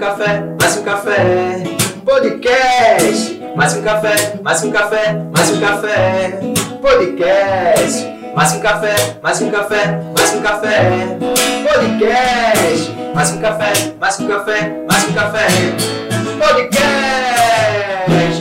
[0.00, 1.62] café, mais um café.
[2.04, 3.38] Podcast.
[3.54, 6.40] Mais um café, mais um café, mais um café.
[6.80, 8.06] Podcast.
[8.34, 11.18] Mais um café, mais um café, mais um café.
[11.68, 12.90] Podcast.
[13.14, 15.46] Mais um café, mais um café, mais um café.
[16.38, 16.90] Podcast.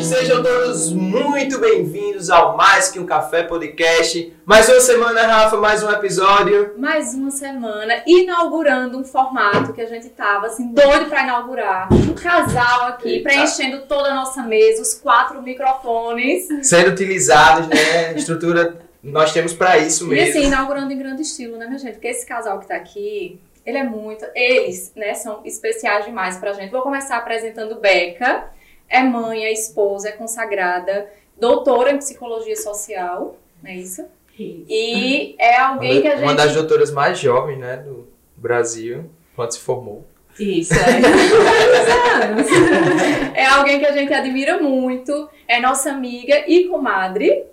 [0.06, 0.59] Sejam todos
[0.92, 4.34] muito bem-vindos ao Mais Que Um Café Podcast.
[4.46, 6.74] Mais uma semana, Rafa, mais um episódio.
[6.78, 11.88] Mais uma semana, inaugurando um formato que a gente tava assim, doido pra inaugurar.
[11.94, 13.30] Um casal aqui, Eita.
[13.30, 16.48] preenchendo toda a nossa mesa, os quatro microfones.
[16.64, 18.14] Sendo utilizados, né?
[18.16, 20.30] Estrutura nós temos pra isso E mesmo.
[20.40, 21.94] assim, inaugurando em grande estilo, né, minha gente?
[21.94, 24.26] Porque esse casal que tá aqui, ele é muito.
[24.36, 26.72] Eles, né, são especiais demais pra gente.
[26.72, 28.46] Vou começar apresentando Beca.
[28.90, 34.06] É mãe, é esposa, é consagrada, doutora em psicologia social, não é isso?
[34.40, 36.24] E é alguém que a gente.
[36.24, 38.08] Uma das doutoras mais jovens, né, do
[38.38, 40.06] Brasil, quando se formou.
[40.40, 42.26] Isso, é.
[42.26, 42.48] anos.
[43.34, 47.44] É alguém que a gente admira muito, é nossa amiga e comadre.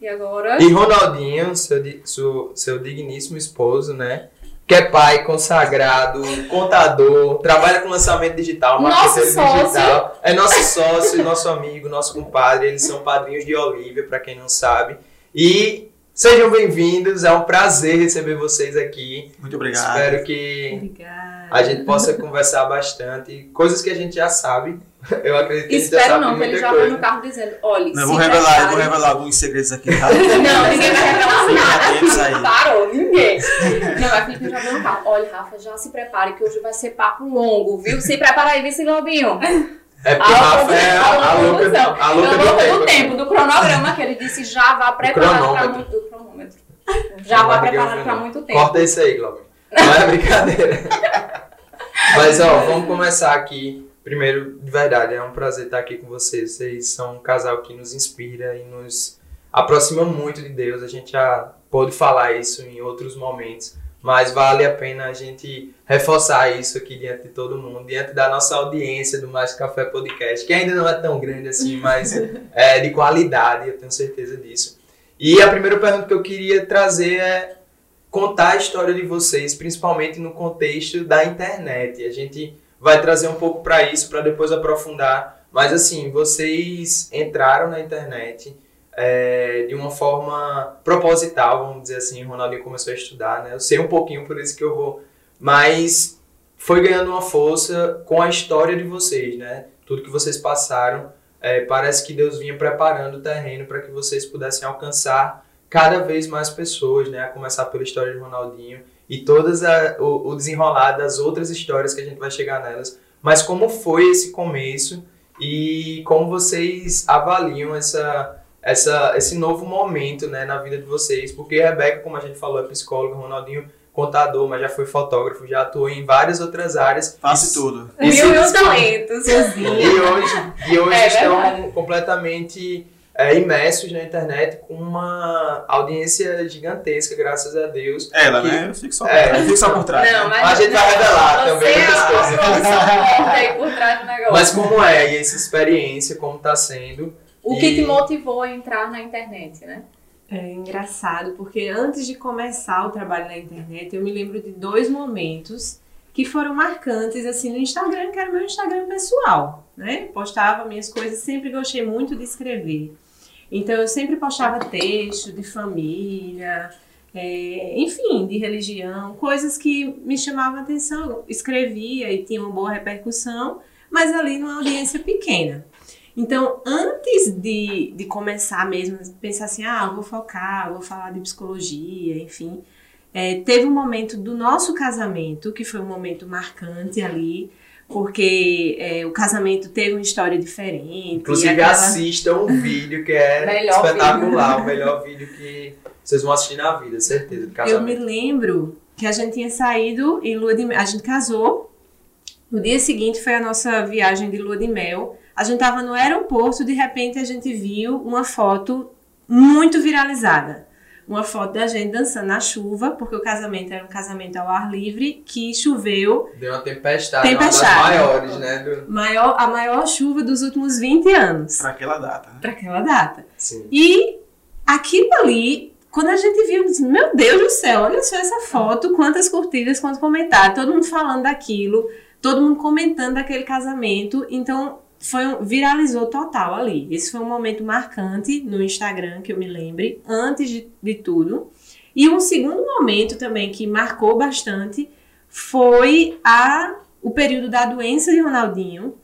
[0.00, 0.62] E agora?
[0.62, 4.30] E Ronaldinho, seu, seu, seu digníssimo esposo, né?
[4.70, 10.16] Que é pai, consagrado, contador, trabalha com lançamento digital, marketing digital.
[10.22, 12.68] É nosso sócio, nosso amigo, nosso compadre.
[12.68, 14.96] Eles são padrinhos de Olivia, pra quem não sabe.
[15.34, 15.89] E
[16.20, 19.32] sejam bem-vindos, é um prazer receber vocês aqui.
[19.38, 19.96] Muito obrigado.
[19.96, 21.48] Espero que Obrigada.
[21.50, 23.44] a gente possa conversar bastante.
[23.54, 24.78] Coisas que a gente já sabe.
[25.24, 26.94] Eu acredito que a gente já Espero sabe não, que ele já vai coisa.
[26.94, 30.12] no carro dizendo: olha, Não, vou revelar, eu vou revelar alguns segredos aqui, tá?
[30.12, 32.42] Não, ninguém vai revelar nada.
[32.42, 33.40] Parou, ninguém.
[33.98, 35.02] Não, a Felipe já veio no carro.
[35.06, 37.98] Olha, Rafa, já se prepare que hoje vai ser papo longo, viu?
[38.02, 39.40] Se prepara aí, Vice Globinho.
[40.04, 42.78] É porque A Rafa é a, a louca louca a louca do tempo.
[42.78, 45.90] do tempo, do cronograma, que ele disse já vá preparado para muito.
[45.90, 46.58] Do cronômetro.
[47.22, 48.58] Já vá preparado para muito tempo.
[48.58, 49.42] Corta isso aí, Glauber.
[49.70, 50.80] Não é brincadeira.
[52.16, 53.86] Mas, ó, vamos começar aqui.
[54.02, 56.52] Primeiro, de verdade, é um prazer estar aqui com vocês.
[56.52, 59.20] Vocês são um casal que nos inspira e nos
[59.52, 60.82] aproxima muito de Deus.
[60.82, 63.76] A gente já pôde falar isso em outros momentos.
[64.02, 68.30] Mas vale a pena a gente reforçar isso aqui diante de todo mundo, diante da
[68.30, 72.14] nossa audiência do Mais Café Podcast, que ainda não é tão grande assim, mas
[72.52, 74.78] é de qualidade, eu tenho certeza disso.
[75.18, 77.56] E a primeira pergunta que eu queria trazer é
[78.10, 82.02] contar a história de vocês, principalmente no contexto da internet.
[82.02, 85.44] A gente vai trazer um pouco para isso, para depois aprofundar.
[85.52, 88.56] Mas assim, vocês entraram na internet
[88.92, 92.24] é, de uma forma proposital, vamos dizer assim.
[92.24, 93.54] O Ronaldinho começou a estudar, né?
[93.54, 95.02] Eu sei um pouquinho, por isso que eu vou.
[95.38, 96.20] Mas
[96.56, 99.66] foi ganhando uma força com a história de vocês, né?
[99.86, 101.12] Tudo que vocês passaram.
[101.40, 106.26] é, parece que Deus vinha preparando o terreno para que vocês pudessem alcançar cada vez
[106.26, 107.20] mais pessoas, né?
[107.20, 111.94] A começar pela história de Ronaldinho e todas a, o, o desenrolar das outras histórias
[111.94, 112.98] que a gente vai chegar nelas.
[113.22, 115.02] Mas como foi esse começo
[115.40, 121.32] e como vocês avaliam essa, essa, esse novo momento né, na vida de vocês?
[121.32, 125.46] Porque a Rebeca, como a gente falou, é psicóloga, Ronaldinho contador, mas já foi fotógrafo,
[125.46, 127.18] já atuou em várias outras áreas.
[127.20, 127.90] Faça E- tudo.
[128.00, 129.26] e Mil e um dispõe- talentos.
[129.26, 129.34] e
[130.00, 131.72] hoje, e hoje É estão verdade.
[131.72, 138.08] completamente é, imersos na internet com uma audiência gigantesca, graças a Deus.
[138.14, 138.66] Ela, Que- né?
[138.70, 139.32] Eu fico só, É.
[139.40, 140.10] eu fico só por trás.
[140.10, 140.36] Não, né?
[140.40, 142.66] mas A gente vai revelar você também é outras a coisas.
[142.68, 144.32] forte aí por trás do negócio.
[144.32, 147.12] Mas como é e essa experiência, como está sendo?
[147.42, 149.84] O que e- te motivou a entrar na internet, né?
[150.30, 154.88] É engraçado, porque antes de começar o trabalho na internet, eu me lembro de dois
[154.88, 155.80] momentos
[156.12, 160.08] que foram marcantes, assim, no Instagram, que era meu Instagram pessoal, né?
[160.12, 162.92] Postava minhas coisas, sempre gostei muito de escrever.
[163.50, 166.70] Então, eu sempre postava texto de família,
[167.12, 171.10] é, enfim, de religião, coisas que me chamavam a atenção.
[171.10, 175.66] Eu escrevia e tinha uma boa repercussão, mas ali numa audiência pequena.
[176.16, 182.16] Então, antes de, de começar mesmo, pensar assim, ah, vou focar, vou falar de psicologia,
[182.22, 182.62] enfim.
[183.14, 187.50] é, teve um momento do nosso casamento, que foi um momento marcante ali,
[187.88, 191.16] porque é, o casamento teve uma história diferente.
[191.16, 195.74] Inclusive, aquela- assistam um vídeo que é espetacular, o melhor vídeo que
[196.04, 197.54] vocês vão assistir na vida, certeza, do Eu me
[197.94, 198.04] casamento.
[198.04, 201.70] lembro que a gente tinha saído em lua de mel, a gente casou.
[202.50, 205.16] No dia seguinte foi a nossa viagem de lua de mel.
[205.40, 208.90] A gente tava no aeroporto, de repente a gente viu uma foto
[209.26, 210.68] muito viralizada.
[211.08, 214.70] Uma foto da gente dançando na chuva, porque o casamento era um casamento ao ar
[214.70, 216.30] livre, que choveu.
[216.38, 217.74] Deu uma tempestade, Tempestade.
[217.74, 218.58] uma das maiores, né?
[218.58, 218.92] Do...
[218.92, 221.56] Maior, a maior chuva dos últimos 20 anos.
[221.58, 222.28] Pra aquela data.
[222.28, 222.38] né?
[222.42, 223.24] Para aquela data.
[223.38, 223.66] Sim.
[223.72, 224.18] E
[224.66, 228.40] aquilo ali, quando a gente viu, eu disse, meu Deus do céu, olha só essa
[228.42, 231.88] foto, quantas curtidas, quantos comentários, todo mundo falando daquilo.
[232.20, 234.26] todo mundo comentando daquele casamento.
[234.28, 236.86] Então, foi um- viralizou total ali.
[236.90, 241.50] Esse foi um momento marcante no Instagram, que eu me lembre, antes de, de tudo.
[241.96, 244.88] E um segundo momento também que marcou bastante
[245.28, 248.94] foi a, o período da doença de Ronaldinho,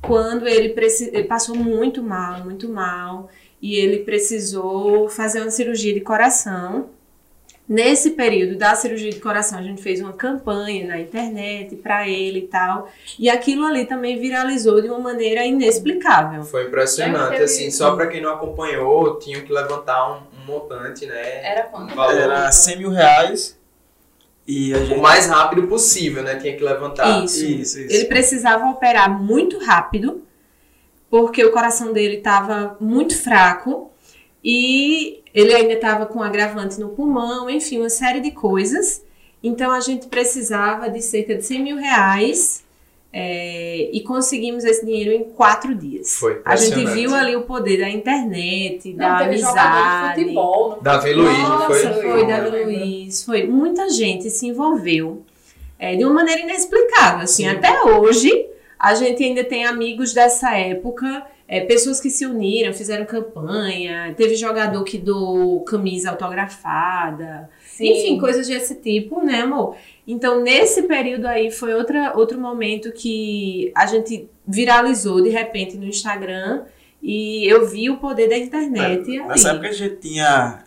[0.00, 0.74] quando ele,
[1.12, 3.28] ele passou muito mal, muito mal,
[3.60, 6.90] e ele precisou fazer uma cirurgia de coração.
[7.72, 12.40] Nesse período da cirurgia de coração, a gente fez uma campanha na internet para ele
[12.40, 12.90] e tal.
[13.18, 16.44] E aquilo ali também viralizou de uma maneira inexplicável.
[16.44, 21.06] Foi impressionante, Teve- assim, só pra quem não acompanhou, tinham que levantar um, um montante,
[21.06, 21.46] né?
[21.46, 21.94] Era quando?
[21.94, 23.58] Valor Era 100 mil reais.
[24.46, 24.98] E a gente.
[24.98, 26.34] o mais rápido possível, né?
[26.36, 27.24] Tinha que levantar.
[27.24, 27.42] Isso.
[27.42, 27.90] Isso, isso.
[27.94, 30.22] Ele precisava operar muito rápido,
[31.08, 33.90] porque o coração dele estava muito fraco
[34.44, 39.02] e ele ainda estava com agravante no pulmão, enfim, uma série de coisas.
[39.42, 42.62] Então a gente precisava de cerca de 100 mil reais
[43.12, 46.16] é, e conseguimos esse dinheiro em quatro dias.
[46.16, 50.20] Foi A gente viu ali o poder da internet, da Não, teve jogador de amizade.
[50.20, 50.78] futebol.
[50.80, 52.02] Davi Luiz, Nossa, foi?
[52.02, 52.64] Foi, Eu Davi.
[52.64, 53.46] Luiz, foi.
[53.46, 55.22] Muita gente se envolveu
[55.78, 57.24] é, de uma maneira inexplicável.
[57.24, 57.48] Assim, Sim.
[57.48, 58.46] até hoje,
[58.78, 64.36] a gente ainda tem amigos dessa época, é, pessoas que se uniram, fizeram campanha, teve
[64.36, 67.90] jogador que doou camisa autografada, Sim.
[67.90, 69.76] enfim, coisas desse tipo, né, amor?
[70.06, 75.84] Então, nesse período aí, foi outra, outro momento que a gente viralizou de repente no
[75.84, 76.64] Instagram
[77.02, 79.28] e eu vi o poder da internet ali.
[79.28, 80.64] Nessa época a gente tinha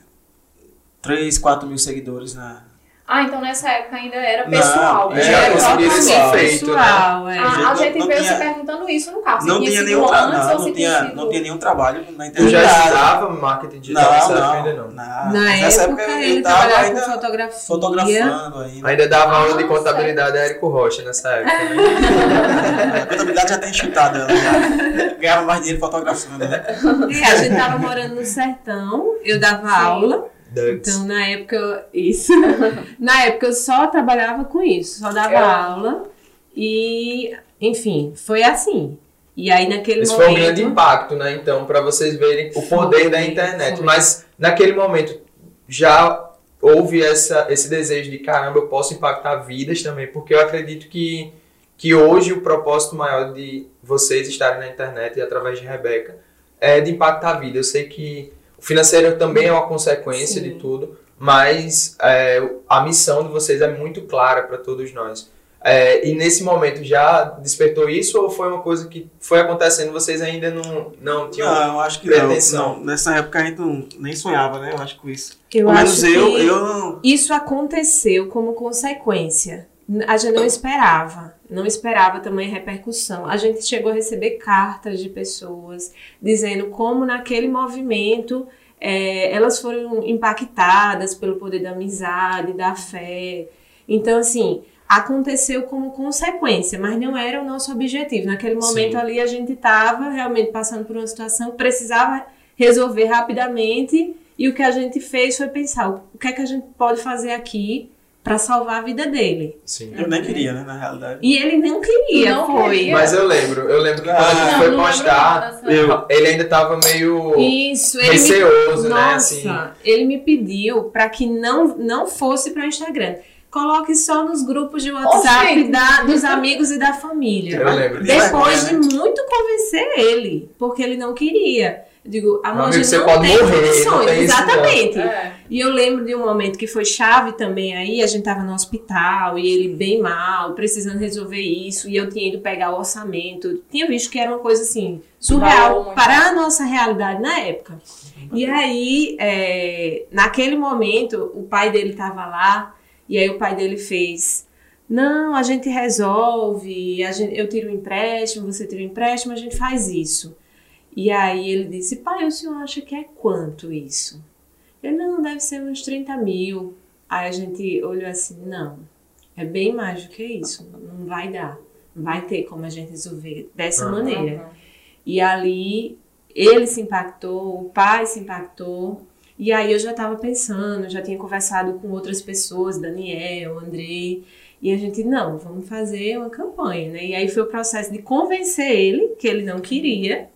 [1.01, 2.64] 3, 4 mil seguidores na.
[3.07, 5.13] Ah, então nessa época ainda era Não, pessoal.
[5.13, 6.39] é, já conseguiram esse totalmente.
[6.49, 6.73] feito, né?
[6.73, 7.37] pessoal, é.
[7.37, 9.45] Ah, a Não- gente não veio tinha- se perguntando isso no carro.
[9.45, 10.21] Não tinha nenhum tra...
[10.27, 11.15] não, não, tinha, sido...
[11.15, 12.51] não tinha nenhum trabalho na internet.
[12.51, 14.87] já estudava marketing digital nessa Não, época não, ainda não?
[14.87, 14.95] não.
[14.95, 17.59] Na Nessa época, época ele eu trabalhava ainda com fotografia.
[17.67, 18.87] fotografando ainda.
[18.89, 19.77] Ainda dava aula de Nossa.
[19.77, 23.01] contabilidade a Érico Rocha nessa época, né?
[23.03, 24.29] A contabilidade já tem chutado ela.
[24.35, 25.15] Já.
[25.19, 26.63] Ganhava mais dinheiro fotografando, né?
[26.67, 30.25] É, a gente tava morando no sertão, eu dava aula.
[30.55, 30.87] Ducks.
[30.95, 32.33] Então, na época, isso.
[32.99, 36.03] na época, eu só trabalhava com isso, só dava Eu- aula.
[36.55, 38.97] E, enfim, foi assim.
[39.37, 40.39] E aí, naquele Esse foi momento.
[40.41, 41.33] um grande impacto, né?
[41.35, 43.77] Então, para vocês verem o poder Foi, da internet.
[43.77, 43.85] foi.
[43.85, 45.19] Mas naquele momento
[45.67, 46.31] já
[46.61, 51.33] houve essa, esse desejo de caramba, eu posso impactar vidas também, porque eu acredito que,
[51.77, 56.17] que hoje o propósito maior de vocês estarem na internet e através de Rebeca
[56.59, 57.59] é de impactar a vida.
[57.59, 60.49] Eu sei que o financeiro também é uma consequência Sim.
[60.49, 65.29] de tudo, mas é, a missão de vocês é muito clara para todos nós.
[65.67, 70.21] É, e nesse momento já despertou isso ou foi uma coisa que foi acontecendo vocês
[70.21, 72.73] ainda não, não tinham Não, eu acho que pretensão.
[72.73, 72.85] não, não.
[72.85, 74.73] Nessa época a gente não, nem sonhava, né?
[74.73, 75.39] Eu acho com isso.
[75.51, 76.99] Eu Pelo menos acho eu, que eu não.
[77.03, 79.67] isso aconteceu como consequência.
[80.07, 83.25] A gente não esperava, não esperava também repercussão.
[83.25, 88.47] A gente chegou a receber cartas de pessoas dizendo como naquele movimento
[88.81, 93.47] é, elas foram impactadas pelo poder da amizade, da fé.
[93.87, 98.27] Então, assim, aconteceu como consequência, mas não era o nosso objetivo.
[98.27, 98.97] Naquele momento Sim.
[98.97, 104.53] ali a gente estava realmente passando por uma situação que precisava resolver rapidamente e o
[104.53, 107.33] que a gente fez foi pensar o o que é que a gente pode fazer
[107.33, 107.91] aqui
[108.25, 109.55] para salvar a vida dele.
[109.63, 109.93] Sim.
[109.95, 110.63] Eu nem queria, né?
[110.65, 111.19] Na realidade.
[111.21, 112.77] E ele não queria, Não foi.
[112.79, 112.93] queria.
[112.93, 116.05] Mas eu lembro, eu lembro que quando Ah, foi postar, Eu.
[116.09, 118.89] ele ainda tava meio Isso, ele me receoso, né?
[118.89, 119.49] Nossa, Assim,
[119.83, 123.17] ele me pediu para que não, não fosse para o Instagram.
[123.51, 125.71] Coloque só nos grupos de WhatsApp Oxente.
[125.71, 127.57] da- dos amigos e da família.
[127.57, 128.03] eu lembro.
[128.03, 131.83] Depois de muito convencer ele, porque ele não queria.
[132.05, 134.21] Eu digo, amor, a gente você não pode tem morrer, não condições.
[134.21, 134.99] Exatamente.
[134.99, 135.33] É.
[135.49, 138.53] E eu lembro de um momento que foi chave também aí, a gente tava no
[138.53, 143.47] hospital e ele bem mal, precisando resolver isso, e eu tinha ido pegar o orçamento.
[143.47, 147.81] Eu tinha visto que era uma coisa assim, surreal para a nossa realidade na época.
[148.31, 152.75] E aí, é, naquele momento, o pai dele tava lá,
[153.09, 154.45] e aí o pai dele fez.
[154.87, 159.35] Não, a gente resolve, a gente, eu tiro um empréstimo, você tira um empréstimo, a
[159.35, 160.35] gente faz isso.
[160.95, 164.23] E aí ele disse, pai, o senhor acha que é quanto isso?
[164.81, 166.75] Ele, não, deve ser uns 30 mil.
[167.09, 168.79] Aí a gente olhou assim, não,
[169.35, 171.57] é bem mais do que isso, não vai dar.
[171.95, 173.91] Não vai ter como a gente resolver dessa Uhum.
[173.91, 174.49] maneira.
[175.05, 175.97] E ali
[176.33, 179.01] ele se impactou, o pai se impactou.
[179.37, 184.23] E aí eu já estava pensando, já tinha conversado com outras pessoas, Daniel, Andrei,
[184.61, 187.05] e a gente, não, vamos fazer uma campanha, né?
[187.05, 190.29] E aí foi o processo de convencer ele que ele não queria.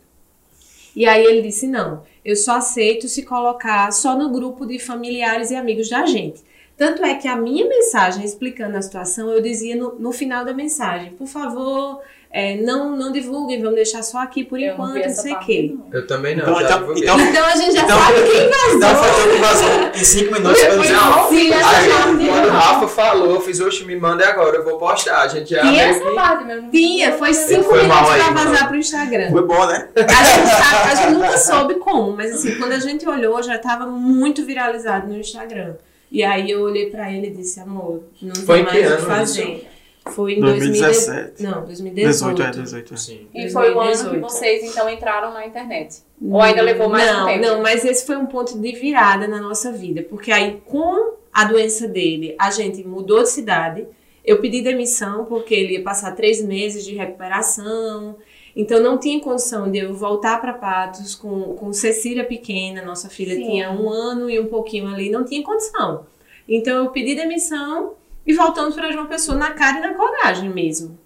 [0.96, 5.52] E aí ele disse, não, eu só aceito se colocar só no grupo de familiares
[5.52, 6.42] e amigos da gente.
[6.80, 10.54] Tanto é que a minha mensagem explicando a situação, eu dizia no, no final da
[10.54, 12.00] mensagem, por favor,
[12.32, 15.76] é, não, não divulguem, vamos deixar só aqui por Eu enquanto, não sei o quê.
[15.76, 15.88] não.
[15.92, 18.46] Eu também não, Então, já então- então- Então a gente já Então- sabe quem
[18.78, 19.04] Então vazou.
[19.04, 20.62] foi eu que vazou em 5 minutos.
[20.62, 23.98] Foi- foi não, Sim, essa Aí, já quando o Rafa falou, eu fiz, oxe, me
[23.98, 25.24] manda agora, eu vou postar.
[25.24, 26.72] A gente já Tinha essa que- parte mesmo.
[26.72, 28.52] Tinha, foi cinco Foi minutos aí, pra mano.
[28.52, 29.32] vazar pro Instagram.
[29.32, 29.90] Foi bom, né?
[29.98, 33.58] A gente, sabe, a gente nunca soube como, mas assim, quando a gente olhou, já
[33.58, 35.74] tava muito viralizado no Instagram.
[36.12, 39.02] E aí eu olhei pra ele e disse, amor, não Foi tem mais o que
[39.04, 39.68] fazer.
[40.08, 41.44] Foi em 2017.
[41.44, 41.44] 2017.
[41.44, 42.36] Não, 2018.
[42.36, 42.94] 18, é, 18.
[42.94, 42.98] é.
[42.98, 43.28] Sim.
[43.34, 44.22] E foi o ano que 2018.
[44.22, 46.00] vocês então entraram na internet.
[46.22, 47.46] Ou ainda levou mais não, um tempo?
[47.46, 50.02] Não, mas esse foi um ponto de virada na nossa vida.
[50.04, 53.86] Porque aí, com a doença dele, a gente mudou de cidade.
[54.26, 58.16] Eu pedi demissão porque ele ia passar três meses de recuperação.
[58.56, 62.82] Então, não tinha condição de eu voltar para Patos com, com Cecília pequena.
[62.82, 63.44] Nossa filha Sim.
[63.44, 65.10] tinha um ano e um pouquinho ali.
[65.10, 66.06] Não tinha condição.
[66.48, 67.94] Então, eu pedi demissão
[68.26, 70.98] e voltamos para João Pessoa na cara e na coragem mesmo.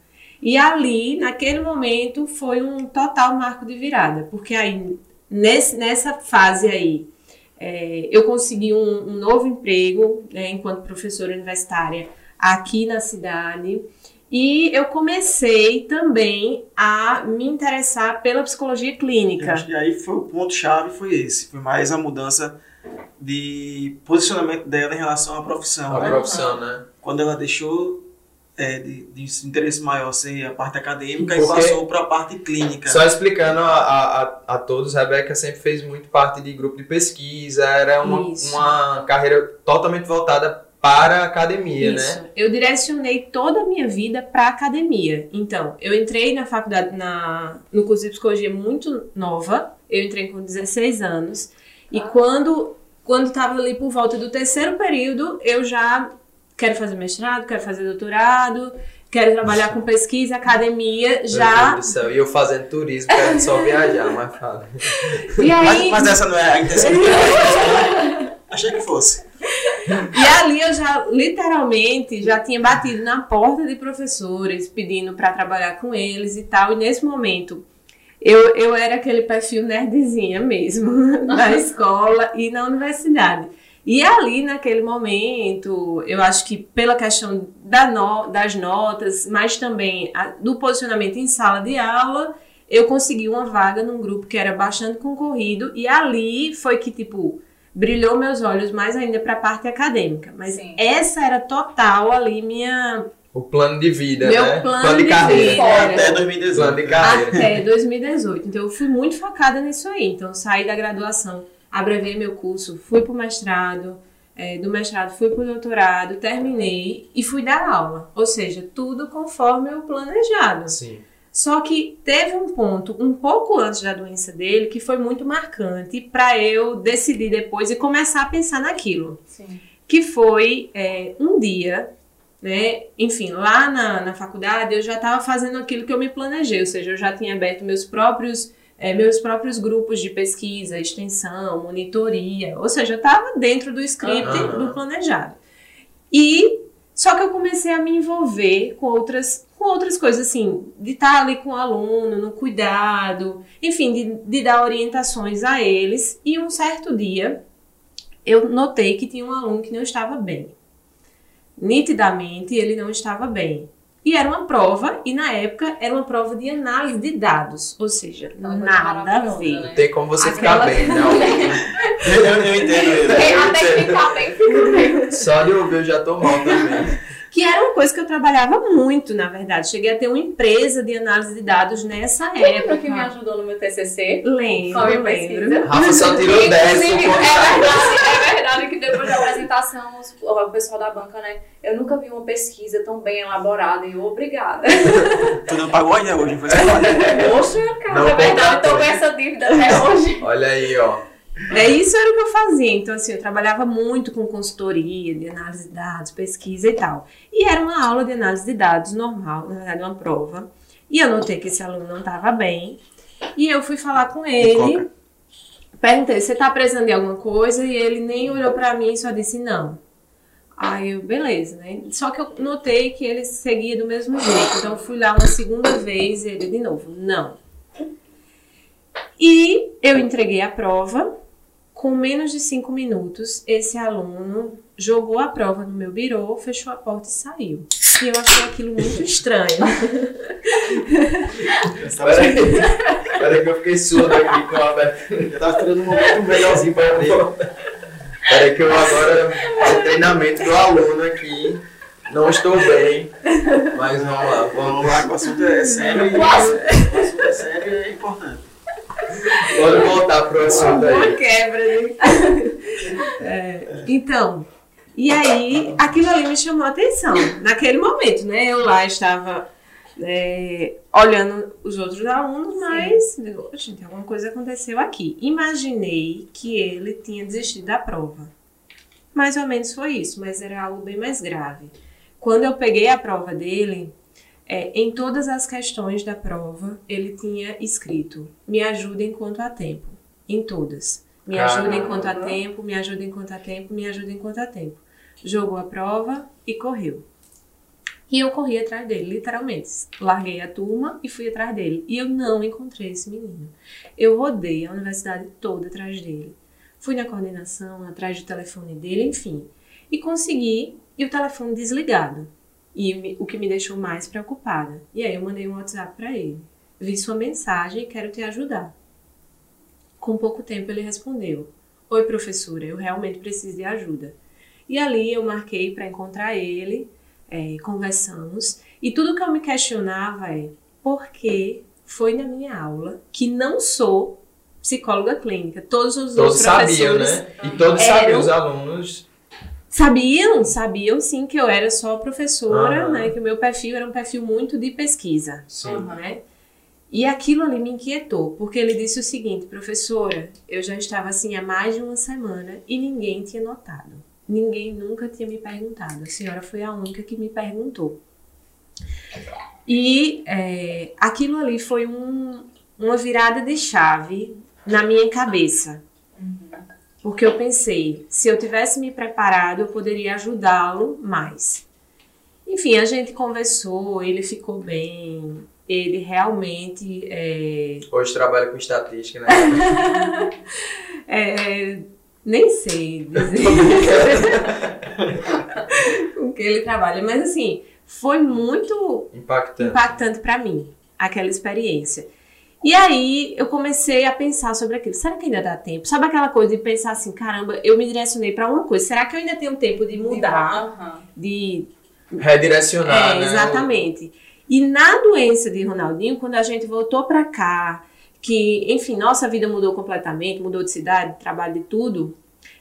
[0.41, 6.67] E ali, naquele momento, foi um total marco de virada, porque aí, nesse, nessa fase
[6.67, 7.07] aí,
[7.57, 13.81] é, eu consegui um, um novo emprego, né, enquanto professora universitária, aqui na cidade,
[14.35, 19.53] e eu comecei também a me interessar pela psicologia Eu clínica.
[19.53, 21.49] acho que aí foi o ponto-chave, foi esse.
[21.51, 22.59] Foi mais a mudança
[23.21, 25.95] de posicionamento dela em relação à profissão.
[25.95, 26.09] A né?
[26.09, 26.83] profissão, né?
[26.99, 28.03] Quando ela deixou
[28.57, 32.37] é, de, de interesse maior ser a parte acadêmica e Porque- passou para a parte
[32.39, 32.89] clínica.
[32.89, 36.83] Só explicando a, a, a- a todos, Rebeca sempre fez muito parte de grupo de
[36.83, 38.53] pesquisa, era uma, Isso.
[38.55, 42.21] uma carreira totalmente voltada para a academia, Isso.
[42.21, 42.29] né?
[42.35, 45.29] Eu direcionei toda a minha vida para academia.
[45.31, 49.77] Então, eu entrei na faculdade, na, no curso de psicologia muito nova.
[49.89, 51.53] Eu entrei com 16 anos.
[51.89, 56.09] E quando quando estava ali por volta do terceiro período, eu já
[56.57, 58.73] quero fazer mestrado, quero fazer doutorado,
[59.09, 61.71] quero trabalhar com pesquisa, academia, Meu já.
[61.75, 62.11] Deus do céu.
[62.11, 64.67] E eu fazendo turismo, querendo só viajar, mas fala.
[65.37, 66.91] E Mas, aí, mas essa não é a intenção.
[68.51, 69.25] Achei que fosse.
[69.87, 75.79] E ali eu já, literalmente, já tinha batido na porta de professores, pedindo para trabalhar
[75.79, 76.73] com eles e tal.
[76.73, 77.65] E nesse momento,
[78.21, 80.91] eu, eu era aquele perfil nerdzinha mesmo,
[81.25, 83.49] na escola e na universidade.
[83.85, 90.09] E ali, naquele momento, eu acho que pela questão da no- das notas, mas também
[90.15, 92.33] a- do posicionamento em sala de aula,
[92.69, 95.73] eu consegui uma vaga num grupo que era bastante concorrido.
[95.75, 97.41] E ali foi que, tipo,
[97.75, 100.33] brilhou meus olhos mais ainda para a parte acadêmica.
[100.37, 100.75] Mas Sim.
[100.77, 104.59] essa era total ali minha O plano de vida, Meu né?
[104.61, 105.51] plano de de carreira.
[105.51, 105.93] vida.
[105.93, 106.55] Até 2018.
[106.55, 107.29] Plano de carreira.
[107.29, 108.47] até 2018.
[108.47, 110.05] Então eu fui muito focada nisso aí.
[110.13, 113.97] Então eu saí da graduação, abrevei meu curso, fui pro mestrado,
[114.35, 118.11] é, do mestrado fui pro doutorado, terminei e fui dar aula.
[118.15, 120.69] Ou seja, tudo conforme o planejado.
[120.69, 120.99] Sim.
[121.33, 125.99] Só que teve um ponto, um pouco antes da doença dele, que foi muito marcante
[125.99, 129.19] para eu decidir depois e começar a pensar naquilo.
[129.25, 129.59] Sim.
[129.87, 131.89] Que foi é, um dia,
[132.39, 132.83] né?
[132.99, 136.67] Enfim, lá na, na faculdade eu já estava fazendo aquilo que eu me planejei, ou
[136.67, 138.53] seja, eu já tinha aberto meus próprios.
[138.77, 144.27] é, meus próprios grupos de pesquisa, extensão, monitoria, ou seja, eu estava dentro do script
[144.27, 144.67] Aham.
[144.67, 145.35] do planejado.
[146.11, 146.59] E
[146.93, 151.21] só que eu comecei a me envolver com outras, com outras coisas, assim, de estar
[151.21, 156.19] ali com o aluno, no cuidado, enfim, de, de dar orientações a eles.
[156.25, 157.45] E um certo dia,
[158.25, 160.49] eu notei que tinha um aluno que não estava bem.
[161.57, 163.69] Nitidamente, ele não estava bem.
[164.05, 167.87] E era uma prova, e na época era uma prova de análise de dados, ou
[167.87, 169.61] seja, nada a ver.
[169.61, 169.67] né?
[169.69, 171.09] Não tem como você Aquela- ficar bem, não.
[171.09, 173.15] Eu, eu, eu entendo.
[173.15, 175.09] Quem até que ficar bem, fica bem.
[175.11, 177.12] Só de ouvir eu já tô mal também.
[177.33, 179.67] Que era uma coisa que eu trabalhava muito, na verdade.
[179.67, 182.77] Cheguei a ter uma empresa de análise de dados nessa Lembra época.
[182.77, 184.21] que me ajudou no meu TCC?
[184.23, 185.03] Lembro, lembro.
[185.03, 185.65] pesquisa?
[185.65, 190.49] Rafa só tirou 10 Inclusive, por é verdade, é verdade que depois da apresentação, o
[190.51, 191.37] pessoal da banca, né?
[191.63, 194.67] Eu nunca vi uma pesquisa tão bem elaborada e obrigada.
[195.49, 196.49] Tu não pagou ainda hoje, foi.
[196.49, 200.19] Poxa, cara, Não é verdade, tô com essa dívida até hoje.
[200.21, 201.12] Olha aí, ó.
[201.51, 202.71] É isso era o que eu fazia.
[202.71, 207.07] Então, assim, eu trabalhava muito com consultoria, de análise de dados, pesquisa e tal.
[207.31, 210.51] E era uma aula de análise de dados normal, na verdade, uma prova.
[210.89, 212.79] E eu notei que esse aluno não estava bem.
[213.35, 214.73] E eu fui falar com ele.
[214.73, 214.91] coca?
[215.81, 217.65] Perguntei, você tá precisando de alguma coisa?
[217.65, 219.77] E ele nem olhou pra mim e só disse não.
[220.55, 221.81] Aí eu, beleza, né?
[221.91, 224.57] Só que eu notei que ele seguia do mesmo jeito.
[224.59, 227.37] Então eu fui lá uma segunda vez e ele de novo, não.
[229.19, 231.17] E eu entreguei a prova.
[231.83, 236.77] Com menos de cinco minutos, esse aluno jogou a prova no meu birô, fechou a
[236.77, 237.67] porta e saiu.
[238.01, 239.49] E eu achei aquilo muito estranho.
[241.97, 242.35] Peraí,
[243.19, 245.23] peraí que eu fiquei surdo aqui com a abertura.
[245.23, 247.09] Eu tava esperando um momento melhorzinho pra abrir.
[248.29, 249.33] Peraí que eu agora,
[249.75, 251.59] no treinamento do aluno aqui,
[252.13, 253.11] não estou bem,
[253.75, 256.05] mas vamos lá, vamos lá, o assunto é sério.
[256.05, 258.52] e- O assunto é sério e é importante.
[259.59, 261.15] Pode voltar pro assunto Uma aí.
[261.15, 261.95] quebra, né?
[263.21, 264.45] É, então,
[264.95, 267.13] e aí aquilo ali me chamou a atenção.
[267.41, 268.45] Naquele momento, né?
[268.45, 269.49] Eu lá estava
[270.01, 275.17] é, olhando os outros alunos, mas digo, gente, alguma coisa aconteceu aqui.
[275.21, 278.29] Imaginei que ele tinha desistido da prova.
[279.13, 281.69] Mais ou menos foi isso, mas era algo bem mais grave.
[282.19, 283.93] Quando eu peguei a prova dele,
[284.45, 289.87] é, em todas as questões da prova, ele tinha escrito: me ajuda enquanto há tempo.
[290.27, 291.05] Em todas.
[291.25, 291.85] Me ajuda Caramba.
[291.85, 294.77] enquanto há tempo, me ajuda enquanto há tempo, me ajuda enquanto há tempo.
[295.23, 297.03] Jogou a prova e correu.
[298.11, 299.69] E eu corri atrás dele, literalmente.
[299.99, 301.83] Larguei a turma e fui atrás dele.
[301.87, 303.49] E eu não encontrei esse menino.
[303.97, 306.35] Eu rodei a universidade toda atrás dele.
[306.79, 309.47] Fui na coordenação, atrás do telefone dele, enfim.
[309.89, 312.27] E consegui, e o telefone desligado.
[312.75, 314.81] E me- o que me deixou mais preocupada.
[314.93, 316.39] E aí eu mandei um WhatsApp para ele.
[316.79, 318.75] Vi sua mensagem e quero te ajudar.
[319.99, 321.49] Com pouco tempo ele respondeu:
[321.89, 324.13] Oi, professora, eu realmente preciso de ajuda.
[324.67, 326.89] E ali eu marquei para encontrar ele,
[327.29, 330.49] é, conversamos, e tudo que eu me questionava é
[330.81, 334.21] por que foi na minha aula que não sou
[334.61, 335.61] psicóloga clínica.
[335.61, 337.35] Todos os Todos outros sabiam, professores né?
[337.43, 339.07] E todos Eram- sabiam, os alunos.
[339.75, 343.09] Sabiam, sabiam sim que eu era só professora, né?
[343.09, 345.79] Que o meu perfil era um perfil muito de pesquisa, Sim.
[345.79, 346.19] né?
[346.91, 351.35] E aquilo ali me inquietou, porque ele disse o seguinte, professora, eu já estava assim
[351.35, 353.89] há mais de uma semana e ninguém tinha notado.
[354.29, 356.03] Ninguém nunca tinha me perguntado.
[356.03, 357.99] A senhora foi a única que me perguntou.
[359.67, 362.43] E é, aquilo ali foi um-
[362.77, 365.83] uma virada de chave na minha cabeça.
[367.03, 371.67] Porque eu pensei, se eu tivesse me preparado, eu poderia ajudá-lo mais.
[372.47, 379.27] Enfim, a gente conversou, ele ficou bem, ele realmente é, Hoje trabalha com estatística, né?
[381.05, 381.79] é,
[382.25, 383.43] nem sei dizer
[386.15, 389.69] com que ele trabalha, mas assim, foi muito Impactante.
[389.69, 392.07] impactante para mim, aquela experiência.
[392.63, 394.95] E aí eu comecei a pensar sobre aquilo.
[394.95, 395.87] Será que ainda dá tempo?
[395.87, 398.85] Sabe aquela coisa de pensar assim, caramba, eu me direcionei para uma coisa.
[398.85, 401.01] Será que eu ainda tenho tempo de mudar, Aham.
[401.15, 401.67] de
[402.17, 403.25] Redirecionar, é, né?
[403.25, 404.11] exatamente.
[404.49, 407.85] E na doença de Ronaldinho, quando a gente voltou para cá,
[408.21, 412.15] que, enfim, nossa vida mudou completamente, mudou de cidade, de trabalho, de tudo,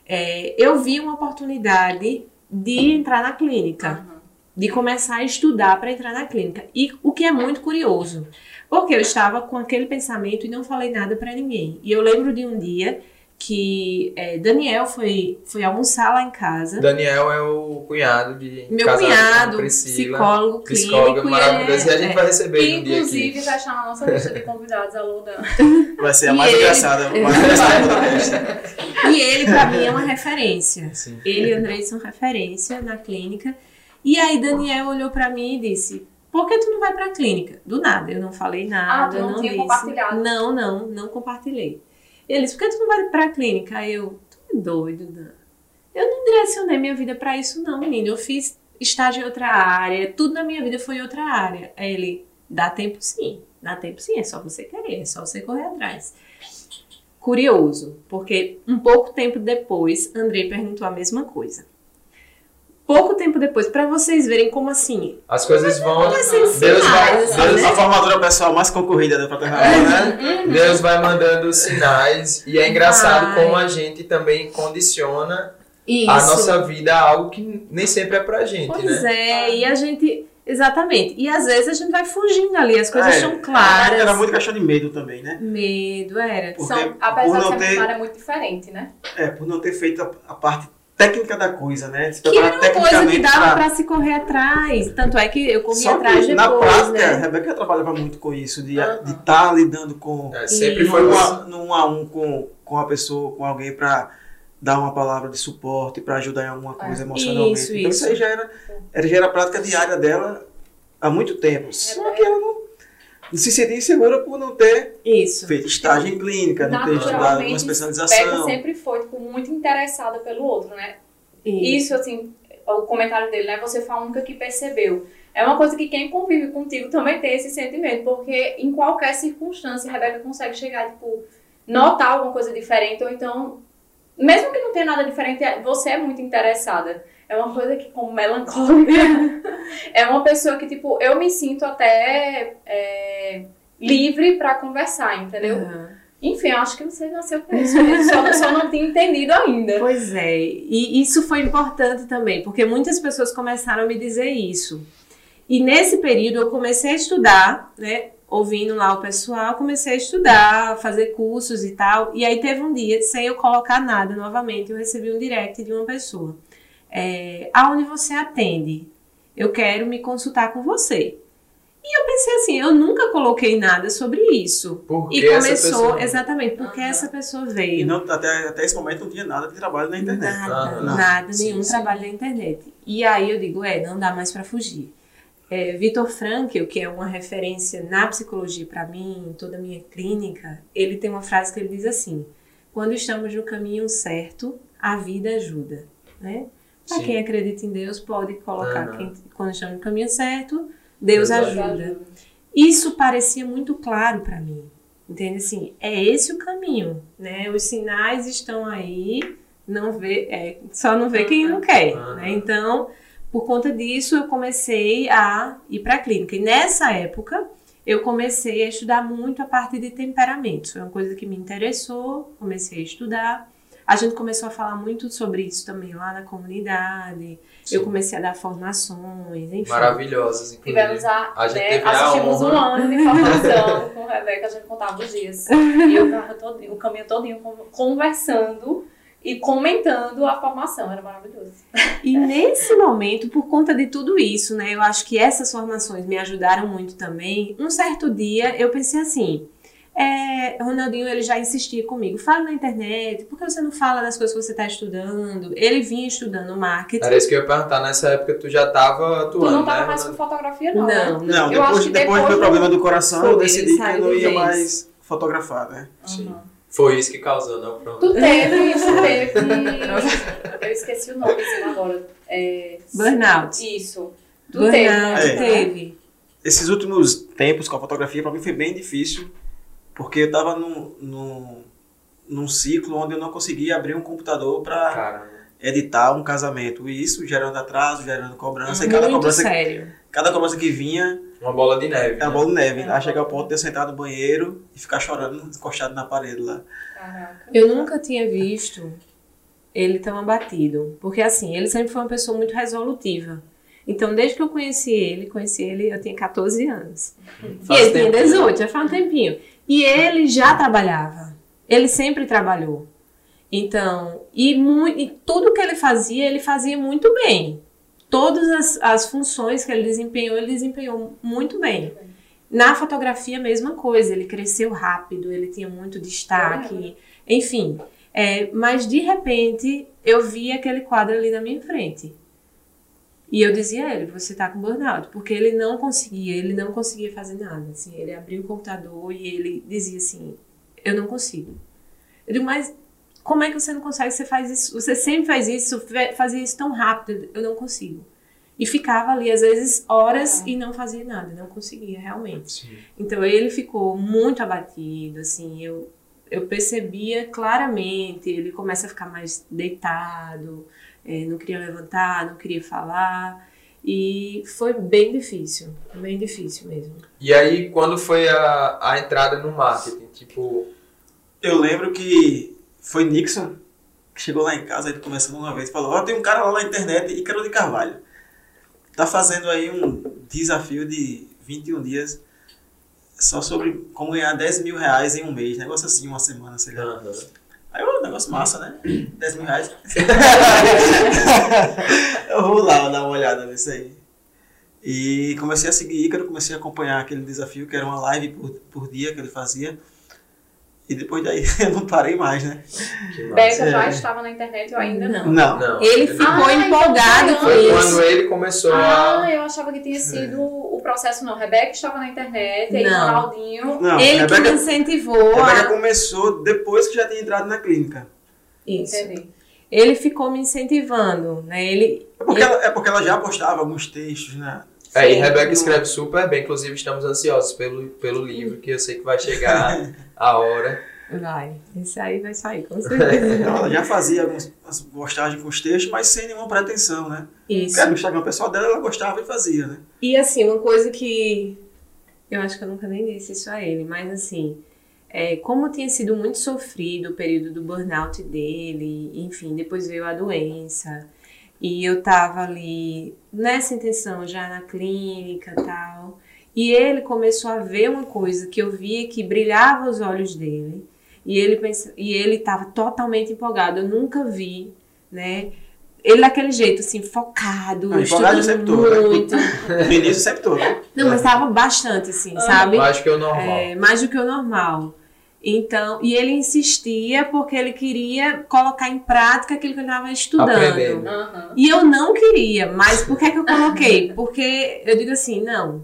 [0.07, 4.23] é, eu vi uma oportunidade de entrar na clínica, Aham.
[4.57, 6.65] de começar a estudar para entrar na clínica.
[6.75, 8.27] E o que é muito curioso,
[8.75, 11.79] porque eu estava com aquele pensamento e não falei nada para ninguém.
[11.83, 13.01] E eu lembro de um dia
[13.39, 16.81] que é, Daniel foi, foi almoçar lá em casa.
[16.81, 21.19] Daniel é o cunhado de Meu cunhado, Priscila, psicólogo clínico.
[21.19, 21.91] ele maravilhosa.
[21.91, 23.01] E a gente é- vai receber ele um dia aqui.
[23.01, 25.43] inclusive, vai estar na nossa lista de convidados, a Luda.
[26.01, 29.11] Vai ser a mais ele- engraçada, a mais engraçada da.
[29.11, 30.91] E ele, pra mim, é uma referência.
[30.95, 31.19] Sim.
[31.25, 33.55] Ele e Andrei são referência na clínica.
[34.05, 37.61] E aí, Daniel olhou pra mim e disse: Por que tu não vai pra clínica?
[37.65, 39.05] Do nada, eu não falei nada.
[39.05, 39.63] Ah, tu não tinha disse.
[39.63, 40.21] compartilhado.
[40.21, 41.81] Não, não, não compartilhei.
[42.29, 43.79] Ele disse: Por que tu não vai pra clínica?
[43.79, 45.31] Aí eu: Tu é doido, Dan.
[45.95, 48.09] Eu não direcionei minha vida pra isso, não, menino.
[48.09, 51.71] Eu fiz estágio em outra área, tudo na minha vida foi em outra área.
[51.77, 55.43] Aí ele: Dá tempo sim, dá tempo sim, é só você querer, é só você
[55.43, 56.15] correr atrás
[57.23, 61.65] curioso, porque um pouco tempo depois, Andrei perguntou a mesma coisa.
[62.87, 66.11] Pouco tempo depois, para vocês verem como assim, As coisas vão.
[66.11, 67.69] vai ser Deus vai, Deus, né?
[67.69, 70.45] A formatura pessoal mais concorrida da Paternal, né?
[70.49, 72.45] Deus vai mandando sinais.
[72.47, 73.45] E é engraçado Vai.
[73.45, 75.55] como a gente também condiciona
[75.87, 76.11] isso.
[76.11, 79.15] a nossa vida a algo que nem sempre é pra gente, pois né?
[79.49, 81.15] é, e a gente exatamente.
[81.17, 83.99] E às vezes a gente vai fugindo ali, as coisas É, são claras.
[83.99, 85.39] Era muito questão de medo também, né?
[85.41, 86.53] Medo era.
[86.53, 88.91] Porque São, apesar de ser ter- uma área muito diferente, né?
[89.17, 92.13] É, por não ter feito a, a parte técnica da coisa, né?
[92.13, 94.93] Se Que preparar era uma coisa que dava pra- pra se correr atrás.
[94.93, 97.17] Tanto é que eu corri Só atrás depois, na prática, a né?
[97.17, 99.01] Rebeca trabalhava muito com isso, de Aham.
[99.07, 102.85] estar lidando com É, sempre foi num uma- a, num a um com, com a
[102.87, 104.11] pessoa, com alguém pra
[104.61, 107.05] dar uma palavra de suporte, pra ajudar em alguma coisa É.
[107.05, 107.61] emocionalmente.
[107.61, 108.21] Isso, então isso aí isso.
[108.21, 108.51] já era,
[108.93, 110.47] era, já era a prática diária dela
[111.01, 111.73] há muito tempo.
[111.73, 112.62] Só que ela não
[113.39, 115.47] se sentia insegura por não ter Isso.
[115.47, 118.45] feito estágio em clínica, não ter estudado uma especialização.
[118.45, 120.97] sempre foi tipo, muito interessada pelo outro, né?
[121.45, 122.33] Isso, assim,
[122.67, 123.59] o comentário dele, né?
[123.61, 125.07] Você foi a única que percebeu.
[125.35, 129.89] É uma coisa que quem convive contigo também tem esse sentimento, porque em qualquer circunstância
[129.91, 131.25] a Rebeca consegue chegar, tipo,
[131.67, 133.63] notar alguma coisa diferente, ou então,
[134.17, 137.05] mesmo que não tenha nada diferente, você é muito interessada.
[137.29, 138.93] É uma coisa que, como melancólica,
[139.95, 143.45] é uma pessoa que, tipo, eu me sinto até é,
[143.81, 145.57] livre pra conversar, entendeu?
[145.57, 146.03] Aham.
[146.23, 147.77] Enfim, eu acho que você nasceu com isso.
[147.77, 149.81] Eu só, só não tinha entendido ainda.
[149.81, 154.87] Pois é, e isso foi importante também, porque muitas pessoas começaram a me dizer isso.
[155.49, 158.11] E nesse período eu comecei a estudar, né?
[158.29, 162.13] Ouvindo lá o pessoal, comecei a estudar, fazer cursos e tal.
[162.15, 165.73] E aí teve um dia, sem eu colocar nada novamente, eu recebi um direct de
[165.73, 166.37] uma pessoa.
[166.93, 168.87] É, aonde você atende?
[169.35, 171.19] Eu quero me consultar com você.
[171.85, 174.77] E eu pensei assim, eu nunca coloquei nada sobre isso.
[174.87, 176.91] Por que E essa começou, pessoa- exatamente, porque Aham.
[176.91, 177.87] essa pessoa E veio.
[177.87, 180.33] não, até, até esse momento não tinha nada de trabalho na internet.
[180.39, 180.95] Nada, Aham.
[180.97, 181.71] nada, Sim, nenhum sim.
[181.73, 182.73] trabalho na internet.
[182.87, 184.95] E aí eu digo, é, não dá mais pra fugir.
[185.51, 189.81] É, Vitor Frankl, que é uma referência na psicologia pra mim, em toda a minha
[189.81, 192.25] clínica, ele tem uma frase que ele diz assim:
[192.73, 195.85] quando estamos no caminho certo, a vida ajuda,
[196.21, 196.47] né?
[196.97, 197.05] Sim.
[197.05, 198.97] quem acredita em Deus, pode colocar Aham.
[198.97, 201.99] quem- quando estamos no caminho certo, Deus Deus ajuda.
[202.55, 204.65] Isso parecia muito claro para mim.
[205.09, 205.75] Entende assim?
[205.81, 207.51] É esse o caminho, né?
[207.51, 212.15] Os sinais estão aí, não vê, é, só não vê quem não quer, Aham.
[212.17, 212.31] né?
[212.31, 212.91] Então,
[213.31, 216.37] por conta disso, eu comecei a ir para a clínica.
[216.37, 217.47] E nessa época,
[217.87, 220.73] eu comecei a estudar muito a parte de temperamentos.
[220.73, 223.52] Foi uma coisa que me interessou, comecei a estudar.
[223.87, 227.39] A gente começou a falar muito sobre isso também lá na comunidade.
[227.71, 227.85] Eu Sim.
[227.85, 229.69] comecei a dar formações, enfim.
[229.71, 230.81] Maravilhosas, inclusive.
[230.81, 232.59] Tivemos a, A gente né, teve a assistimos um honra.
[232.77, 235.49] ano de formação com a Rebeca, a gente contava os dias.
[235.51, 238.87] E eu tava todinho, o caminho todinho con- conversando
[239.25, 241.53] e comentando a formação, era maravilhoso.
[242.03, 246.19] E nesse momento, por conta de tudo isso, né, eu acho que essas formações me
[246.19, 247.55] ajudaram muito também.
[247.59, 249.47] Um certo dia eu pensei assim,
[249.95, 254.17] é, Ronaldinho ele já insistia comigo, fala na internet, por que você não fala das
[254.17, 255.53] coisas que você está estudando?
[255.57, 257.05] Ele vinha estudando marketing.
[257.05, 257.81] Era isso que eu ia perguntar.
[257.81, 259.87] Nessa época tu já tava Tu atuando, não tava né?
[259.89, 260.87] mais com fotografia, não.
[260.87, 261.27] Não, né?
[261.35, 263.37] Não, Eu acho depois, que depois do depois meu do- problema do coração, Foi, eu
[263.39, 265.89] decidi que eu não ia mais fotografar, né?
[266.07, 266.27] Sim.
[266.29, 266.35] Uhum.
[266.71, 267.79] Foi isso que causou, não?
[267.81, 268.01] Pronto.
[268.01, 269.41] Tu teve, tu teve.
[270.63, 272.09] Eu esqueci o nome assim, agora.
[272.27, 273.77] É, Burnout.
[273.77, 274.11] Isso.
[274.51, 275.35] Tu teve, Burnout, né?
[275.35, 275.37] É.
[275.65, 275.99] teve.
[276.43, 279.31] Esses últimos tempos com a fotografia, pra mim foi bem difícil,
[279.95, 281.63] porque eu tava num, num,
[282.29, 285.27] num ciclo onde eu não conseguia abrir um computador pra Caramba.
[285.61, 286.89] editar um casamento.
[286.89, 289.93] E isso gerando atraso, gerando cobrança, e cada Muito cobrança, sério.
[290.11, 292.17] cada cobrança que vinha Uma bola de neve.
[292.17, 292.33] era né?
[292.33, 292.81] bola de neve.
[292.83, 292.91] É.
[292.91, 296.41] Aí chegar ao ponto de eu sentar no banheiro e ficar chorando, encostado na parede
[296.41, 296.63] lá.
[296.95, 297.43] Caraca.
[297.53, 298.93] Eu nunca tinha visto
[299.75, 300.97] ele tão abatido.
[301.01, 303.43] Porque assim, ele sempre foi uma pessoa muito resolutiva.
[303.87, 307.17] Então, desde que eu conheci ele, conheci ele, eu tinha 14 anos.
[307.63, 308.23] Faz e ele tinha tempo, né?
[308.23, 309.39] 18, já faz um tempinho.
[309.69, 311.37] E ele já trabalhava.
[311.69, 312.87] Ele sempre trabalhou.
[313.51, 317.61] Então, e, e tudo que ele fazia, ele fazia muito bem.
[318.09, 321.93] Todas as, as funções que ele desempenhou, ele desempenhou muito bem.
[322.51, 324.13] Na fotografia, mesma coisa.
[324.13, 326.97] Ele cresceu rápido, ele tinha muito destaque.
[327.27, 327.79] Enfim,
[328.13, 332.15] é, mas de repente, eu vi aquele quadro ali na minha frente.
[333.33, 336.71] E eu dizia a ele, você tá com burnout, porque ele não conseguia, ele não
[336.71, 340.37] conseguia fazer nada, assim, ele abria o computador e ele dizia assim,
[340.85, 341.59] eu não consigo.
[342.27, 342.75] Eu digo, mas
[343.25, 344.11] como é que você não consegue?
[344.11, 345.83] Você faz isso, você sempre faz isso,
[346.15, 348.05] fazia isso tão rápido, eu não consigo.
[348.59, 352.53] E ficava ali, às vezes, horas e não fazia nada, não conseguia realmente.
[352.53, 352.77] Sim.
[352.99, 355.91] Então ele ficou muito abatido, assim, eu,
[356.31, 360.67] eu percebia claramente, ele começa a ficar mais deitado,
[361.05, 363.49] eh, não queria levantar, não queria falar,
[363.85, 366.95] e foi bem difícil, bem difícil mesmo.
[367.21, 370.07] E aí, quando foi a, a entrada no marketing?
[370.13, 370.67] Tipo,
[371.43, 373.57] Eu lembro que foi Nixon
[374.15, 376.53] que chegou lá em casa, ele começando uma vez, falou, ó, tem um cara lá
[376.63, 377.97] na internet, Ícaro de Carvalho,
[378.97, 382.21] tá fazendo aí um desafio de 21 dias
[383.19, 386.75] só sobre como ganhar 10 mil reais em um mês, negócio assim, uma semana, sei
[386.75, 386.85] lá.
[386.85, 387.42] aham.
[387.73, 388.75] Aí, ó, negócio massa, né?
[389.19, 389.71] 10 mil reais.
[392.31, 393.93] eu vou lá dar uma olhada nisso aí.
[394.85, 398.51] E comecei a seguir Ícaro, comecei a acompanhar aquele desafio, que era uma live por,
[398.71, 399.79] por dia que ele fazia.
[400.89, 402.63] E depois daí eu não parei mais, né?
[403.33, 403.91] Beca já É.
[403.91, 405.27] estava na internet, eu ainda não.
[405.33, 405.59] Não.
[405.59, 405.81] Não.
[405.83, 407.71] Ele ficou Ah, empolgado com isso.
[407.73, 409.23] quando ele começou a.
[409.23, 411.37] Ah, eu achava que tinha sido o processo, não.
[411.37, 413.07] Rebeca estava na internet, aí Não.
[413.07, 413.81] Ronaldinho.
[413.81, 415.65] Não, ele que me Rebeca, incentivou Rebeca a...
[415.67, 418.07] começou depois que já tinha entrado na clínica.
[418.67, 418.97] Isso.
[418.97, 419.29] Entendi.
[419.71, 421.65] ele ficou me incentivando, né?
[421.65, 424.63] Ele, É porque, ela, é porque ela já postava alguns textos, né?
[424.95, 425.15] É, e.
[425.15, 429.19] Rebeca escreve super bem, inclusive estamos ansiosos pelo, pelo livro, que eu sei que vai
[429.19, 430.92] chegar a hora.
[431.19, 433.35] Vai, esse aí vai sair, com certeza.
[433.35, 437.27] Então, ela já fazia algumas as postagens com os textos, mas sem nenhuma pretensão, né?
[437.49, 437.75] Isso.
[437.75, 439.79] Porque no Instagram pessoal dela, ela gostava e fazia, né?
[440.01, 441.59] E assim, uma coisa que
[442.33, 444.57] eu acho que eu nunca nem disse isso a ele, mas assim,
[445.11, 450.15] é, como tinha sido muito sofrido o período do burnout dele, enfim, depois veio a
[450.15, 451.07] doença,
[451.61, 456.19] e eu tava ali nessa intenção já na clínica e tal,
[456.57, 460.87] e ele começou a ver uma coisa que eu via que brilhava os olhos dele,
[461.25, 464.73] e ele pensa, e ele tava totalmente empolgado, eu nunca vi,
[465.11, 465.49] né?
[466.05, 469.01] Ele daquele jeito, assim, focado, Ah, empolgado estudando sempre tô, né?
[469.07, 469.37] muito.
[469.37, 470.57] No início sempre todo.
[470.57, 470.81] né?
[470.97, 472.77] Não, mas tava bastante, assim, sabe?
[472.77, 473.57] Mais que o normal.
[473.59, 474.95] É, mais do que o normal.
[475.45, 481.07] Então, e ele insistia porque ele queria colocar em prática aquilo que ele estava estudando.
[481.07, 481.53] Aham.
[481.57, 484.13] E eu não queria, mas por que, que eu coloquei?
[484.15, 485.83] Porque eu digo assim, não,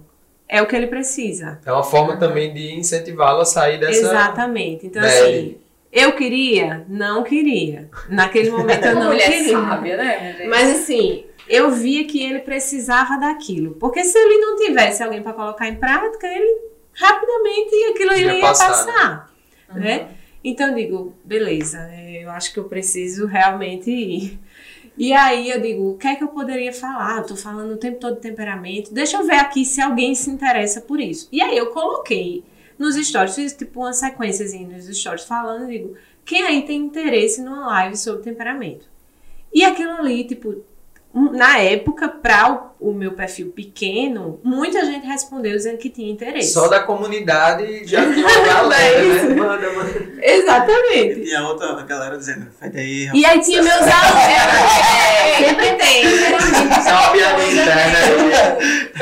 [0.49, 1.61] é o que ele precisa.
[1.65, 4.01] É uma forma também de incentivá-lo a sair dessa.
[4.01, 4.87] Exatamente.
[4.87, 5.59] Então, assim,
[5.93, 6.85] eu queria?
[6.89, 7.91] Não queria.
[8.09, 9.59] Naquele momento eu não mulher queria.
[9.61, 10.47] sábia, né?
[10.49, 13.73] Mas assim, eu via que ele precisava daquilo.
[13.73, 18.35] Porque se ele não tivesse alguém para colocar em prática, ele rapidamente aquilo Ia ele
[18.35, 19.31] ia passar, passar.
[19.71, 19.79] Aham.
[19.81, 20.09] né?
[20.43, 24.39] Então eu digo, beleza, é, eu acho que eu preciso realmente ir.
[24.99, 27.19] E aí eu digo, o que é que eu poderia falar?
[27.19, 28.93] Eu tô falando o tempo todo de temperamento.
[28.93, 31.29] Deixa eu ver aqui se alguém se interessa por isso.
[31.31, 32.43] E aí eu coloquei
[32.77, 37.67] nos stories, fiz tipo uma sequência nos stories falando, digo, quem aí tem interesse numa
[37.69, 38.87] live sobre temperamento?
[39.55, 40.65] E aquilo ali, tipo,
[41.15, 46.53] na época, para o, o meu perfil pequeno, muita gente respondeu dizendo que tinha interesse.
[46.53, 49.35] Só da comunidade já tinha uma galera, né?
[49.35, 50.09] Manda, manda.
[50.23, 51.21] Exatamente.
[51.23, 53.89] E a outra galera dizendo, sai daí, E aí tinha meus alunos.
[55.39, 56.05] Sempre tem.
[56.05, 57.99] É uma piada interna.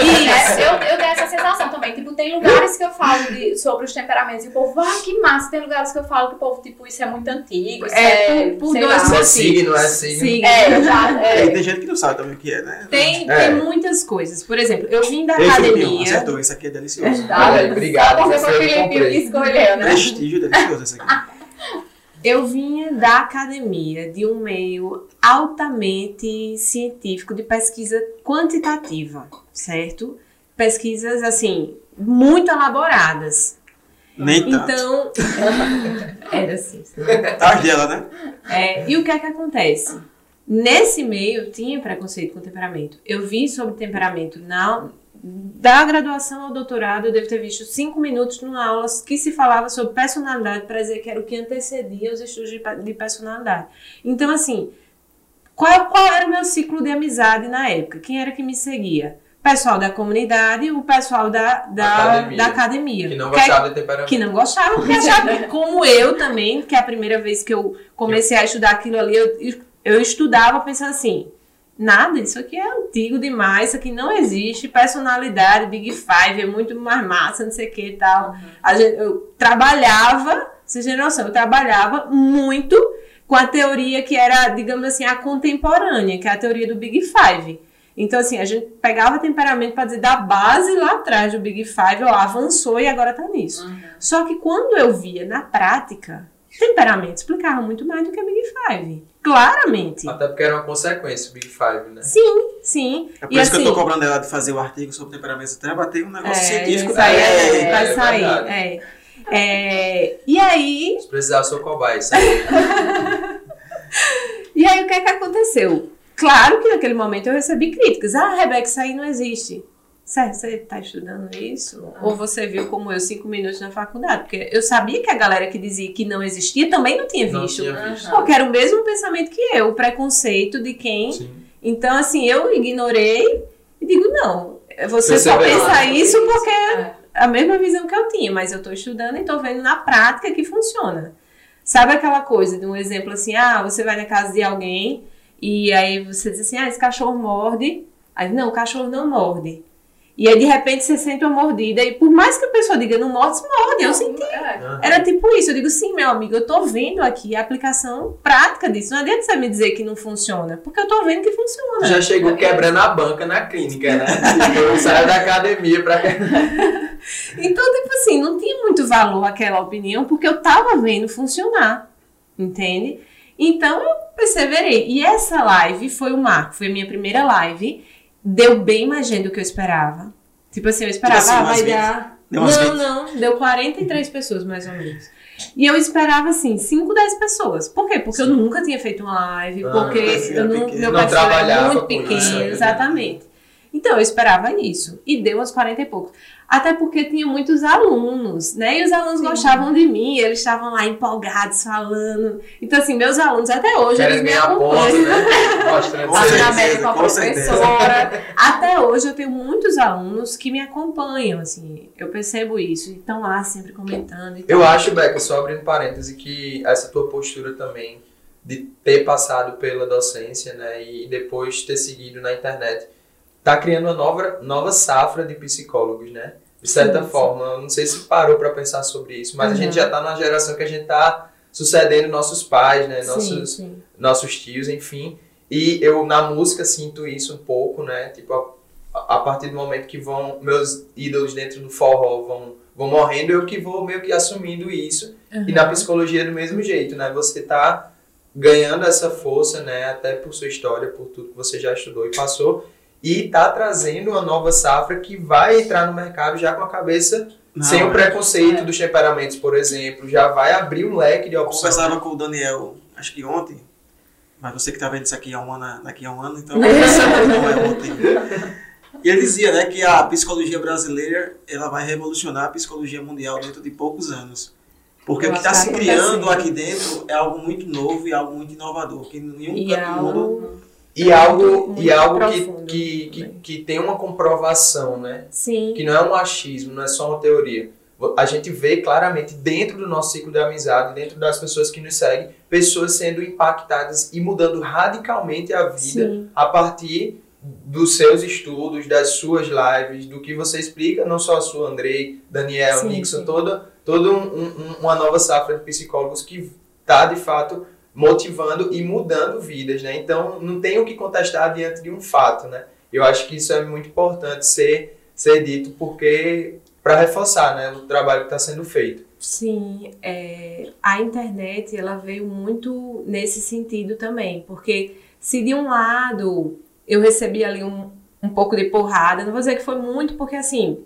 [0.02, 0.60] Isso.
[0.60, 1.94] Eu, eu tenho essa sensação também.
[2.16, 5.50] Tem lugares que eu falo de- sobre os temperamentos e o povo, ah, que massa.
[5.50, 7.86] Tem lugares que eu falo que o povo, tipo, isso é muito antigo.
[7.86, 8.96] Isso É, é, por- dois lá.
[8.96, 10.20] Isso é signo, é signo.
[10.20, 10.44] Sim.
[10.44, 11.12] É, já.
[11.12, 11.50] E É.
[11.50, 12.86] tem gente que não sabe também o que é, né?
[12.90, 13.36] Tem, É.
[13.46, 14.42] tem muitas coisas.
[14.42, 16.02] Por exemplo, eu vim da Ei, Filipinho, academia.
[16.02, 17.28] acertou, isso aqui é delicioso.
[17.28, 17.50] Tá?
[17.52, 18.16] Olha aí, obrigado.
[18.18, 19.84] Só porque foi o Felipe escolheu, né?
[19.84, 21.06] Prestígio delicioso esse aqui.
[22.24, 30.18] Eu vinha da academia, de um meio altamente científico de pesquisa quantitativa, certo?
[30.56, 33.58] Pesquisas, assim, muito elaboradas.
[34.16, 34.72] Nem tanto.
[34.72, 35.12] Então,
[36.32, 36.82] era assim.
[37.40, 38.06] As dela, né?
[38.48, 40.00] É, e o que é que acontece?
[40.46, 42.98] Nesse meio tinha preconceito com temperamento.
[43.04, 44.88] Eu vi sobre temperamento na
[45.28, 49.68] da graduação ao doutorado, eu devo ter visto cinco minutos numa aula que se falava
[49.68, 53.66] sobre personalidade para dizer que era o que antecedia os estudos de, de personalidade.
[54.04, 54.70] Então, assim,
[55.54, 57.98] qual, qual era o meu ciclo de amizade na época?
[57.98, 59.18] Quem era que me seguia?
[59.50, 62.36] Pessoal da comunidade e o pessoal da, da, Academia.
[62.36, 63.08] da academia.
[63.10, 64.08] Que não Que é- gostava de temperamento.
[64.08, 67.76] que não gostava, porque achava como eu também, que é a primeira vez que eu
[67.94, 71.28] comecei a estudar aquilo ali, eu, eu estudava pensando assim,
[71.78, 76.74] nada, isso aqui é antigo demais, isso aqui não existe, personalidade, Big Five, é muito
[76.74, 78.34] mais massa, não sei o que e tal.
[78.60, 82.76] A gente- eu trabalhava, vocês têm noção, eu trabalhava muito
[83.28, 87.00] com a teoria que era, digamos assim, a contemporânea, que é a teoria do Big
[87.02, 87.60] Five.
[87.96, 92.04] Então, assim, a gente pegava temperamento para dizer da base lá atrás do Big Five,
[92.04, 93.66] ó, avançou e agora tá nisso.
[93.66, 93.80] Uhum.
[93.98, 96.28] Só que quando eu via na prática,
[96.58, 99.02] temperamento explicava muito mais do que Big Five.
[99.22, 100.06] Claramente.
[100.08, 102.02] Até porque era uma consequência, o Big Five, né?
[102.02, 103.10] Sim, sim.
[103.20, 105.16] É por E isso que eu assim, tô cobrando ela de fazer o artigo sobre
[105.16, 106.90] temperamentos até bater um negócio é, científico.
[106.92, 108.24] isso aí é- É, vai é sair.
[108.24, 108.80] é.
[109.28, 112.00] É, e aí, Se precisar, eu sou cobaia.
[112.00, 112.22] sabe?
[114.54, 115.90] e aí o que é que aconteceu?
[116.16, 118.14] Claro que naquele momento eu recebi críticas.
[118.14, 119.62] Ah, Rebeca, isso aí não existe.
[120.04, 121.84] Sério, você tá estudando isso?
[122.00, 124.22] Ou você viu como eu cinco minutos na faculdade?
[124.22, 127.42] Porque eu sabia que a galera que dizia que não existia também não tinha Não
[127.42, 127.62] visto.
[127.62, 128.08] tinha visto.
[128.10, 131.10] Porque era o mesmo pensamento que eu, o preconceito de quem.
[131.12, 131.30] Sim.
[131.60, 133.44] Então, assim, eu ignorei
[133.80, 135.80] e digo, não, você só Perseverar.
[135.80, 136.94] pensa isso porque É.
[137.12, 140.30] a mesma visão que eu tinha, mas eu tô estudando e tô vendo na prática
[140.30, 141.16] que funciona.
[141.64, 145.04] Sabe aquela coisa de um exemplo assim, ah, você vai na casa de alguém
[145.40, 147.84] e aí você diz assim, ah, esse cachorro morde.
[148.14, 149.62] Aí, não, o cachorro não morde.
[150.16, 152.96] E aí, de repente, você sente uma mordida e por mais que a pessoa diga,
[152.96, 154.22] não morde, morde, eu senti.
[154.22, 154.78] É.
[154.82, 158.70] Era tipo isso, eu digo, sim, meu amigo, eu tô vendo aqui a aplicação prática
[158.70, 158.94] disso.
[158.94, 161.86] Não adianta você me dizer que não funciona, porque eu tô vendo que funciona.
[161.86, 164.06] Já chegou quebrando a banca na clínica, né?
[164.56, 166.00] Eu saio da academia pra.
[167.38, 171.88] Então, tipo assim, não tinha muito valor aquela opinião, porque eu tava vendo funcionar,
[172.36, 172.98] entende?
[173.38, 174.86] Então eu perseverei.
[174.88, 177.84] E essa live foi o marco, foi a minha primeira live.
[178.24, 180.12] Deu bem mais gente do que eu esperava.
[180.50, 181.68] Tipo assim, eu esperava, assim, ah, vai 20.
[181.68, 182.18] dar.
[182.30, 182.58] Não, 20.
[182.76, 185.08] não, deu 43 pessoas mais ou menos.
[185.54, 187.68] E eu esperava assim, 5, 10 pessoas.
[187.68, 187.98] Por quê?
[187.98, 191.62] Porque eu nunca tinha feito uma live, Ah, porque eu não, meu Não perfil era
[191.66, 192.44] muito pequeno, isso ainda.
[192.46, 193.24] exatamente.
[193.76, 194.98] Então eu esperava isso.
[195.06, 196.12] E deu uns 40 e poucos.
[196.48, 198.78] Até porque tinha muitos alunos, né?
[198.78, 199.26] E os alunos Sim.
[199.26, 202.40] gostavam de mim, eles estavam lá empolgados, falando.
[202.62, 205.02] Então, assim, meus alunos até hoje, eles Querem me ganhar ponto, acompanham.
[205.02, 205.82] né?
[205.82, 208.24] Certeza, na média com a professora.
[208.36, 212.90] Até hoje eu tenho muitos alunos que me acompanham, assim, eu percebo isso.
[212.90, 214.42] E estão lá sempre comentando.
[214.48, 218.00] Eu acho, Beca, só abrindo parêntese, que essa tua postura também
[218.44, 222.86] de ter passado pela docência, né, e depois ter seguido na internet,
[223.46, 226.34] tá criando uma nova, nova safra de psicólogos, né?
[226.60, 227.10] De certa Sim, sim.
[227.12, 229.56] forma, eu não sei se parou para pensar sobre isso, mas a Uhum.
[229.56, 233.50] gente já tá numa geração que a gente tá sucedendo nossos pais, né, Sim, nossos
[233.54, 233.82] sim.
[233.96, 235.16] nossos tios, enfim.
[235.48, 238.08] E eu na música sinto isso um pouco, né?
[238.08, 238.56] Tipo,
[238.92, 243.30] a, a partir do momento que vão meus ídolos dentro do forró vão, vão morrendo,
[243.32, 245.14] eu que vou meio que assumindo isso.
[245.46, 247.12] E na psicologia do mesmo jeito, né?
[247.12, 247.92] Você tá
[248.34, 249.84] ganhando essa força, né?
[249.84, 252.66] Até por sua história, por tudo que você já estudou e passou.
[253.08, 257.28] E tá trazendo uma nova safra que vai entrar no mercado já com a cabeça
[257.54, 257.92] Não, sem o é.
[257.92, 260.08] preconceito dos temperamentos, por exemplo.
[260.08, 261.72] Já vai abrir um leque de Eu opções.
[261.72, 263.60] conversava com o Daniel, acho que ontem,
[264.40, 266.58] mas você que tá vendo isso aqui há um ano, daqui a um ano, então
[266.58, 266.66] não
[267.48, 267.92] é ontem.
[269.04, 273.62] E ele dizia, né, que a psicologia brasileira, ela vai revolucionar a psicologia mundial dentro
[273.62, 274.52] de poucos anos.
[275.04, 278.08] Porque Eu o que está que se tá criando aqui dentro é algo muito novo
[278.08, 280.65] e algo muito inovador, que nenhum E canto do mundo...
[280.96, 283.40] E algo, muito e algo que, profundo que, que, também.
[283.42, 285.26] que tem uma comprovação, né?
[285.30, 285.74] Sim.
[285.76, 287.70] Que não é um achismo, não é só uma teoria.
[288.16, 291.94] A gente vê claramente dentro do nosso ciclo de amizade, dentro das pessoas que nos
[291.96, 296.30] seguem, pessoas sendo impactadas e mudando radicalmente a vida Sim.
[296.34, 301.40] a partir dos seus estudos, das suas lives, do que você explica, não só a
[301.40, 303.24] sua, Andrei, Daniel, Sim, Nixon, sim.
[303.24, 307.64] toda, toda um- um- uma nova safra de psicólogos que está, de fato,
[307.96, 309.96] motivando e mudando vidas, né?
[309.96, 312.66] Então, não tem o que contestar diante de um fato, né?
[312.92, 317.80] Eu acho que isso é muito importante ser, ser dito, porque para reforçar né, o
[317.80, 319.04] trabalho que está sendo feito.
[319.18, 326.60] Sim, é, a internet ela veio muito nesse sentido também, porque se de um lado
[326.86, 327.90] eu recebi ali um,
[328.22, 330.84] um pouco de porrada, não vou dizer que foi muito, porque assim,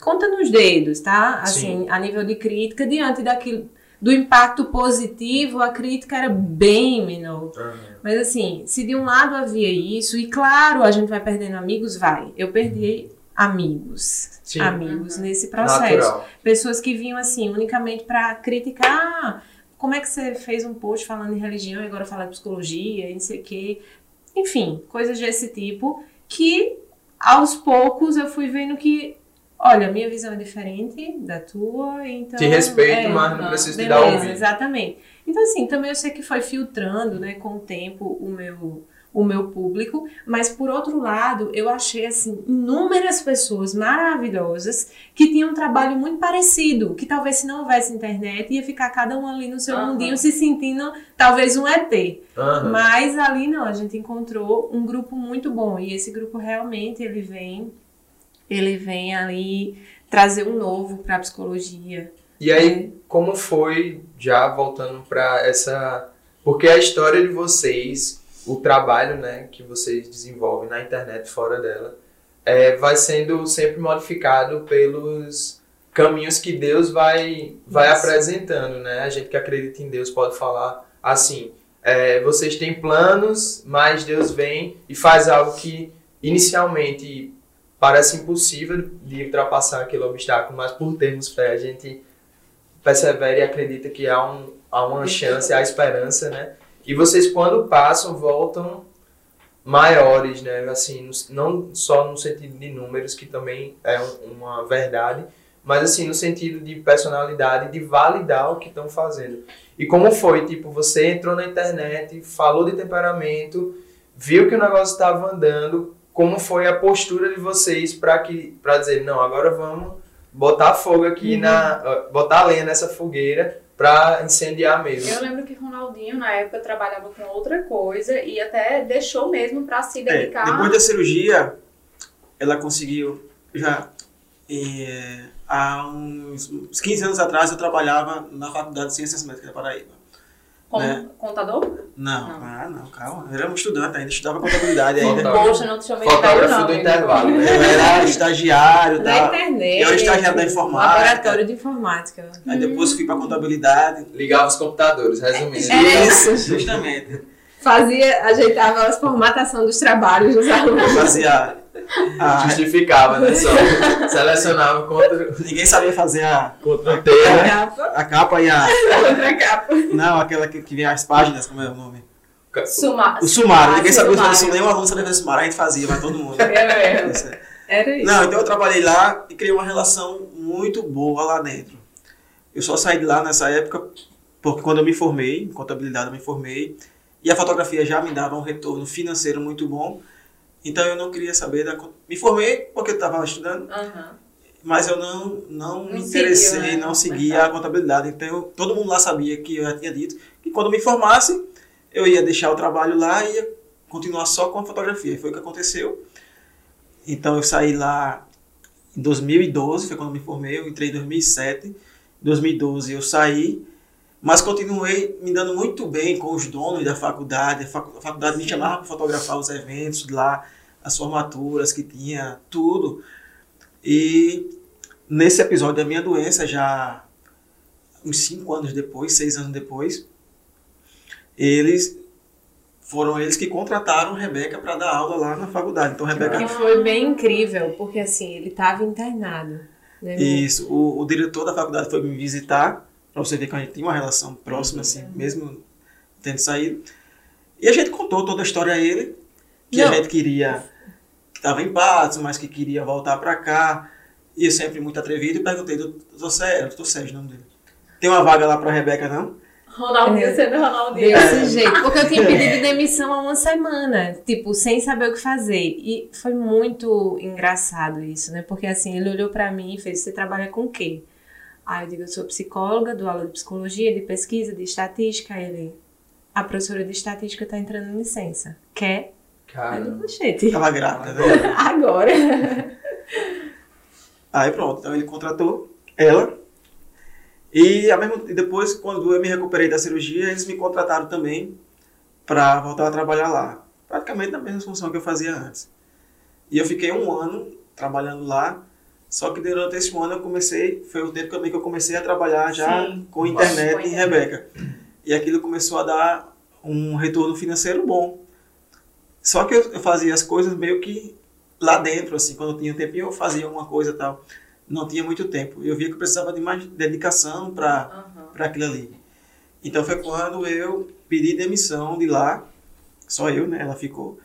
[0.00, 1.40] conta nos dedos, tá?
[1.42, 3.68] Assim, a nível de crítica, diante daquilo,
[4.00, 7.52] do impacto positivo, a crítica era bem menor.
[8.02, 11.96] Mas assim, se de um lado havia isso, e claro, a gente vai perdendo amigos,
[11.96, 12.32] vai.
[12.36, 14.60] Eu perdi amigos, Sim.
[14.60, 15.22] amigos Uhum.
[15.22, 16.28] nesse processo Natural.
[16.42, 19.42] pessoas que vinham assim unicamente para criticar "Ah,
[19.78, 23.08] como é que você fez um post falando em religião e agora fala de psicologia
[23.10, 23.80] e não sei o quê.
[24.36, 26.76] Enfim, coisas desse tipo que
[27.18, 29.16] aos poucos eu fui vendo que,
[29.58, 32.38] olha, minha visão é diferente da tua, então...
[32.38, 34.32] Te respeito, é, mas não ah, preciso te dar Beleza, ouvido.
[34.32, 34.98] exatamente.
[35.26, 39.24] Então, assim, também eu sei que foi filtrando, né, com o tempo, o meu, o
[39.24, 45.54] meu público, mas por outro lado, eu achei, assim, inúmeras pessoas maravilhosas que tinham um
[45.54, 49.60] trabalho muito parecido, que talvez se não houvesse internet, ia ficar cada um ali no
[49.60, 49.92] seu Aham.
[49.92, 52.22] mundinho se sentindo talvez um ET.
[52.36, 52.70] Aham.
[52.70, 57.22] Mas ali não, a gente encontrou um grupo muito bom e esse grupo realmente ele
[57.22, 57.72] vem
[58.48, 59.78] ele vem ali
[60.10, 62.12] trazer um novo para a psicologia.
[62.40, 66.10] E aí, como foi, já voltando para essa.
[66.42, 71.96] Porque a história de vocês, o trabalho né, que vocês desenvolvem na internet, fora dela,
[72.44, 78.06] é, vai sendo sempre modificado pelos caminhos que Deus vai, vai Isso.
[78.06, 78.80] apresentando.
[78.80, 79.00] Né?
[79.00, 81.52] A gente que acredita em Deus pode falar assim:
[81.82, 87.33] é, vocês têm planos, mas Deus vem e faz algo que inicialmente
[87.84, 92.02] parece impossível de ultrapassar aquele obstáculo, mas por termos fé, a gente
[92.82, 96.54] persevera e acredita que há, um, há uma chance, há esperança, né?
[96.86, 98.86] E vocês, quando passam, voltam
[99.62, 100.60] maiores, né?
[100.66, 105.26] Assim, não só no sentido de números, que também é um- uma verdade,
[105.62, 109.44] mas assim, no sentido de personalidade, de validar o que estão fazendo.
[109.78, 110.46] E como foi?
[110.46, 113.74] Tipo, você entrou na internet, falou de temperamento,
[114.16, 118.78] viu que o negócio estava andando, como foi a postura de vocês para que para
[118.78, 119.96] dizer, não, agora vamos
[120.32, 125.10] botar fogo aqui na uh, botar lenha nessa fogueira para incendiar mesmo.
[125.12, 129.82] Eu lembro que Ronaldinho, na época, trabalhava com outra coisa e até deixou mesmo pra
[129.82, 130.44] se É, dedicar.
[130.44, 131.56] depois da cirurgia,
[132.38, 133.88] ela conseguiu já.
[134.48, 139.52] é, há uns, uns 15 anos atrás eu trabalhava na Faculdade de Ciências Médicas da
[139.52, 139.93] Paraíba.
[140.74, 141.06] Como Né?
[141.18, 141.64] contador?
[141.96, 142.36] Não, Não.
[142.42, 143.28] ah, não, calma.
[143.30, 145.30] Eu era um estudante ainda, estudava contabilidade ainda.
[145.30, 146.66] Poxa, não te chamei de Fotógrafo não.
[146.66, 147.74] do intervalo, Eu né?
[147.96, 149.26] era estagiário, Da tá?
[149.26, 149.80] internet.
[149.82, 150.92] Eu era estagiário da informática.
[151.00, 152.28] Laboratório de informática.
[152.48, 154.04] Aí depois fui pra contabilidade.
[154.14, 155.56] Ligava os computadores, resumindo.
[155.72, 157.20] É Isso, justamente.
[157.60, 160.90] Fazia, ajeitava as formatação dos trabalhos dos alunos.
[160.92, 161.56] Fazia
[162.18, 163.34] a, Justificava, né?
[163.34, 163.48] Só
[164.08, 167.44] selecionava contra, Ninguém sabia fazer a, contra o tema.
[167.44, 168.66] capa, a capa e a.
[169.08, 169.74] outra capa.
[169.92, 172.04] Não, aquela que, que vem as páginas, como é o nome?
[172.66, 173.76] Suma- O sumário.
[173.76, 174.54] Ninguém sabia fazer sumário.
[174.60, 176.40] nenhum aluno sabia fazer sumário, a gente fazia, vai todo mundo.
[176.40, 177.10] É mesmo.
[177.10, 177.40] Isso é.
[177.66, 178.06] Era isso.
[178.06, 181.76] Não, então eu trabalhei lá e criei uma relação muito boa lá dentro.
[182.54, 183.82] Eu só saí de lá nessa época
[184.40, 186.76] porque quando eu me formei, em contabilidade eu me formei,
[187.24, 190.02] e a fotografia já me dava um retorno financeiro muito bom,
[190.64, 191.76] então eu não queria saber da...
[192.08, 194.18] Me formei porque eu estava estudando, Aham.
[194.62, 197.46] mas eu não, não, Não me seguiu, interessei, né, não mercado.
[197.46, 198.08] a contabilidade.
[198.08, 201.44] Então todo mundo lá sabia que eu já tinha dito que quando me formasse,
[201.92, 203.48] eu ia deixar o trabalho lá e ia
[203.88, 205.12] continuar só com a fotografia.
[205.12, 206.04] E foi o que aconteceu.
[207.06, 208.26] Então eu saí lá
[208.96, 211.68] em 2012, foi quando me formei, eu entrei em 2007.
[211.68, 211.74] Em
[212.22, 213.64] 2012 eu saí,
[214.26, 217.64] mas continuei me dando muito bem com os donos da faculdade.
[217.64, 220.46] A facu- a faculdade me chamava para fotografar os eventos lá,
[220.82, 223.04] as formaturas que tinha, tudo.
[223.84, 224.48] E
[225.06, 227.04] nesse episódio da minha doença, já
[228.02, 230.08] uns cinco anos depois, seis anos depois,
[231.36, 231.98] eles
[232.80, 235.94] foram eles que contrataram Rebeca para dar aula lá na faculdade.
[235.94, 239.60] Então, Rebeca Que foi bem incrível, porque assim, ele estava internado.
[240.00, 240.16] Né?
[240.16, 243.72] Isso, o, o diretor da faculdade foi me visitar, pra você ver que a gente
[243.72, 245.62] tinha uma relação próxima, assim, mesmo
[246.22, 246.82] tendo saído.
[247.60, 249.16] E a gente contou toda a história a ele,
[249.70, 249.90] que Não.
[249.90, 250.64] a gente queria,
[251.32, 253.90] que estava em Patos, mas que queria voltar pra cá.
[254.36, 257.44] E eu sempre muito atrevido, e perguntei, doutor Sérgio, doutor Sérgio, o nome dele.
[258.00, 259.36] Tem uma vaga lá pra Rebeca, não?
[259.68, 260.34] Ronaldinho É.
[260.34, 261.16] sendo Ronaldinho.
[261.18, 261.82] Desse jeito.
[261.82, 265.56] Porque eu tinha pedido demissão há uma semana, tipo, sem saber o que fazer.
[265.78, 268.42] E foi muito engraçado isso, né?
[268.42, 271.02] Porque assim, ele olhou pra mim e fez: Você trabalha com o quê?
[271.66, 275.34] Aí eu digo: Eu sou psicóloga, dou aula de psicologia, de pesquisa, de estatística.
[275.34, 275.74] Aí ele:
[276.34, 278.56] A professora de estatística tá entrando em licença.
[278.74, 278.88] Quer?
[278.96, 281.54] Aí eu Cara, digo: Gente, Tava grávida, né?
[281.56, 282.12] agora.
[284.32, 286.38] Aí pronto, então ele contratou ela.
[287.52, 291.56] E, ao mesmo, e depois, quando eu me recuperei da cirurgia, eles me contrataram também
[292.26, 293.64] para voltar a trabalhar lá.
[293.86, 295.70] Praticamente na mesma função que eu fazia antes.
[296.50, 298.60] E eu fiquei um ano trabalhando lá,
[299.14, 302.02] só que durante esse ano eu comecei, foi o tempo também que eu comecei a
[302.02, 303.06] trabalhar já Sim.
[303.12, 303.94] com internet em internet.
[303.94, 304.48] Rebeca.
[305.06, 308.24] E aquilo começou a dar um retorno financeiro bom.
[309.22, 311.14] Só que eu fazia as coisas meio que
[311.60, 314.24] lá dentro, assim, quando eu tinha tempinho eu fazia uma coisa e tal.
[314.68, 315.62] Não tinha muito tempo.
[315.62, 318.96] Eu via que eu precisava de mais dedicação para para aquilo ali.
[319.62, 322.44] Então foi quando eu pedi demissão de lá,
[323.06, 323.60] só eu, né?
[323.60, 324.18] Ela ficou,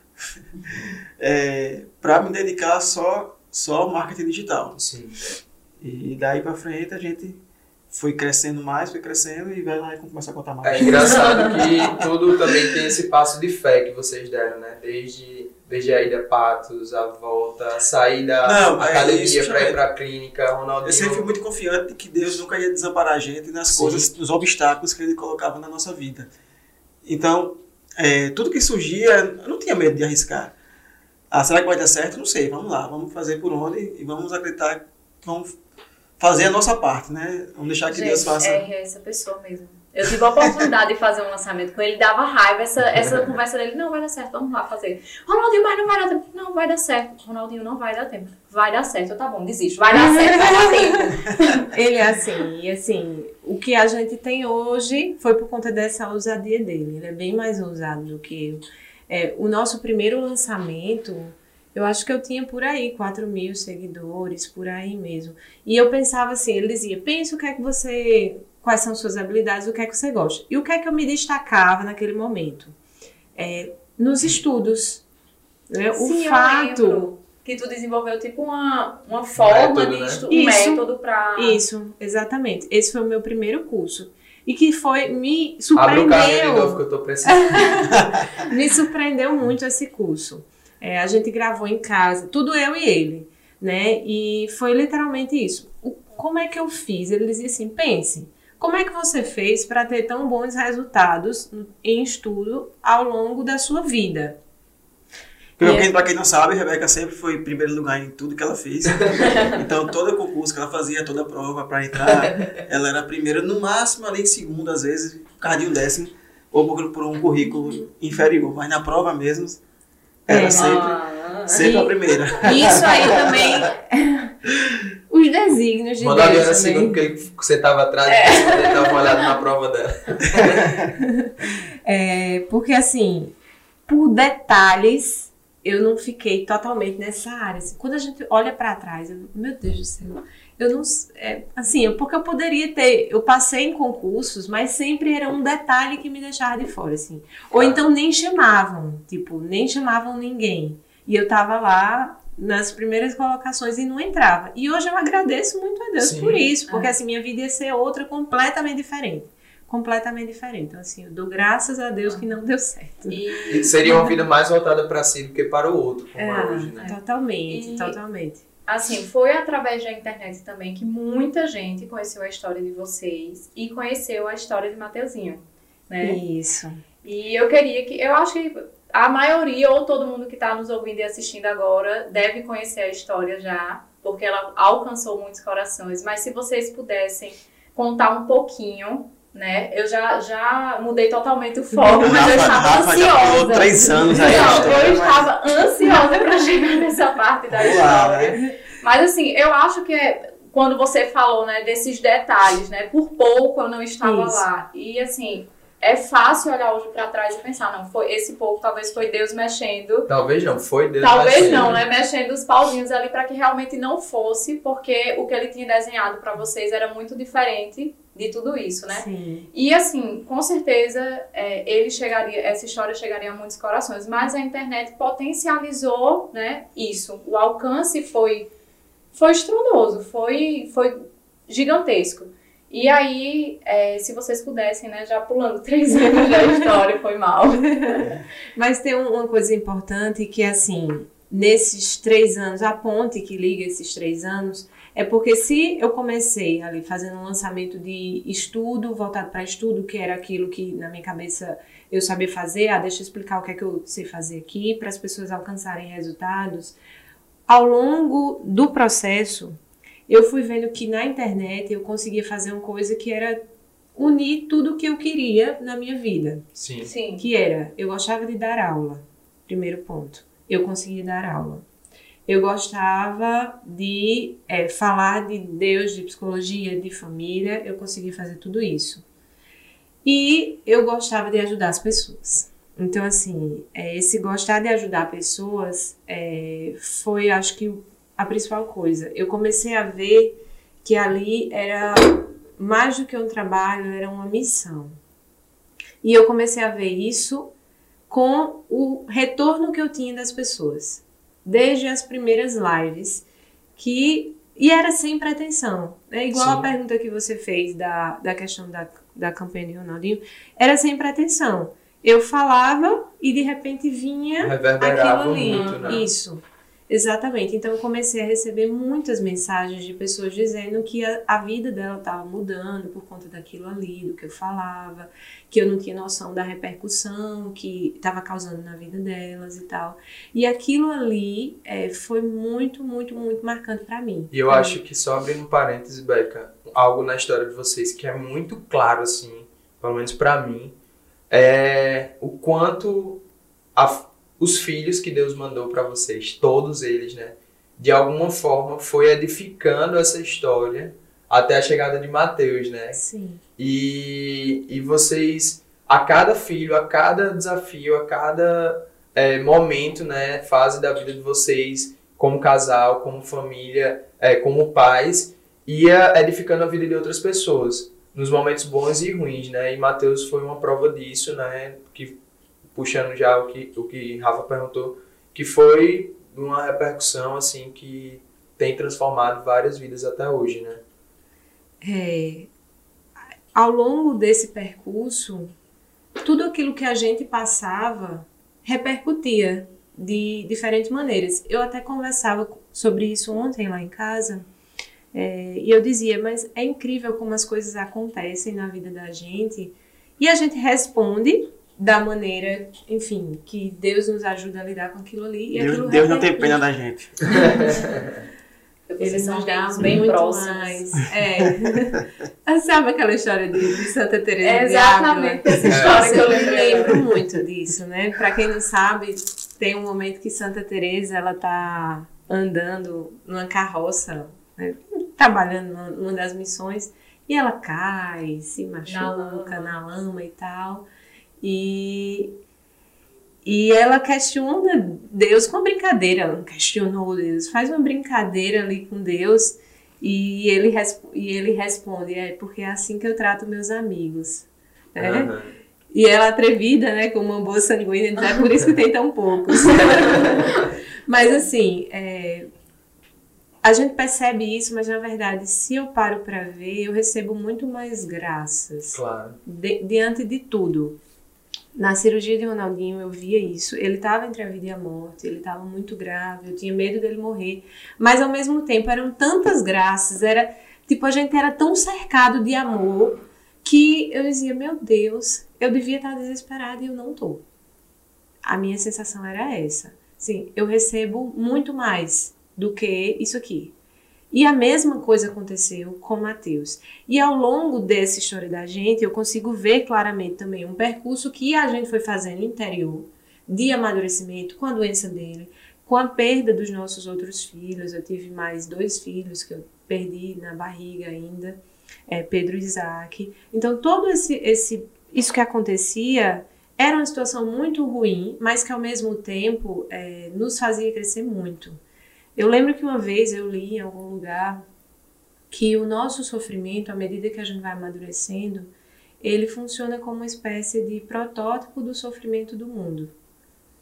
[1.19, 4.75] é, para me dedicar só só marketing digital.
[4.77, 5.09] sim.
[5.81, 7.33] E daí para frente a gente
[7.89, 10.79] foi crescendo mais, foi crescendo e vai lá e começar a contar mais.
[10.79, 14.77] É engraçado que tudo também tem esse passo de fé que vocês deram, né?
[14.81, 19.61] Desde, desde a ida a Patos, a volta, a sair da Não, é academia pra
[19.61, 19.71] ir é.
[19.71, 20.89] pra clínica, Ronaldinho.
[20.89, 23.83] Eu sempre fui muito confiante de que Deus nunca ia desamparar a gente nas Sim.
[23.83, 26.29] coisas, nos obstáculos que Ele colocava na nossa vida.
[27.07, 27.57] Então,
[27.97, 30.53] é, tudo que surgia, eu não tinha medo de arriscar.
[31.29, 32.17] Ah, será que vai dar certo?
[32.17, 34.85] Não sei, vamos lá, vamos fazer por onde e vamos acreditar que
[35.25, 35.57] vamos
[36.17, 37.47] fazer a nossa parte, né?
[37.53, 38.49] Vamos deixar que Gente, Deus faça.
[38.49, 39.67] É essa pessoa mesmo.
[39.93, 43.57] Eu tive a oportunidade de fazer um lançamento com ele, dava raiva essa, essa conversa
[43.57, 43.75] dele.
[43.75, 45.03] Não, vai dar certo, vamos lá fazer.
[45.27, 46.25] Ronaldinho, mas não vai dar tempo.
[46.33, 47.25] Não, vai dar certo.
[47.25, 48.29] Ronaldinho, não vai dar tempo.
[48.51, 49.79] Vai dar certo, tá bom, desisto.
[49.79, 51.75] Vai dar certo, vai dar tempo.
[51.75, 56.07] Ele é assim, e assim, o que a gente tem hoje foi por conta dessa
[56.09, 56.97] ousadia dele.
[56.97, 58.59] Ele é bem mais ousado do que eu.
[59.09, 61.15] É, o nosso primeiro lançamento,
[61.73, 65.35] eu acho que eu tinha por aí 4 mil seguidores, por aí mesmo.
[65.65, 68.37] E eu pensava assim, ele dizia, pensa o que é que você.
[68.61, 70.45] Quais são suas habilidades, o que é que você gosta.
[70.49, 72.67] E o que é que eu me destacava naquele momento?
[73.35, 75.03] É, nos estudos.
[75.69, 75.91] Né?
[75.93, 77.19] Sim, o fato.
[77.43, 80.07] que tu desenvolveu tipo uma, uma forma método, de né?
[80.07, 80.69] estu- um Isso.
[80.71, 81.37] método pra.
[81.39, 82.67] Isso, exatamente.
[82.69, 84.11] Esse foi o meu primeiro curso.
[84.49, 87.37] E que foi, me Abre o novo surpreendeu, que eu tô precisando.
[88.51, 90.43] me surpreendeu muito esse curso.
[90.81, 93.29] É, a gente gravou em casa, tudo eu e ele,
[93.61, 94.01] né?
[94.03, 95.69] E foi literalmente isso.
[95.83, 97.11] O- como é que eu fiz?
[97.11, 98.27] Ele dizia assim, pense,
[98.57, 101.51] como é que você fez para ter tão bons resultados
[101.83, 104.41] em estudo ao longo da sua vida?
[105.59, 108.33] Porque, E quem- pra quem não sabe, Rebeca sempre foi em primeiro lugar em tudo
[108.33, 108.85] que ela fez.
[109.59, 113.59] então, todo concurso que ela fazia, toda prova para entrar, ela era a primeira, no
[113.59, 116.07] máximo ali em segundo, às vezes, por causa de um décimo.
[116.51, 119.45] ou por, por um currículo inferior, mas na prova mesmo
[120.27, 120.49] era É.
[120.49, 122.25] sempre, Ah, sempre a primeira.
[122.53, 124.29] Isso aí também.
[125.11, 126.93] Os desígnios de Manda a Liana Deus segundo também.
[126.93, 129.93] que ele- que você tava atrás e você uma olhada na prova dela.
[131.85, 133.33] É, porque assim,
[133.87, 135.28] por detalhes,
[135.69, 137.57] eu não fiquei totalmente nessa área.
[137.59, 137.75] assim.
[137.77, 140.23] quando a gente olha pra trás, eu, meu Deus do céu,
[140.57, 140.81] eu não,
[141.15, 145.97] é, assim, porque eu poderia ter, eu passei em concursos, mas sempre era um detalhe
[145.97, 147.21] que me deixava de fora, assim.
[147.49, 150.79] Ou então nem chamavam, tipo, nem chamavam ninguém.
[151.07, 154.51] E eu tava lá nas primeiras colocações e não entrava.
[154.55, 156.19] E hoje eu agradeço muito a Deus Sim.
[156.21, 156.89] por isso, porque É.
[156.89, 159.25] assim, minha vida ia ser outra completamente diferente.
[159.69, 160.63] Completamente diferente.
[160.65, 163.09] Então, assim, eu dou graças a Deus que não deu certo.
[163.11, 166.25] E E seria uma vida mais voltada para si do que para o outro, como
[166.25, 166.87] é, hoje, né?
[166.89, 168.39] Totalmente, E- totalmente.
[168.65, 173.69] Assim, foi através da internet também que muita gente conheceu a história de vocês e
[173.69, 175.41] conheceu a história de Mateuzinho,
[175.89, 176.11] né?
[176.13, 176.71] Isso.
[177.03, 177.99] E eu queria que.
[177.99, 178.55] Eu acho que
[178.91, 182.89] a maioria, ou todo mundo que está nos ouvindo e assistindo agora, deve conhecer a
[182.89, 186.03] história já, porque ela alcançou muitos corações.
[186.03, 187.33] Mas se vocês pudessem
[187.73, 189.69] contar um pouquinho, né?
[189.73, 193.19] Eu já, já mudei totalmente o foco, mas eu Rafa, estava Rafa já ansiosa.
[193.31, 194.37] falou três anos aí.
[194.37, 198.31] Não, história, eu mas- estava ansiosa para chegar nessa parte da história.
[198.31, 198.55] né?
[198.83, 202.83] Mas assim, eu acho que é quando você falou, né, desses detalhes, né?
[202.83, 204.35] Por pouco eu não estava Isso.
[204.35, 204.71] lá.
[204.73, 205.47] E assim,
[205.79, 209.31] é fácil olhar hoje pra trás e pensar, não, foi esse pouco, talvez foi Deus
[209.31, 210.01] mexendo.
[210.07, 211.05] Talvez não, foi Deus.
[211.05, 211.51] Talvez mexendo.
[211.53, 211.85] não, né?
[211.85, 216.17] Mexendo os pauzinhos ali para que realmente não fosse, porque o que ele tinha desenhado
[216.17, 218.95] para vocês era muito diferente de tudo isso, né?
[218.95, 219.47] Sim.
[219.53, 220.99] E assim, com certeza,
[221.33, 227.21] é, ele chegaria, essa história chegaria a muitos corações, mas a internet potencializou, né, isso.
[227.25, 228.49] O alcance foi,
[229.13, 230.97] foi estrondoso, foi, foi
[231.47, 232.25] gigantesco.
[232.71, 237.43] E aí, é, se vocês pudessem, né, já pulando três anos da história, foi mal.
[238.55, 243.63] Mas tem um- uma coisa importante que, assim, nesses três anos, a ponte que liga
[243.63, 244.69] esses três anos,
[244.99, 249.97] é porque se eu comecei ali fazendo um lançamento de estudo, voltado para estudo, que
[249.97, 251.57] era aquilo que na minha cabeça
[251.89, 254.75] eu sabia fazer, ah, deixa eu explicar o que é que eu sei fazer aqui,
[254.75, 256.75] para as pessoas alcançarem resultados.
[257.47, 259.57] Ao longo do processo,
[260.09, 263.41] eu fui vendo que na internet eu conseguia fazer uma coisa que era
[263.95, 266.83] unir tudo o que eu queria na minha vida Sim.
[266.83, 267.15] Sim.
[267.15, 269.01] que era, eu gostava de dar aula,
[269.47, 270.25] primeiro ponto.
[270.49, 271.68] Eu conseguia dar aula.
[272.29, 278.61] Eu gostava de é, falar de Deus, de psicologia, de família, eu conseguia fazer tudo
[278.61, 279.03] isso.
[280.05, 282.51] E eu gostava de ajudar as pessoas.
[282.77, 287.73] Então, assim, é, esse gostar de ajudar pessoas é, foi, acho que,
[288.15, 289.11] a principal coisa.
[289.15, 290.39] Eu comecei a ver
[290.83, 291.95] que ali era
[292.59, 294.91] mais do que um trabalho, era uma missão.
[296.03, 297.49] E eu comecei a ver isso
[298.07, 301.08] com o retorno que eu tinha das pessoas.
[301.45, 303.25] Desde as primeiras lives,
[303.75, 304.35] que.
[304.55, 305.95] E era sem pretensão.
[306.11, 306.53] É igual Sim.
[306.53, 310.21] a pergunta que você fez da, da questão da, da campanha de Ronaldinho.
[310.57, 311.71] Era sem pretensão.
[312.03, 315.53] Eu falava e de repente vinha aquilo ali.
[315.53, 315.95] muito, né?
[315.95, 316.41] Isso.
[316.89, 317.55] Exatamente.
[317.55, 321.99] Então eu comecei a receber muitas mensagens de pessoas dizendo que a, a vida dela
[321.99, 325.07] estava mudando por conta daquilo ali, do que eu falava,
[325.51, 329.99] que eu não tinha noção da repercussão que estava causando na vida delas e tal.
[330.33, 334.27] E aquilo ali é, foi muito, muito, muito marcante para mim.
[334.31, 338.07] E eu acho que só abrindo um parênteses, Beca, algo na história de vocês que
[338.07, 339.45] é muito claro, assim,
[339.79, 340.73] pelo menos pra mim,
[341.29, 343.21] é o quanto
[343.75, 344.08] a-
[344.39, 347.33] os filhos que Deus mandou pra vocês, todos eles, né,
[347.77, 350.93] de alguma forma foi edificando essa história
[351.29, 352.91] até a chegada de Mateus, né?
[352.91, 353.39] Sim.
[353.57, 360.81] E, e vocês, a cada filho, a cada desafio, a cada é, momento, né, fase
[360.81, 365.35] da vida de vocês, como casal, como família, é, como pais,
[365.65, 369.73] ia edificando a vida de outras pessoas, nos momentos bons e ruins, né?
[369.73, 371.75] E Mateus foi uma prova disso, né?
[372.79, 375.01] Puxando já o que, o que Rafa perguntou,
[375.33, 378.21] que foi uma repercussão, assim, que
[378.57, 380.79] tem transformado várias vidas até hoje, né?
[381.85, 382.45] É,
[383.53, 385.49] ao longo desse percurso,
[386.25, 388.25] tudo aquilo que a gente passava
[388.63, 389.67] repercutia
[389.97, 391.43] de diferentes maneiras.
[391.49, 394.45] Eu até conversava sobre isso ontem lá em casa,
[395.13, 399.73] é, e eu dizia, mas é incrível como as coisas acontecem na vida da gente,
[400.17, 405.25] e a gente responde da maneira, enfim, que Deus nos ajuda a lidar com aquilo
[405.25, 405.57] ali.
[405.57, 407.09] E Deus, aquilo Deus não tem pena da gente.
[408.89, 410.47] Vocês Ele são nos dá bem muito próximos.
[410.57, 410.91] mais.
[411.13, 412.57] É.
[412.59, 416.73] Sabe aquela história de, de Santa Teresa É exatamente essa história que eu lembrei.
[416.73, 418.09] lembro muito disso, né?
[418.09, 419.13] Pra quem não sabe,
[419.59, 424.27] tem um momento que Santa Teresa ela tá andando numa carroça,
[424.57, 424.73] né?
[425.15, 426.91] trabalhando numa, numa das missões,
[427.27, 429.97] e ela cai, se machuca na lama.
[429.97, 430.87] lama, e tal.
[431.41, 432.29] E
[433.45, 438.85] e ela questiona Deus com uma brincadeira, ela não questionou Deus, faz uma brincadeira ali
[438.85, 439.57] com Deus
[440.01, 440.73] e ele,
[441.13, 444.45] e ele responde, é porque é assim que eu trato meus amigos.
[444.93, 445.09] né?
[445.09, 445.41] Aham.
[445.95, 449.09] E ela atrevida, né, como uma boa sanguínea, diz, é por isso que tem tão
[449.11, 449.61] poucos.
[451.07, 452.45] mas assim, é,
[453.63, 457.65] a gente percebe isso, mas na verdade, se eu paro para ver, eu recebo muito
[457.65, 459.33] mais graças Claro.
[459.47, 460.99] de- diante de tudo.
[461.79, 463.73] Na cirurgia de Ronaldinho eu via isso.
[463.77, 466.99] Ele estava entre a vida e a morte, ele estava muito grave, eu tinha medo
[466.99, 467.63] dele morrer.
[467.97, 470.53] Mas ao mesmo tempo eram tantas graças, era
[470.85, 473.21] tipo a gente era tão cercado de amor
[473.63, 477.39] que eu dizia, meu Deus, eu devia estar desesperada e eu não tô.
[478.43, 479.93] A minha sensação era essa.
[480.17, 483.73] Sim, eu recebo muito mais do que isso aqui.
[484.31, 486.79] E a mesma coisa aconteceu com Mateus.
[487.07, 491.55] E ao longo dessa história da gente, eu consigo ver claramente também um percurso que
[491.55, 493.05] a gente foi fazendo no interior,
[493.47, 495.49] de amadurecimento, com a doença dele,
[495.85, 497.93] com a perda dos nossos outros filhos.
[497.93, 501.59] Eu tive mais dois filhos que eu perdi na barriga ainda,
[502.07, 503.33] é, Pedro e Isaac.
[503.51, 506.45] Então, todo esse, esse, isso que acontecia
[506.77, 511.73] era uma situação muito ruim, mas que ao mesmo tempo é, nos fazia crescer muito.
[512.39, 514.65] Eu lembro que uma vez eu li em algum lugar
[515.51, 518.65] que o nosso sofrimento, à medida que a gente vai amadurecendo,
[519.21, 523.11] ele funciona como uma espécie de protótipo do sofrimento do mundo.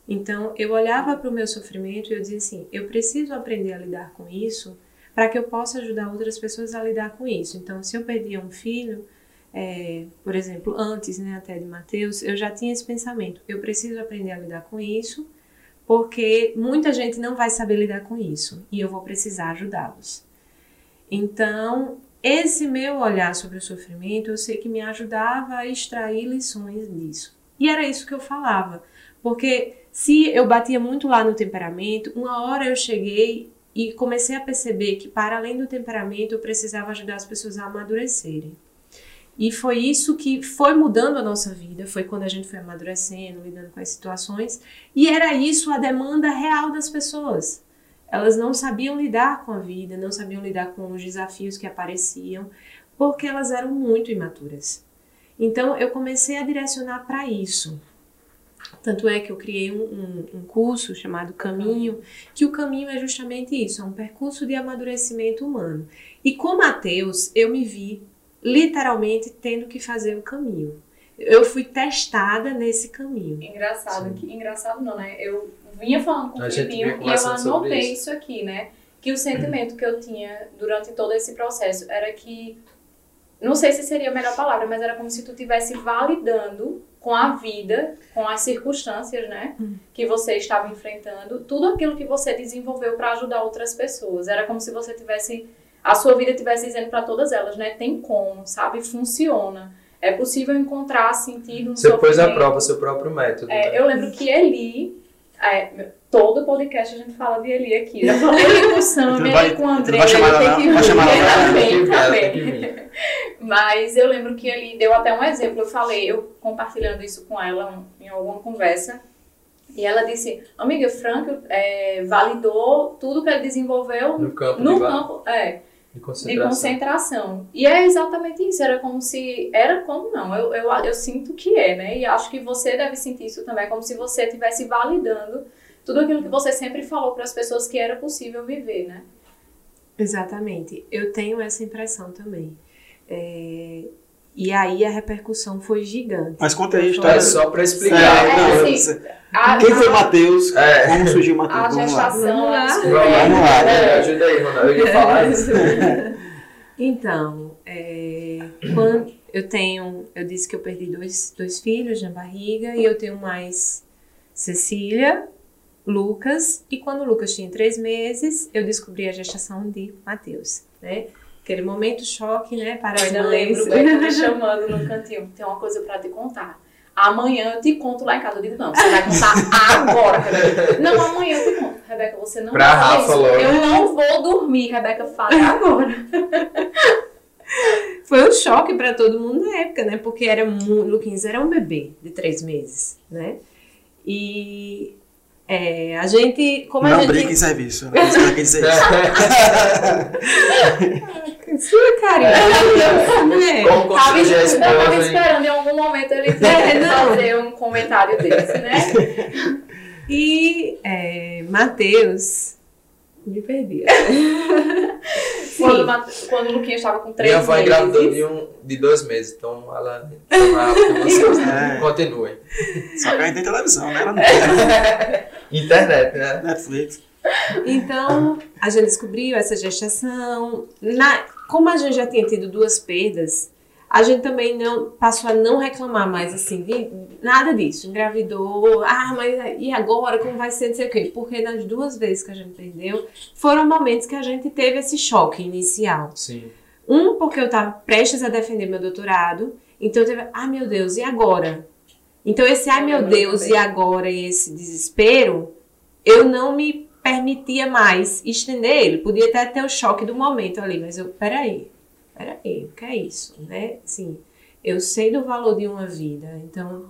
[0.10, 3.78] Então, eu olhava para o meu sofrimento e eu dizia assim: eu preciso aprender a
[3.78, 4.76] lidar com isso
[5.14, 7.58] para que eu possa ajudar outras pessoas a lidar com isso.
[7.58, 9.06] Então, se eu perdia um filho,
[9.54, 14.00] é, por exemplo, antes né, até de Mateus, eu já tinha esse pensamento: eu preciso
[14.00, 15.30] aprender a lidar com isso,
[15.88, 20.26] porque muita gente não vai saber lidar com isso e eu vou precisar ajudá-los.
[21.10, 26.94] Então, esse meu olhar sobre o sofrimento, eu sei que me ajudava a extrair lições
[26.94, 27.38] disso.
[27.58, 28.84] E era isso que eu falava,
[29.24, 34.42] porque se eu batia muito lá no temperamento, uma hora eu cheguei e comecei a
[34.42, 38.58] perceber que, para além do temperamento, eu precisava ajudar as pessoas a amadurecerem.
[39.38, 43.42] E foi isso que foi mudando a nossa vida, foi quando a gente foi amadurecendo,
[43.44, 44.62] lidando com as situações,
[44.96, 47.64] e era isso a demanda real das pessoas.
[48.10, 52.50] Elas não sabiam lidar com a vida, não sabiam lidar com os desafios que apareciam,
[52.98, 54.84] porque elas eram muito imaturas.
[55.40, 57.80] Então eu comecei a direcionar para isso.
[58.82, 62.02] Tanto é que eu criei um, um, um, curso chamado Caminho,
[62.34, 65.88] que o caminho é justamente isso, é um percurso de amadurecimento humano.
[66.24, 68.02] E com Mateus, eu me vi
[68.48, 70.82] literalmente tendo que fazer o caminho.
[71.20, 73.42] Eu fui testada nesse caminho.
[73.44, 75.18] Engraçado, que, engraçado não, né?
[75.20, 77.94] Eu vinha falando com A o Filipinho e eu anotei isso.
[77.94, 78.70] isso aqui, né?
[79.02, 82.58] Que o sentimento que eu tinha durante todo esse processo era que,
[83.42, 87.14] não sei se seria a melhor palavra, mas era como se tu estivesse validando com
[87.14, 89.56] a vida, com as circunstâncias, né,
[89.94, 94.28] que você estava enfrentando, tudo aquilo que você desenvolveu para ajudar outras pessoas.
[94.28, 95.48] Era como se você tivesse
[95.88, 99.74] a sua vida estivesse dizendo para todas elas, né, tem como, sabe, funciona.
[100.02, 103.50] É possível encontrar sentido no Você pôs à prova seu próprio método.
[103.50, 103.80] É, né?
[103.80, 105.02] eu lembro que Eli,
[105.42, 108.06] é, todo podcast a gente fala de Eli aqui.
[108.06, 110.74] Já falei Eli com o Sam, Eli com o André, vai chamar Eli ela que
[110.74, 112.88] Vai chamar ela.
[113.40, 115.62] Mas eu lembro que ele deu até um exemplo.
[115.62, 119.02] Eu falei, eu compartilhando isso com ela em alguma conversa.
[119.76, 125.24] E ela disse, amiga, Frank é, validou tudo que ele desenvolveu No campo no campo
[125.28, 125.62] é,
[125.98, 126.50] de de concentração.
[126.50, 127.48] concentração.
[127.54, 128.64] E é exatamente isso.
[128.64, 129.50] Era como se.
[129.54, 130.36] Era como não.
[130.36, 131.98] Eu, eu, eu sinto que é, né?
[131.98, 135.46] E acho que você deve sentir isso também, como se você estivesse validando
[135.86, 139.04] tudo aquilo que você sempre falou para as pessoas que era possível viver, né?
[139.98, 140.86] Exatamente.
[140.92, 142.58] Eu tenho essa impressão também.
[143.10, 143.86] É,
[144.38, 146.38] E aí a repercussão foi gigante.
[146.40, 147.22] Mas conta aí a É história.
[147.22, 148.24] só pra É, explicar.
[148.38, 149.00] não, assim,
[149.34, 150.56] A, Quem foi Matheus?
[150.56, 150.88] É.
[150.88, 151.60] Como surgiu Matheus?
[151.60, 152.68] A Vamos gestação, Vamos lá.
[152.68, 153.94] Vamos lá, Vamos lá, é, né?
[153.96, 154.72] ajuda aí, Ronaldo.
[154.72, 155.52] Eu ia falar isso.
[156.78, 158.40] Então, é,
[158.76, 162.96] quando eu tenho, eu disse que eu perdi dois, dois filhos na barriga e eu
[162.96, 163.84] tenho mais
[164.34, 165.28] Cecília,
[165.86, 171.06] Lucas e quando o Lucas tinha três meses eu descobri a gestação de Mateus, né?
[171.48, 175.32] Aquele momento choque, né, para Eu as ainda lembro Beto me chamando no cantinho.
[175.34, 176.60] Tem uma coisa pra te contar.
[176.94, 178.40] Amanhã eu te conto lá em casa.
[178.40, 180.22] Eu digo, não, você vai contar agora.
[180.24, 180.80] Carolina.
[180.92, 181.78] não, amanhã eu te conto.
[181.88, 183.18] Rebeca, você não Pra vai Rafa isso.
[183.22, 183.34] logo.
[183.36, 185.96] Eu não vou dormir, Rebeca, fale agora.
[188.04, 189.96] Foi um choque pra todo mundo na época, né?
[189.98, 193.38] Porque era mu- Luquinhas era um bebê de três meses, né?
[194.06, 194.98] E
[195.48, 197.86] é, a gente, como a Não gente brinque em serviço.
[197.86, 198.80] Não precisa quer dizer isso.
[201.70, 202.30] sua carinha,
[203.28, 203.64] né?
[203.64, 205.00] Como Tava, a tava esposa, hein?
[205.02, 207.08] esperando em algum momento ele É, não.
[207.10, 209.62] fazer um comentário desse, né?
[210.10, 212.57] E é, Matheus
[213.30, 213.84] me perdi.
[215.58, 215.88] Quando,
[216.30, 217.66] quando o Luquinha estava com três Minha avó meses.
[217.66, 220.74] engravidou de, um, de dois meses, então ela ela-
[221.04, 221.80] vocês É.
[221.80, 222.36] continuem.
[223.02, 224.02] Só que a gente tem televisão, né?
[224.02, 224.22] Ela não
[225.50, 226.42] tem Internet, né?
[226.44, 227.02] Netflix.
[227.66, 230.68] Então, a gente descobriu essa gestação.
[230.80, 233.50] Na, como a gente já tinha tido duas perdas,
[233.90, 236.90] a gente também não passou a não reclamar mais assim de
[237.22, 237.88] nada disso.
[237.88, 241.12] Engravidou, ah, mas e agora como vai ser, não sei o quê.
[241.14, 244.98] Porque nas duas vezes que a gente perdeu, foram momentos que a gente teve esse
[244.98, 246.12] choque inicial.
[246.16, 246.52] Sim.
[246.88, 249.56] Um, porque eu tava prestes a defender meu doutorado.
[249.80, 251.68] Então eu teve, ai meu Deus, e agora?
[252.26, 254.10] Então esse ai meu Eu Deus, e agora?
[254.10, 255.54] E esse desespero,
[256.04, 258.98] eu não me permitia mais estender ele.
[258.98, 261.72] Podia até ter o choque do momento ali, mas eu, peraí,
[262.18, 263.78] peraí, o que é isso, né?
[263.86, 264.18] Sim,
[264.64, 266.86] eu sei do valor de uma vida, então,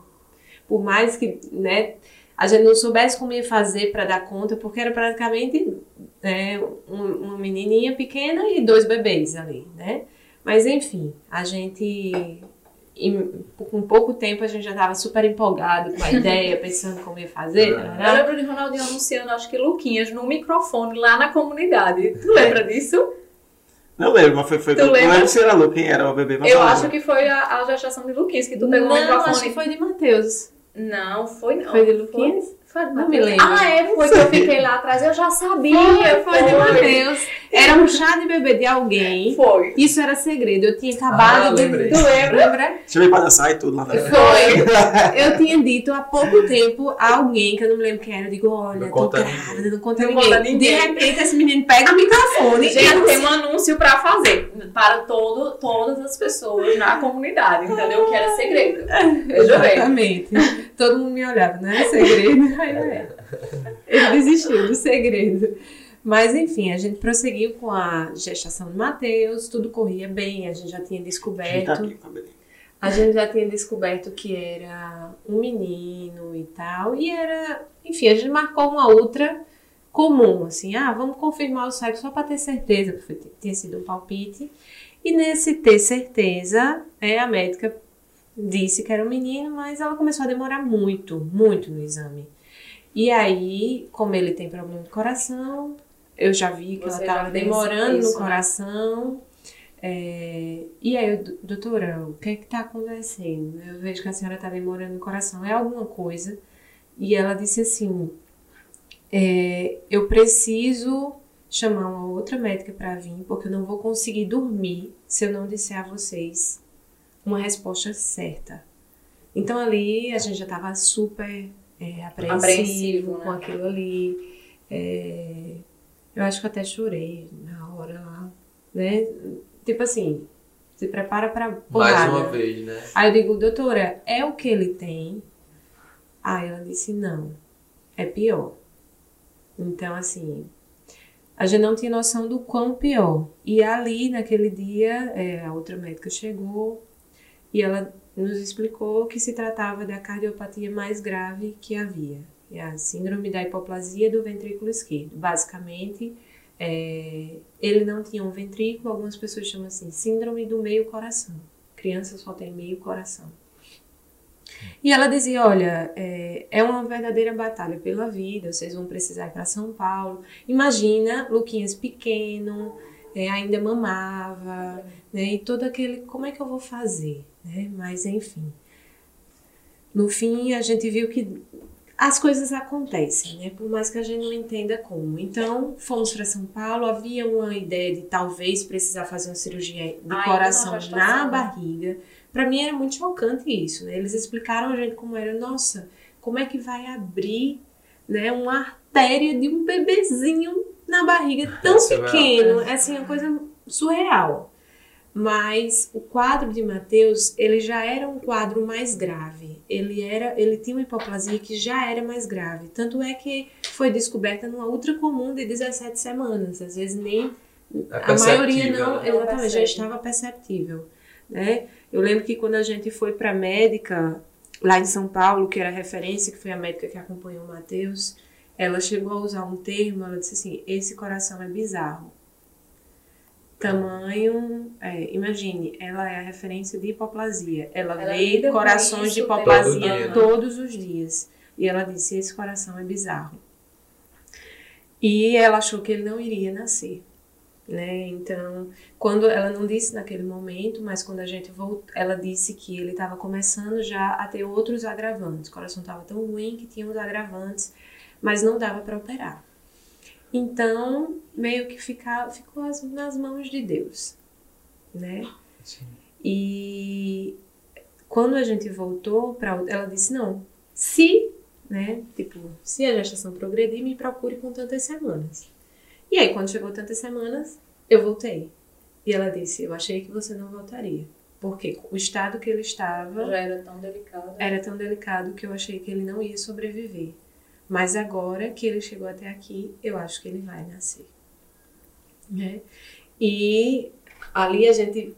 [0.67, 1.95] por mais que, né,
[2.35, 5.75] a gente não soubesse como ia fazer para dar conta, porque era praticamente
[6.21, 10.03] né, um- uma menininha pequena e dois bebês ali, né?
[10.43, 12.41] Mas enfim, a gente
[12.95, 17.19] em- com pouco tempo a gente já estava super empolgado com a ideia, pensando como
[17.19, 17.75] ia fazer.
[17.77, 17.97] Né?
[18.09, 22.15] Eu lembro de Ronaldinho anunciando, acho que Luquinhas, no microfone lá na comunidade.
[22.21, 23.13] Tu lembra disso?
[23.97, 24.59] Não lembro, mas foi.
[24.59, 25.11] foi Tu não lembra?
[25.13, 26.73] lembro se era Lu quem era o bebê, mas Eu lembro.
[26.73, 29.29] acho que foi a, a gestação de Luquinhas, que tu pegou não, o microfone.
[29.31, 30.49] acho que foi de Matheus.
[30.75, 31.71] Não, foi não.
[31.71, 32.45] Foi de Luquinhas?
[32.65, 33.43] Foi, foi Não me lembro.
[33.43, 35.01] Ah, é, foi que eu fiquei lá atrás.
[35.01, 36.23] Eu já sabia.
[36.23, 37.27] Foi de Matheus.
[37.51, 39.33] Era um chá de bebê de alguém.
[39.37, 39.73] Foi.
[39.77, 40.65] Isso era segredo.
[40.65, 41.61] Eu tinha Ah, acabado de.
[41.63, 41.89] lembrei.
[41.89, 42.45] Tu lembra?
[42.45, 42.73] Lembra?
[42.87, 44.09] Chamei pra dançar e tudo lá na frente.
[44.09, 45.17] Foi.
[45.23, 48.27] Eu tinha dito há pouco tempo a alguém, que eu não me lembro quem era,
[48.27, 50.23] eu digo, olha, Não tô conta grávida, não conta Não ninguém.
[50.29, 50.57] conta ninguém.
[50.57, 53.15] De repente esse menino pega o microfone e Gente, anuncia.
[53.17, 58.05] tem um anúncio pra fazer para todo, todas as pessoas na comunidade, entendeu?
[58.05, 58.85] Que era segredo.
[59.27, 59.71] Veja bem.
[59.73, 60.27] Exatamente.
[60.77, 62.61] Todo mundo me olhava, não era segredo.
[62.61, 63.15] Aí eu era.
[63.87, 65.55] Ele desistiu do segredo.
[66.07, 70.69] Mas enfim, a gente prosseguiu com a gestação de Mateus, tudo corria bem, a gente
[70.69, 71.65] já tinha A gente descoberto.
[71.65, 71.97] tá aqui.
[72.79, 76.95] A gente já tinha descoberto que era um menino e tal.
[76.95, 79.45] E era, enfim, a gente marcou uma outra
[79.91, 83.83] comum, assim, ah, vamos confirmar o sexo só para ter certeza, porque tinha sido um
[83.83, 84.49] palpite.
[85.03, 87.75] E nesse ter certeza, é, a médica
[88.37, 92.25] disse que era um menino, mas ela começou a demorar muito, muito no exame.
[92.95, 95.75] E aí, como ele tem problema de coração,
[96.17, 98.25] eu já vi que Você ela estava demorando isso, no né?
[98.25, 99.21] coração.
[99.81, 103.61] É, e aí, eu, "Do- doutora, o que é que tá acontecendo?
[103.63, 105.45] Eu vejo que a senhora tá demorando no coração.
[105.45, 106.37] É alguma coisa?
[106.97, 108.09] E ela disse assim:
[109.11, 111.13] é, eu preciso
[111.49, 115.47] chamar uma outra médica para vir, porque eu não vou conseguir dormir se eu não
[115.47, 116.61] disser a vocês
[117.25, 118.63] uma resposta certa.
[119.35, 121.49] Então ali a gente já estava super
[121.79, 123.23] é, apreensivo, Apreensivo, né?
[123.23, 124.39] com aquilo ali.
[124.69, 125.55] É,
[126.17, 128.31] eu acho que eu até chorei na hora lá,
[128.73, 129.05] né?
[129.63, 130.27] Tipo assim,
[130.75, 132.83] se prepara para Mais uma vez, né?
[132.95, 135.21] Aí eu digo, doutora, é o que ele tem?
[136.23, 137.33] Aí ela disse, não,
[137.95, 138.53] é pior.
[139.59, 140.49] Então, assim,
[141.37, 143.29] a gente não tinha noção do quão pior.
[143.45, 146.83] E ali, naquele dia, é, a outra médica chegou
[147.53, 152.21] e ela nos explicou que se tratava da cardiopatia mais grave que havia.
[152.51, 155.15] É a síndrome da hipoplasia do ventrículo esquerdo.
[155.15, 156.13] Basicamente,
[156.59, 161.35] é, ele não tinha um ventrículo, algumas pessoas chamam assim, síndrome do meio coração.
[161.75, 163.31] Criança só tem meio coração.
[164.83, 169.31] E ela dizia, olha, é, é uma verdadeira batalha pela vida, vocês vão precisar ir
[169.31, 170.23] para São Paulo.
[170.47, 172.75] Imagina, Luquinhas pequeno,
[173.13, 177.25] é, ainda mamava, né, e todo aquele, como é que eu vou fazer?
[177.43, 177.69] Né?
[177.75, 178.51] Mas, enfim.
[179.93, 181.41] No fim, a gente viu que
[181.97, 183.49] as coisas acontecem, né?
[183.49, 185.17] Por mais que a gente não entenda como.
[185.17, 190.13] Então, fomos para São Paulo, havia uma ideia de talvez precisar fazer uma cirurgia de
[190.13, 191.31] Ainda coração na né?
[191.31, 191.97] barriga.
[192.31, 193.97] Para mim era muito chocante isso, né?
[193.97, 195.89] Eles explicaram a gente como era, nossa,
[196.21, 197.61] como é que vai abrir,
[198.07, 203.05] né, uma artéria de um bebezinho na barriga tão Isso é pequeno, é assim, uma
[203.05, 204.53] coisa surreal.
[205.19, 209.59] Mas o quadro de Mateus, ele já era um quadro mais grave.
[209.67, 212.67] Ele era, ele tinha uma hipoplasia que já era mais grave.
[212.67, 216.61] Tanto é que foi descoberta numa ultra comum de 17 semanas.
[216.61, 217.31] Às vezes nem
[217.91, 219.09] É a maioria não, né?
[219.09, 220.87] exatamente, já estava perceptível,
[221.27, 221.65] né?
[221.91, 224.21] Eu lembro que quando a gente foi para médica
[224.61, 228.15] lá em São Paulo, que era referência, que foi a médica que acompanhou o Matheus,
[228.55, 232.11] ela chegou a usar um termo, ela disse assim, esse coração é bizarro.
[233.59, 237.71] Tamanho, é, imagine, ela é a referência de hipoplasia.
[237.73, 241.29] Ela, Ela vê corações de hipoplasia todo, todos os dias.
[241.57, 243.39] E ela disse, esse coração é bizarro.
[245.01, 247.03] E ela achou que ele não iria nascer.
[247.67, 248.07] Né?
[248.07, 252.79] Então, quando ela não disse naquele momento, mas quando a gente voltou, ela disse que
[252.79, 255.49] ele estava começando já a ter outros agravantes.
[255.49, 257.73] O coração estava tão ruim que tinha os agravantes,
[258.21, 259.43] mas não dava para operar.
[260.33, 264.15] Então, meio que fica, ficou as- nas mãos de Deus,
[264.93, 265.21] né?
[265.63, 265.85] Sim.
[266.23, 267.35] E
[268.09, 271.31] quando a gente voltou para ela disse não, se,
[271.69, 275.49] né, tipo, se a gestação progredir, me procure com tantas semanas.
[276.11, 277.59] E aí quando chegou tantas semanas,
[277.89, 278.49] eu voltei.
[279.05, 281.05] E ela disse, eu achei que você não voltaria,
[281.39, 284.35] porque o estado que ele estava Já era tão delicado.
[284.37, 287.13] era tão delicado que eu achei que ele não ia sobreviver.
[287.69, 291.05] Mas agora que ele chegou até aqui, eu acho que ele vai nascer.
[292.29, 292.61] Né?
[293.19, 293.91] E
[294.33, 295.15] ali a gente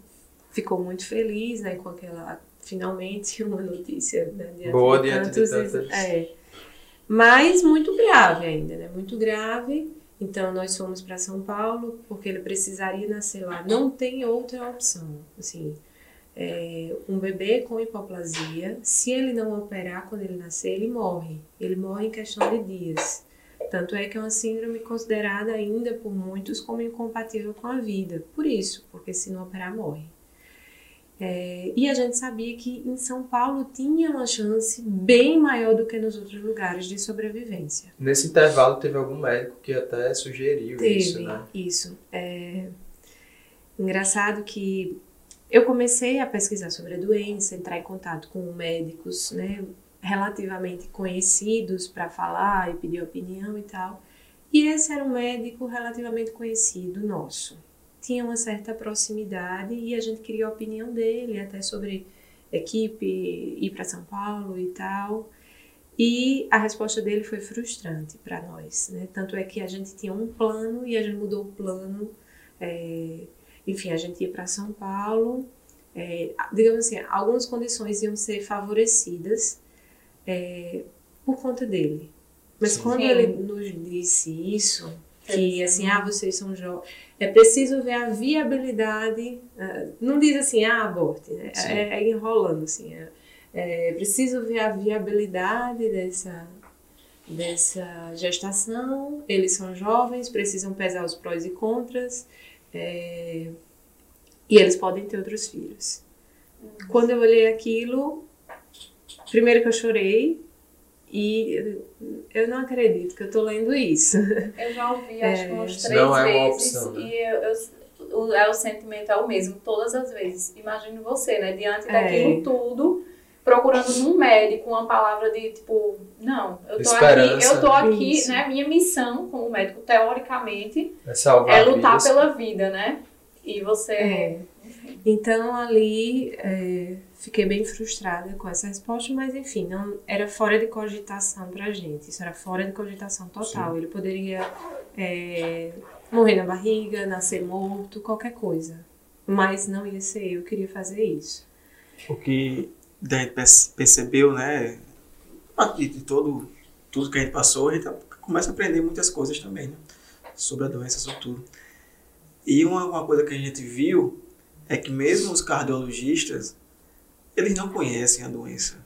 [0.52, 5.50] ficou muito feliz, né, com aquela finalmente uma notícia né, diante Boa de diante de
[5.50, 5.91] tantos, tantas.
[5.91, 6.30] é,
[7.08, 8.89] mas muito grave ainda, né?
[8.93, 9.91] Muito grave.
[10.22, 13.66] Então nós fomos para São Paulo porque ele precisaria nascer lá.
[13.68, 15.76] Não tem outra opção, assim.
[16.36, 21.41] É, um bebê com hipoplasia, se ele não operar quando ele nascer, ele morre.
[21.59, 23.25] Ele morre em questão de dias.
[23.69, 28.23] Tanto é que é uma síndrome considerada ainda por muitos como incompatível com a vida.
[28.34, 30.05] Por isso, porque se não operar, morre.
[31.21, 35.86] É, e a gente sabia que em São Paulo tinha uma chance bem maior do
[35.86, 37.93] que nos outros lugares de sobrevivência.
[37.99, 41.45] Nesse intervalo teve algum médico que até sugeriu Teve isso, né?
[41.53, 41.99] isso.
[42.09, 42.67] É
[43.77, 44.97] engraçado que
[45.50, 49.64] eu comecei a pesquisar sobre a doença, entrar em contato com médicos, né,
[50.02, 54.02] relativamente conhecidos para falar e pedir opinião e tal.
[54.54, 57.58] E esse era um médico relativamente conhecido nosso.
[58.02, 62.08] Tinha uma certa proximidade e a gente queria a opinião dele até sobre
[62.52, 63.06] equipe,
[63.60, 65.30] ir para São Paulo e tal.
[65.97, 69.08] E a resposta dele foi frustrante para nós, né?
[69.14, 72.10] Tanto é que a gente tinha um plano e a gente mudou o plano.
[72.60, 73.28] é,
[73.70, 75.45] enfim, a gente ia para São Paulo.
[75.95, 79.59] é, digamos assim, algumas condições iam ser favorecidas
[80.26, 80.84] é,
[81.26, 82.11] por conta dele.
[82.59, 82.82] Mas Sim.
[82.84, 84.93] quando ele nos disse isso,
[85.26, 85.63] que Sim.
[85.63, 86.89] assim, ah, vocês são jovens,
[87.20, 89.39] é preciso ver a viabilidade.
[89.57, 91.51] ah, não diz assim, ah, aborte, né?
[91.67, 92.93] É, é enrolando, assim.
[92.93, 93.09] É,
[93.53, 96.47] é preciso ver a viabilidade dessa,
[97.28, 99.24] dessa gestação.
[99.28, 102.28] Eles são jovens, precisam pesar os prós e contras.
[102.74, 103.47] É,
[104.49, 106.03] e eles podem ter outros filhos.
[106.89, 108.26] Quando eu olhei aquilo,
[109.30, 110.41] primeiro que eu chorei.
[111.11, 111.80] E
[112.36, 114.17] eu não acredito que eu tô lendo isso.
[114.55, 116.76] Eu já ouvi, acho que umas Isso três não é uma vezes.
[116.76, 117.01] opção, né?
[117.01, 120.53] E eu, eu- o, é, o sentimento é o mesmo todas as vezes.
[120.55, 121.53] Imagine você, né?
[121.53, 121.91] Diante É.
[121.91, 123.03] daquilo tudo,
[123.44, 127.36] procurando num médico uma palavra de tipo, não, eu tô Esperança.
[127.36, 128.32] aqui, eu tô aqui, Isso.
[128.32, 128.48] né?
[128.48, 132.04] Minha missão como médico, teoricamente, É salvar é lutar vidas.
[132.08, 133.02] pela vida, né?
[133.44, 133.94] E você.
[133.94, 134.40] É.
[135.06, 140.68] Então ali é, fiquei bem frustrada com essa resposta, mas enfim, não era fora de
[140.68, 142.10] cogitação pra gente.
[142.10, 143.78] Isso era fora de cogitação total.
[143.78, 144.42] Ele poderia
[144.98, 145.72] é,
[146.12, 148.86] morrer na barriga, nascer morto, qualquer coisa.
[149.26, 151.48] Mas não ia ser eu que queria fazer isso.
[152.10, 152.70] O que
[153.04, 154.80] a gente perce- percebeu, né?
[155.78, 156.50] De todo,
[156.91, 157.88] tudo que a gente passou, a gente
[158.22, 159.76] começa a aprender muitas coisas também, né?
[160.36, 161.43] Sobre a doença, sobre tudo.
[162.45, 164.22] E uma, uma coisa que a gente viu
[164.68, 166.56] é que mesmo os cardiologistas,
[167.36, 168.78] eles não conhecem a doença.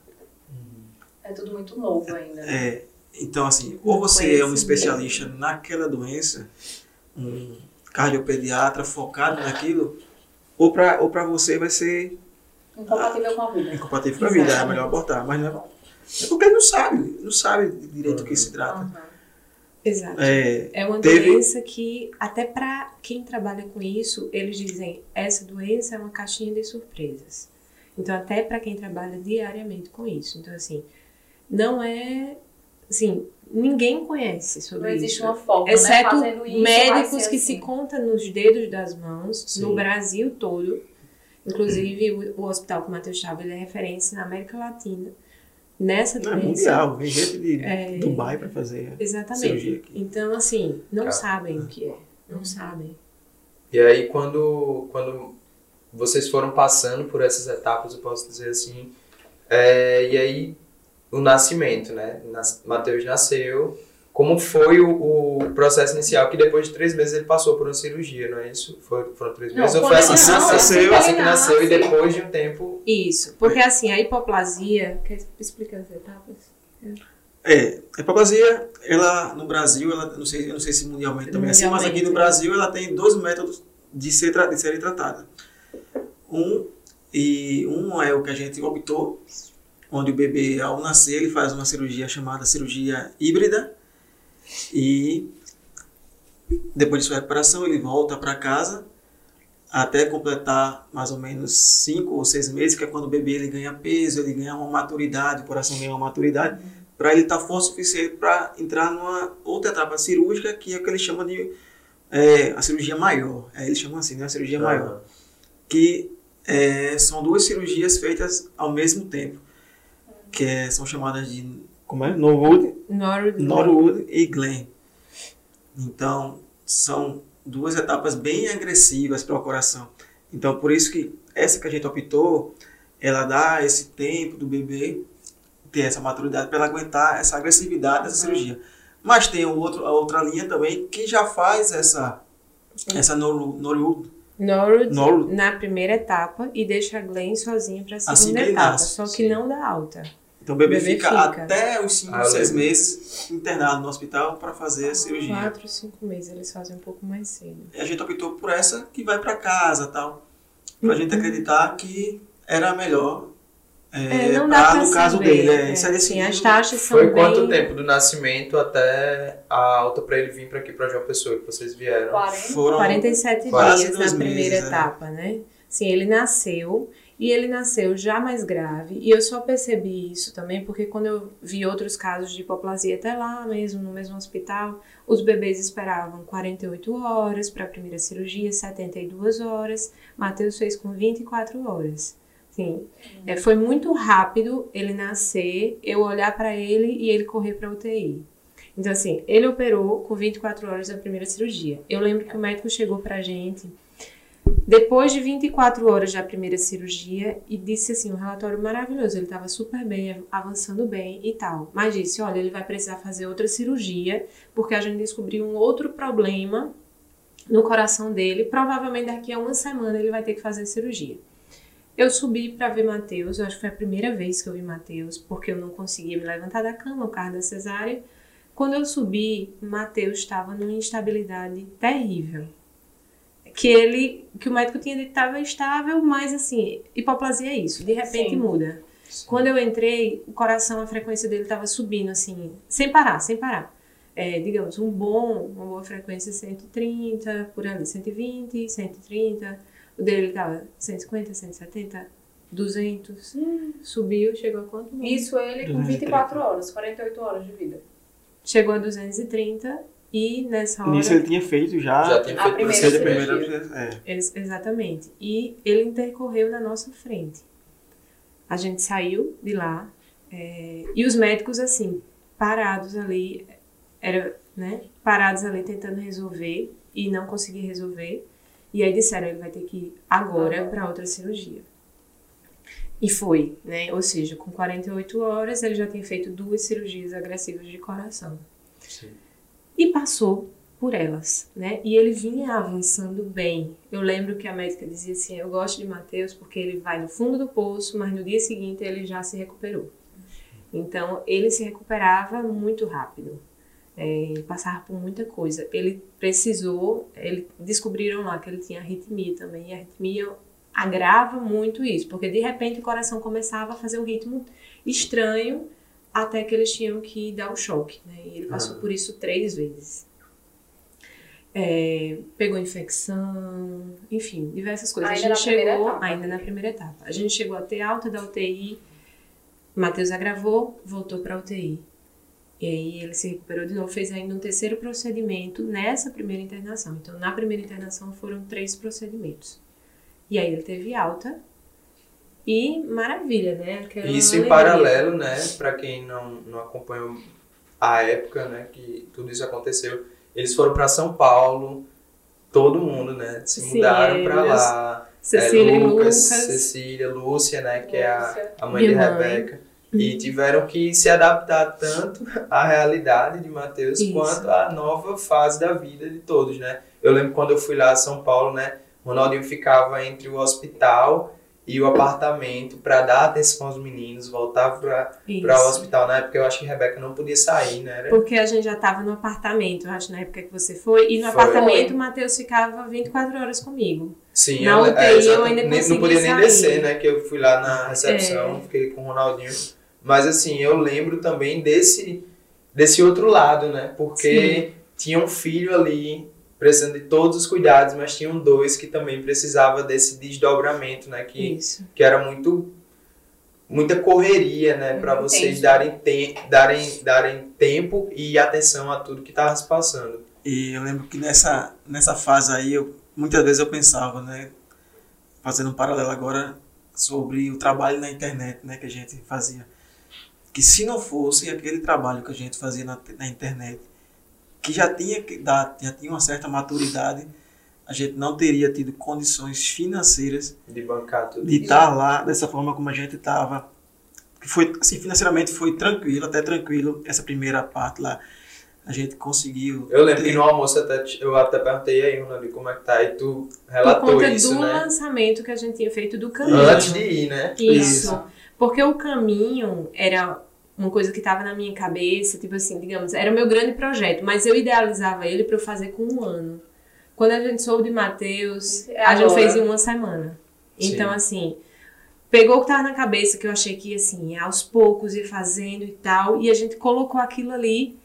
[1.24, 2.44] É tudo muito novo ainda.
[2.46, 2.68] né?
[2.68, 2.86] É,
[3.22, 6.50] então, assim, ou você é um especialista naquela doença,
[7.16, 7.58] um
[7.94, 9.98] cardiopediatra focado naquilo,
[10.58, 12.18] ou para ou pra você vai ser
[12.78, 13.74] Incompatível com a vida.
[13.76, 15.26] incompatível com a vida, é melhor abortar.
[15.28, 15.52] Mas não é,
[16.24, 18.80] é porque ele não sabe, não sabe direito do que se trata.
[18.80, 19.14] Aham.
[19.86, 20.16] Exato.
[20.22, 25.44] É, É uma Teve- doença que, até para quem trabalha com isso, eles dizem essa
[25.44, 27.50] doença é uma caixinha de surpresas.
[27.98, 30.38] Então, até para quem trabalha diariamente com isso.
[30.40, 30.84] Então, assim,
[31.50, 32.38] não é.
[32.90, 35.24] Assim, ninguém conhece Não sobre existe isso.
[35.26, 35.74] uma forma, né?
[35.74, 37.40] Exceto Fazendo isso, médicos que assim.
[37.40, 39.62] se contam nos dedos das mãos, Sim.
[39.64, 40.82] no Brasil todo,
[41.46, 45.12] Inclusive, o, o hospital que o Matheus estava, ele é referência na América Latina.
[45.80, 46.48] Nessa Não, é doença.
[46.48, 46.98] mundial.
[46.98, 47.98] Vem gente de É.
[47.98, 49.42] Dubai pra fazer Exatamente.
[49.42, 49.92] cirurgia aqui.
[50.00, 51.16] Então, assim, não Cara.
[51.16, 51.96] sabem o que é.
[52.30, 52.96] Não sabem.
[53.72, 55.36] E aí, quando, quando
[55.92, 58.92] vocês foram passando por essas etapas, eu posso dizer assim,
[59.50, 60.58] é, e aí
[61.12, 62.22] o nascimento, né?
[62.32, 63.78] Nas, Mateus nasceu.
[64.14, 66.30] Como foi o, o processo inicial?
[66.30, 68.78] Que depois de três meses ele passou por uma cirurgia, não é isso?
[68.82, 69.76] Foi, foram três Não, meses?
[69.76, 72.84] Ou quando foi assim que nasce, nasceu, assim que nasceu e depois de um tempo.
[72.86, 73.36] Isso.
[73.40, 75.02] Porque, assim, a hipoplasia.
[75.04, 76.36] Quer explicar as etapas?
[77.44, 81.48] É, a hipoplasia, ela no Brasil, ela, não sei, eu não sei se mundialmente também
[81.48, 82.14] é assim, mas aqui no.
[82.14, 85.26] Brasil ela tem dois métodos de, ser, de serem tratadas.
[86.32, 86.68] Um,
[87.12, 89.24] e um é o que a gente optou,
[89.92, 93.73] onde o bebê, ao nascer, ele faz uma cirurgia chamada cirurgia híbrida
[94.74, 95.30] e
[96.76, 98.86] depois de sua recuperação ele volta para casa
[99.72, 103.48] até completar mais ou menos cinco ou seis meses, que é quando o bebê ele
[103.48, 106.64] ganha peso, ele ganha uma maturidade, o coração ganha uma maturidade,
[106.96, 110.84] para ele estar forte o suficiente para entrar numa outra etapa cirúrgica, que é o
[110.84, 111.52] que eles chamam de
[112.12, 113.50] é, a cirurgia maior.
[113.56, 114.26] É, eles chamam assim, né?
[114.26, 115.02] A cirurgia maior.
[115.68, 116.12] Que
[116.46, 119.40] é, são duas cirurgias feitas ao mesmo tempo,
[120.32, 121.60] que é- são chamadas de
[121.94, 122.16] como é?
[122.16, 123.44] Norwood, Norwood.
[123.44, 124.66] Norwood e Glenn.
[125.78, 129.88] Então, são duas etapas bem agressivas para o coração.
[130.34, 132.56] Então, por isso que essa que a gente optou,
[133.00, 135.02] ela dá esse tempo do bebê
[135.72, 138.60] ter essa maturidade para aguentar essa agressividade dessa cirurgia.
[139.04, 142.24] Mas tem o outro, a outra linha também que já faz essa
[142.96, 144.10] essa Nor- Norwood.
[144.40, 145.36] Norwood Norwood.
[145.36, 148.72] na primeira etapa e deixa a Glenn sozinha para a Assim segunda ele etapa.
[148.72, 149.30] nasce, só que sim.
[149.30, 150.02] não dá alta.
[150.44, 151.44] Então o bebê, O bebê fica, fica.
[151.44, 152.66] até os 5, Ah, eu 6 lembro.
[152.66, 155.34] meses internado no hospital para fazer a cirurgia.
[155.36, 157.66] Quatro, cinco meses eles fazem um pouco mais cedo.
[157.74, 160.28] E a gente optou por essa que vai para casa tal.
[160.82, 163.30] Pra gente acreditar que era a melhor.
[163.96, 165.30] É, É, não dá pra- pra no caso saber.
[165.30, 165.50] dele.
[165.52, 167.14] É, É, isso é sim, as taxas são Foi bem...
[167.14, 171.38] quanto tempo do nascimento até a alta para ele vir para aqui, para João Pessoa,
[171.40, 172.10] que vocês vieram?
[172.12, 172.38] 40.
[172.54, 174.68] Foram 47 quase dias na primeira meses, é.
[174.68, 175.38] etapa, né?
[175.70, 176.90] Sim, ele nasceu
[177.20, 178.98] e ele nasceu já mais grave.
[179.00, 183.14] E eu só percebi isso também porque quando eu vi outros casos de hipoplasia até
[183.14, 189.40] lá mesmo, no mesmo hospital, os bebês esperavam 48 horas para a primeira cirurgia, 72
[189.40, 189.94] horas.
[190.18, 192.18] Matheus fez com 24 horas.
[192.52, 192.86] Sim,
[193.26, 198.24] é, foi muito rápido ele nascer, eu olhar para ele e ele correr para UTI.
[198.78, 201.82] Então, assim, ele operou com 24 horas da primeira cirurgia.
[201.90, 203.72] Eu lembro que o médico chegou pra gente
[204.66, 209.48] depois de 24 horas da primeira cirurgia e disse assim, um relatório maravilhoso, ele estava
[209.50, 211.70] super bem, avançando bem e tal.
[211.74, 215.90] Mas disse, olha, ele vai precisar fazer outra cirurgia, porque a gente descobriu um outro
[215.90, 216.74] problema
[217.50, 221.18] no coração dele, provavelmente daqui a uma semana ele vai ter que fazer cirurgia.
[221.98, 224.62] Eu subi para ver Matheus, eu acho que foi a primeira vez que eu vi
[224.62, 228.02] Matheus, porque eu não conseguia me levantar da cama por causa da cesárea.
[228.56, 232.48] Quando eu subi, Matheus estava numa instabilidade terrível.
[233.54, 237.84] Que ele, que o médico tinha dito que estava estável, mas assim, hipoplasia é isso,
[237.84, 238.38] de repente Sim.
[238.38, 238.82] muda.
[239.28, 243.74] Quando eu entrei, o coração, a frequência dele estava subindo, assim, sem parar, sem parar.
[244.16, 249.60] É, digamos, um bom, uma boa frequência 130, por ali, 120, 130.
[249.98, 252.08] O dele estava 150, 170,
[252.52, 253.38] 200.
[253.82, 255.04] Subiu, chegou a quanto?
[255.04, 257.82] Isso ele com 24 horas, 48 horas de vida.
[258.44, 260.92] Chegou a 230 e nessa hora...
[260.92, 262.04] Nisso ele tinha feito já.
[262.04, 263.40] Já tinha A feito primeira a procedimento.
[263.40, 264.14] primeira, é.
[264.14, 265.10] Ex- exatamente.
[265.20, 267.42] E ele intercorreu na nossa frente.
[268.48, 269.90] A gente saiu de lá
[270.32, 272.02] é, e os médicos, assim,
[272.38, 273.48] parados ali,
[274.00, 278.26] era, né, parados ali tentando resolver e não conseguir resolver.
[278.74, 281.62] E aí disseram, ele vai ter que ir agora para outra cirurgia.
[283.02, 283.94] E foi, né?
[283.94, 288.40] Ou seja, com 48 horas ele já tinha feito duas cirurgias agressivas de coração.
[289.78, 290.50] E passou
[290.80, 291.80] por elas, né?
[291.84, 293.76] E ele vinha avançando bem.
[293.92, 297.08] Eu lembro que a médica dizia assim: "Eu gosto de Mateus porque ele vai no
[297.08, 299.90] fundo do poço, mas no dia seguinte ele já se recuperou".
[300.74, 303.40] Então ele se recuperava muito rápido.
[303.96, 305.68] É, passava por muita coisa.
[305.72, 309.70] Ele precisou, ele descobriram lá que ele tinha arritmia também.
[309.70, 310.30] E a arritmia
[310.74, 314.44] agrava muito isso, porque de repente o coração começava a fazer um ritmo
[314.86, 315.70] estranho
[316.14, 318.22] até que eles tinham que dar o choque, né?
[318.26, 318.80] E ele passou Ah.
[318.80, 320.06] por isso três vezes.
[321.56, 325.12] É, pegou infecção, enfim, diversas coisas.
[325.12, 326.06] Ainda a na gente primeira chegou etapa.
[326.06, 327.06] ainda na primeira etapa.
[327.06, 328.80] A gente chegou a ter alta da UTI.
[329.76, 331.80] Matheus agravou, voltou para UTI.
[332.60, 336.98] E aí ele se recuperou de novo, fez ainda um terceiro procedimento nessa primeira internação.
[337.02, 339.60] Então, na primeira internação foram três procedimentos.
[340.30, 341.40] E aí ele teve alta.
[342.46, 343.82] E maravilha, né?
[343.86, 347.16] Aquela Isso em paralelo, né, para quem não, não acompanhou
[347.80, 351.86] a época, né, que tudo isso aconteceu, eles foram para São Paulo,
[352.52, 355.10] todo mundo, né, se Sim, mudaram para lá.
[355.22, 356.16] Cecília é, e Lucas, Lucas.
[356.16, 358.54] Cecília, Lúcia, né, que é a, Lúcia.
[358.60, 359.06] a mãe de mãe.
[359.06, 359.60] Rebeca.
[359.94, 364.12] E tiveram que se adaptar tanto à realidade de Mateus Isso.
[364.12, 366.80] quanto à nova fase da vida de todos, né?
[367.02, 368.80] Eu lembro quando eu fui lá a São Paulo, né?
[369.06, 375.12] Ronaldinho ficava entre o hospital e o apartamento para dar atenção aos meninos, voltava para
[375.26, 376.08] o hospital.
[376.08, 378.00] Na época eu acho que Rebeca não podia sair, né?
[378.00, 381.10] Era- Porque a gente já tava no apartamento, eu acho, na época que você foi.
[381.10, 381.42] E no Foi.
[381.42, 384.14] apartamento o Matheus ficava 24 horas comigo.
[384.34, 386.42] Sim, Na eu, UTI eu exato, ainda nem- não podia nem sair.
[386.42, 386.94] descer, né?
[386.96, 388.62] Que eu fui lá na recepção, É.
[388.62, 389.52] fiquei com o Ronaldinho.
[390.04, 392.26] Mas assim, eu lembro também desse,
[392.76, 393.94] desse outro lado, né?
[393.96, 396.28] Porque tinha um filho ali
[396.64, 401.22] precisando de todos os cuidados, mas tinham dois que também precisava desse desdobramento, né?
[401.26, 401.86] Que, Isso.
[401.94, 402.72] que era muito
[403.68, 409.32] muita correria, né, para vocês darem, te darem, darem tempo e atenção a tudo que
[409.32, 410.22] estava se passando.
[410.46, 414.52] E eu lembro que nessa, nessa fase aí, eu, muitas vezes eu pensava, né?
[415.42, 416.56] Fazendo um paralelo agora
[416.96, 418.78] sobre o trabalho na internet, né?
[418.78, 419.68] Que a gente fazia.
[420.54, 423.82] Que se não fosse aquele trabalho que a gente fazia na, na internet,
[424.64, 427.28] que já tinha que dar, já tinha uma certa maturidade,
[427.86, 431.46] a gente não teria tido condições financeiras De bancar tudo.
[431.46, 433.68] de estar lá dessa forma como a gente estava.
[434.46, 438.20] Foi, assim, financeiramente foi tranquilo, até tranquilo, essa primeira parte lá.
[438.86, 439.88] A gente conseguiu.
[439.90, 442.84] Eu lembro ter- que no almoço até, eu até perguntei aí, Ronaldinho, como é que
[442.84, 443.02] tá?
[443.02, 444.74] E tu Por relatou conta isso, do né?
[444.74, 446.58] lançamento que a gente tinha feito do caminho.
[446.70, 447.56] Antes de ir, né?
[447.58, 448.22] Isso.
[448.58, 450.42] Porque o caminho era
[450.78, 454.24] uma coisa que estava na minha cabeça, tipo assim, digamos, era o meu grande projeto,
[454.24, 456.62] mas eu idealizava ele para eu fazer com um ano.
[457.16, 460.40] Quando a gente soube de Matheus, É a gente fez em uma semana.
[460.80, 461.16] Então, Sim.
[461.16, 461.58] assim,
[462.32, 465.26] pegou o que tava na cabeça, que eu achei que ia assim, aos poucos ir
[465.26, 467.96] fazendo e tal, e a gente colocou aquilo ali,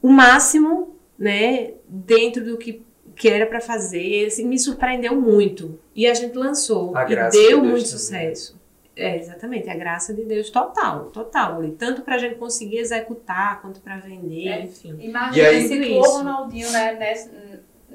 [0.00, 2.82] o máximo, né, dentro do que,
[3.14, 5.78] que era para fazer, assim, me surpreendeu muito.
[5.94, 7.84] E a gente lançou, A e deu Deus muito também.
[7.84, 8.59] sucesso.
[9.00, 11.72] É, exatamente, a graça de Deus total, total ali.
[11.72, 14.60] Tanto pra gente conseguir executar, quanto pra vender, É.
[14.62, 14.96] enfim.
[15.00, 16.00] Imagina E aí- se isso.
[16.18, 17.30] Ronaldinho, né, nesse,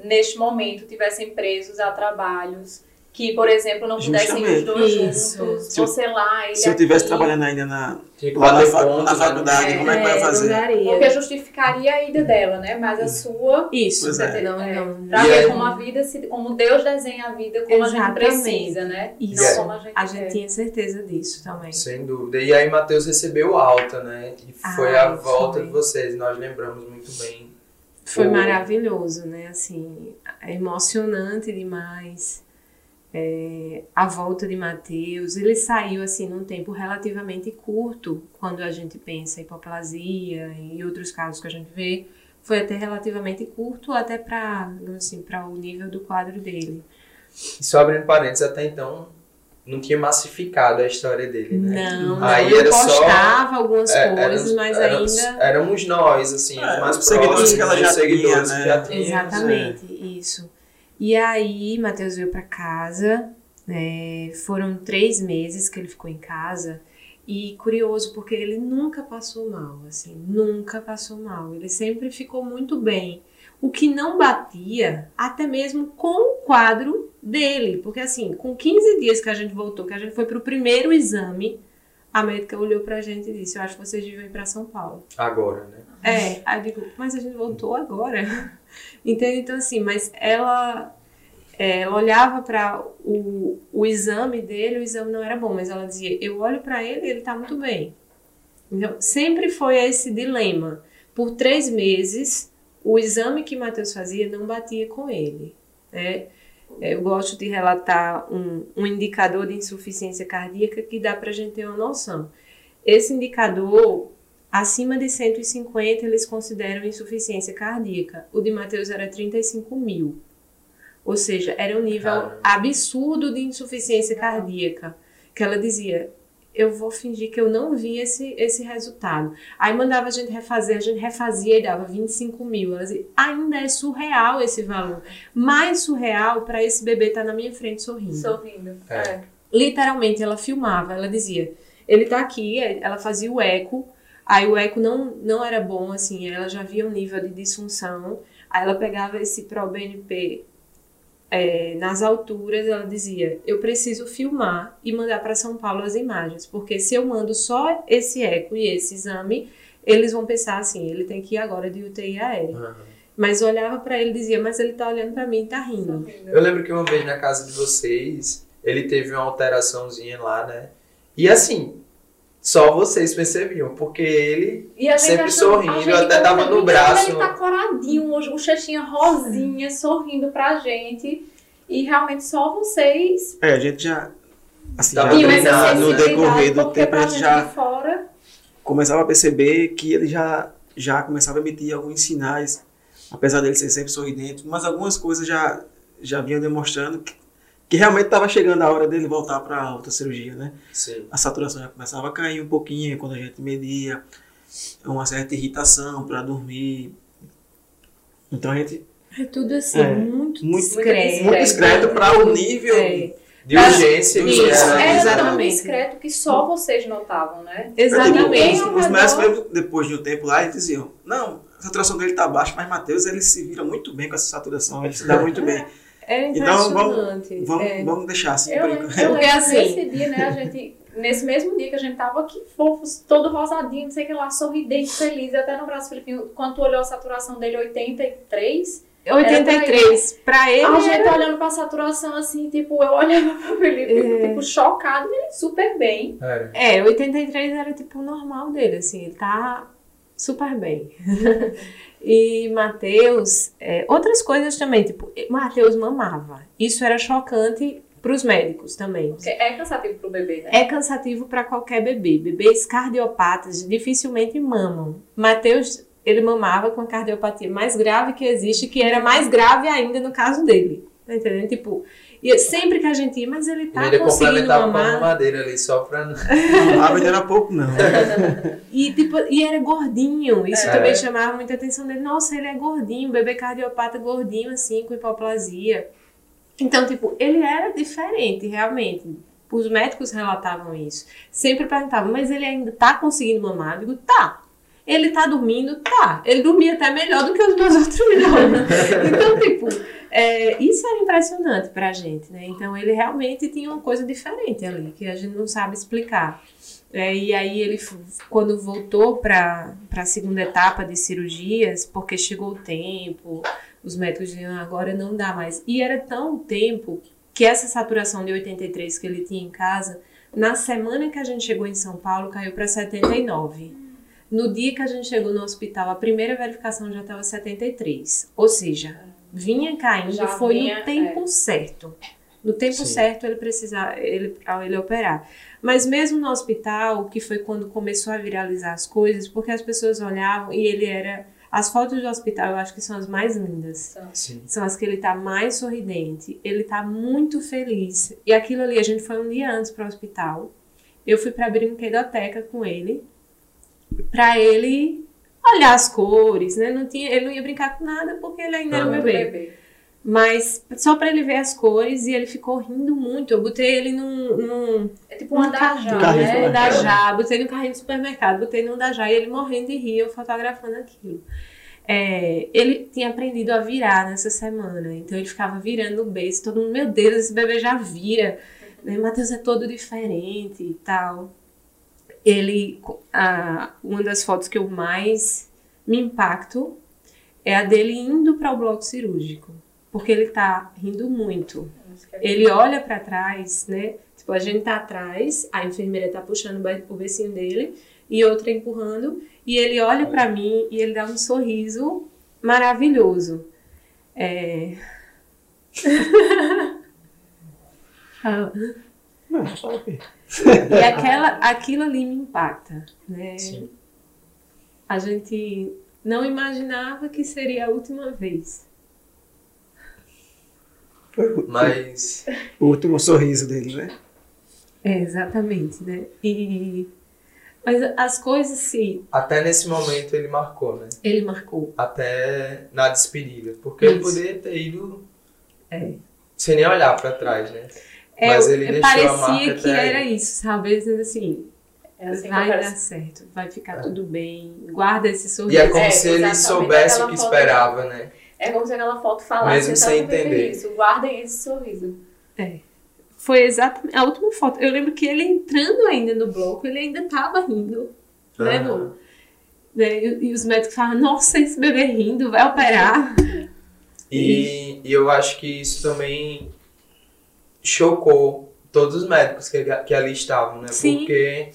[0.04, 2.84] neste momento, tivessem presos a trabalhos
[3.16, 5.38] que, por exemplo, não pudessem os dois Isso.
[5.38, 7.98] juntos, Se eu- você lá, ele Se eu estivesse aqui, trabalhando ainda na,
[8.34, 8.66] lá na, na né?
[8.66, 10.48] faculdade, É, como é que vai não fazer?
[10.50, 10.90] daria.
[10.92, 12.76] Porque justificaria a ida dela, né?
[12.76, 14.42] Mas a sua, Isso, é.
[14.42, 14.74] não, É.
[14.74, 17.84] não, pra E ver aí- como a vida, se, como Deus desenha a vida, como
[17.84, 18.26] a gente Exatamente.
[18.42, 19.12] precisa, né?
[19.18, 19.42] Isso.
[19.42, 20.28] Não como a gente, A gente quer.
[20.32, 21.72] tinha certeza disso também.
[21.72, 22.38] Sem dúvida.
[22.38, 24.34] E aí Matheus recebeu alta, né?
[24.46, 25.66] E foi a Ai, volta foi.
[25.66, 26.14] de vocês.
[26.16, 27.50] Nós lembramos muito bem.
[28.04, 28.32] Foi Foi.
[28.32, 29.46] maravilhoso, né?
[29.48, 32.44] Assim, é emocionante demais.
[33.18, 38.98] É, a volta de Mateus, ele saiu assim num tempo relativamente curto, quando a gente
[38.98, 42.06] pensa em hipoplasia e outros casos que a gente vê,
[42.42, 46.84] foi até relativamente curto, até para assim, para o nível do quadro dele.
[47.58, 49.08] E só abrindo parênteses, até então
[49.66, 51.98] não tinha massificado a história dele, né?
[51.98, 56.34] Não, Aí não, era eu só- postava algumas É, coisas, mas éramos, ainda éramos nós,
[56.34, 58.82] assim, É, os mais os seguidores próximos, que ela já seguidores tinha, que já né?
[58.82, 59.08] tínhamos.
[59.08, 60.50] Exatamente, isso.
[60.98, 63.30] E aí, Matheus veio para casa,
[63.66, 66.80] né, foram três meses que ele ficou em casa,
[67.26, 71.52] e curioso, porque ele nunca passou mal, assim, nunca passou mal.
[71.54, 73.22] Ele sempre ficou muito bem.
[73.60, 79.20] O que não batia, até mesmo com o quadro dele, porque assim, com 15 dias
[79.20, 81.58] que a gente voltou, que a gente foi pro primeiro exame,
[82.12, 84.64] a médica olhou pra gente e disse: Eu acho que vocês deviam ir pra São
[84.64, 85.04] Paulo.
[85.18, 85.78] Agora, né?
[86.02, 88.56] É, aí eu digo, mas a gente voltou agora.
[89.04, 89.40] Entende?
[89.40, 90.95] Então, assim, mas ela,
[91.58, 95.86] é, ela olhava para o, o exame dele, o exame não era bom, mas ela
[95.86, 97.94] dizia, eu olho para ele ele tá muito bem.
[98.70, 100.84] Então, sempre foi esse dilema.
[101.14, 102.52] Por três meses,
[102.84, 105.54] o exame que Matheus fazia não batia com ele.
[105.90, 106.26] Né?
[106.80, 111.32] É, Eu gosto de relatar um, um indicador de insuficiência cardíaca que dá para a
[111.32, 112.30] gente ter uma noção.
[112.84, 114.12] Esse indicador,
[114.52, 118.28] acima de 150, eles consideram insuficiência cardíaca.
[118.32, 120.20] O de Matheus era 35 mil.
[121.06, 124.96] Ou seja, era um nível absurdo de insuficiência cardíaca.
[125.32, 126.10] Que ela dizia,
[126.52, 129.32] eu vou fingir que eu não vi esse, esse resultado.
[129.56, 132.72] Aí mandava a gente refazer, a gente refazia e dava 25 mil.
[132.72, 135.00] Ela dizia, ainda é surreal esse valor.
[135.32, 138.16] Mais surreal para esse bebê estar na minha frente sorrindo.
[138.16, 138.76] Sorrindo.
[138.90, 138.96] É.
[138.96, 139.24] É.
[139.52, 141.54] Literalmente, ela filmava, ela dizia,
[141.86, 143.88] ele tá aqui, ela fazia o eco,
[144.24, 148.18] aí o eco não, não era bom, assim, ela já via um nível de disfunção,
[148.50, 150.44] aí ela pegava esse ProBNP
[151.30, 156.46] é, nas alturas, ela dizia: eu preciso filmar e mandar para São Paulo as imagens,
[156.46, 159.50] porque se eu mando só esse eco e esse exame,
[159.84, 162.56] eles vão pensar assim: ele tem que ir agora de UTI aérea.
[162.56, 162.76] Aham.
[163.16, 166.06] Mas olhava para ele e dizia: mas ele tá olhando para mim e tá rindo.
[166.26, 170.68] Eu lembro que uma vez na casa de vocês, ele teve uma alteraçãozinha lá, né?
[171.16, 171.80] E assim,
[172.48, 177.10] só vocês percebiam, porque ele E Sempre achando- sorrindo, a gente até tava no braço.
[177.10, 181.26] Ele tá coradinho, hoje, bochechinha rosinha, sorrindo pra gente.
[181.68, 184.10] E realmente só vocês É, a gente já.
[184.78, 188.06] Assim, já no decorrer do tempo a gente já fora...
[188.62, 192.62] começava a perceber que ele já, já começava a emitir alguns sinais,
[193.10, 195.64] apesar dele ser sempre sorridente, mas algumas coisas já,
[196.00, 197.12] já vinham demonstrando que,
[197.68, 200.52] que realmente estava chegando a hora dele voltar para a outra cirurgia, né?
[200.72, 201.06] Sim.
[201.10, 204.02] A saturação já começava a cair um pouquinho quando a gente media,
[204.84, 206.94] uma certa irritação para dormir.
[208.30, 208.84] Então a gente
[209.18, 211.24] É tudo assim, É, muito, muito- discreto.
[211.24, 213.14] muito discreto para o nível É,
[213.46, 214.76] De urgência que Isso, era.
[214.76, 215.50] Tão exatamente.
[215.54, 217.72] discreto que só vocês notavam, né?
[217.76, 218.60] exatamente.
[218.60, 222.26] Os, os médicos, depois de um tempo lá, eles diziam: Não, a saturação dele tá
[222.28, 225.42] baixa, mas Matheus ele se vira muito bem com essa saturação, ele se dá muito
[225.42, 225.64] bem.
[226.06, 227.44] É Então, vamos- impressionante.
[227.44, 227.84] Vamos, é.
[227.84, 228.98] vamos deixar assim Eu enquanto.
[229.00, 230.76] eu Porque assim- nesse dia, né, a gente...
[230.96, 234.12] Nesse mesmo dia que a gente tava aqui, fofos, todo rosadinho, não sei o que
[234.14, 240.12] lá, sorridente, feliz, até no braço Filipinho, quando tu olhou a saturação dele, 83, 83.
[240.24, 244.28] Pra ele, a gente era- olhando pra saturação assim, tipo, eu olhava pro Felipe, É.
[244.28, 246.16] tipo, chocado, ele super bem.
[246.20, 246.50] Era.
[246.54, 249.68] É, 83 era tipo o normal dele, assim, ele tá
[250.16, 250.90] super bem.
[252.02, 256.42] e Matheus, é, outras coisas também, tipo, Matheus mamava.
[256.58, 259.12] Isso era chocante pros médicos também.
[259.14, 260.50] Porque é cansativo pro bebê, né?
[260.52, 262.18] É cansativo para qualquer bebê.
[262.18, 265.02] Bebês cardiopatas dificilmente mamam.
[265.16, 269.98] Matheus, ele mamava com a cardiopatia mais grave que existe, que era mais grave ainda
[269.98, 270.86] no caso dele.
[271.04, 271.48] Tá entendendo?
[271.48, 271.84] Tipo,
[272.22, 274.92] e sempre que a gente ia, mas ele tá ele conseguindo complementava com a mamar.
[275.00, 276.02] mamadeira ali, só pra.
[276.02, 277.66] Ah, mas era pouco, não.
[278.72, 280.46] E, tipo, e era gordinho.
[280.46, 280.70] Isso É.
[280.72, 282.00] também chamava muita atenção dele.
[282.00, 285.88] Nossa, ele é gordinho, bebê cardiopata gordinho, assim, com hipoplasia.
[286.60, 289.16] Então, tipo, ele era diferente, realmente.
[289.50, 291.06] Os médicos relatavam isso.
[291.30, 293.74] Sempre perguntavam, mas ele ainda tá conseguindo mamar?
[293.74, 294.42] Eu digo, tá.
[294.86, 295.76] Ele tá dormindo?
[295.76, 296.22] Tá.
[296.24, 298.26] Ele dormia até melhor do que os meus outros filhos.
[299.08, 299.68] Então, tipo,
[300.10, 302.46] é, isso era impressionante pra gente, né?
[302.46, 306.42] Então, ele realmente tinha uma coisa diferente ali, que a gente não sabe explicar.
[306.92, 307.78] É, e aí ele,
[308.30, 313.42] quando voltou para a segunda etapa de cirurgias, porque chegou o tempo,
[313.82, 315.62] os médicos diziam, "Ah, agora não dá mais.
[315.66, 317.02] E era tão tempo
[317.34, 320.00] que essa saturação de 83 que ele tinha em casa,
[320.34, 323.85] na semana que a gente chegou em São Paulo, caiu para 79.
[324.30, 328.32] No dia que a gente chegou no hospital, a primeira verificação já estava 73.
[328.36, 329.00] Ou seja,
[329.32, 331.94] vinha caindo, Já foi vinha, no tempo certo.
[332.42, 332.84] No tempo Sim.
[332.86, 335.28] certo ele precisar, ele, ao ele operar.
[335.60, 340.00] Mas mesmo no hospital, que foi quando começou a viralizar as coisas, porque as pessoas
[340.00, 341.26] olhavam e ele era.
[341.50, 343.96] As fotos do hospital eu acho que são as mais lindas.
[344.12, 344.42] Sim.
[344.46, 346.38] São as que ele tá mais sorridente.
[346.44, 348.12] Ele tá muito feliz.
[348.26, 350.52] E aquilo ali, a gente foi um dia antes para o hospital.
[351.06, 353.02] Eu fui pra brinquedoteca com ele.
[354.10, 355.04] Pra ele
[355.54, 356.70] olhar as cores, né?
[356.70, 359.00] Não tinha, ele não ia brincar com nada porque ele ainda era um Ah.
[359.00, 359.52] bebê.
[360.08, 363.32] Mas só pra ele ver as cores e ele ficou rindo muito.
[363.34, 366.40] Eu botei ele num, num, É tipo um num andar já, carrinho né?
[366.42, 366.46] né?
[366.46, 369.98] de Dajá, botei no carrinho do supermercado, botei no Dajá e ele morrendo de rir,
[369.98, 371.20] eu fotografando aquilo.
[371.88, 376.60] É, ele tinha aprendido a virar nessa semana, então ele ficava virando o beijo, todo
[376.60, 378.38] mundo, meu Deus, esse bebê já vira,
[378.84, 378.96] né?
[378.98, 381.32] Matheus é todo diferente e tal.
[382.26, 382.80] Ele,
[383.12, 385.48] a, uma das fotos que eu mais
[385.86, 386.76] me impacto
[387.44, 389.52] é a dele indo para o bloco cirúrgico,
[389.92, 391.70] porque ele tá rindo muito.
[392.20, 393.94] Ele olha pra trás, né?
[394.16, 397.74] Tipo, a gente tá atrás, a enfermeira tá puxando o be- o becinho dele
[398.10, 402.08] e outra empurrando, e ele olha pra mim e ele dá um sorriso
[402.42, 403.46] maravilhoso.
[404.16, 404.72] É...
[408.24, 408.50] Ah,
[409.44, 409.98] Não, só o quê?
[410.70, 413.38] e aquela, aquilo ali me impacta, né?
[413.38, 413.70] Sim.
[414.88, 415.72] A gente
[416.04, 418.66] não imaginava que seria a última vez.
[421.12, 422.26] Foi o, Mas.
[422.60, 423.98] o último sorriso dele, né?
[424.84, 426.04] É, exatamente, né?
[426.22, 426.88] E...
[427.64, 430.88] Mas as coisas, sim, Até nesse momento ele marcou, né?
[431.02, 431.74] ele marcou.
[431.76, 433.56] Até na despedida.
[433.60, 434.08] Porque ele Isso.
[434.14, 435.04] poderia ter ido
[435.68, 435.94] É.
[436.36, 437.66] sem nem olhar pra trás, né?
[438.16, 440.14] É, Mas ele eu- deixou a parecia marca que era aí.
[440.16, 440.76] isso, sabe?
[440.76, 441.46] Assim,
[441.98, 443.80] É assim vai dar certo, vai ficar É.
[443.82, 445.58] tudo bem, guarda esse E sorriso.
[445.60, 448.10] é como É, se ele soubesse o que foto- esperava, né?
[448.38, 450.50] É como se aquela foto falasse Mesmo sem entender.
[450.50, 450.68] isso.
[450.70, 451.96] Guardem esse sorriso.
[453.18, 454.60] Foi exatamente a última foto.
[454.60, 457.90] Eu lembro que ele entrando ainda no bloco, ele ainda tava rindo.
[458.38, 458.58] Né.
[458.60, 458.94] Lu?
[459.74, 463.14] Né, E, e os médicos falavam, nossa, esse bebê rindo, vai operar.
[464.10, 466.50] E, e eu acho que isso também
[467.66, 470.68] chocou todos os médicos que, que ali estavam, né?
[470.68, 470.98] Sim.
[470.98, 471.48] Porque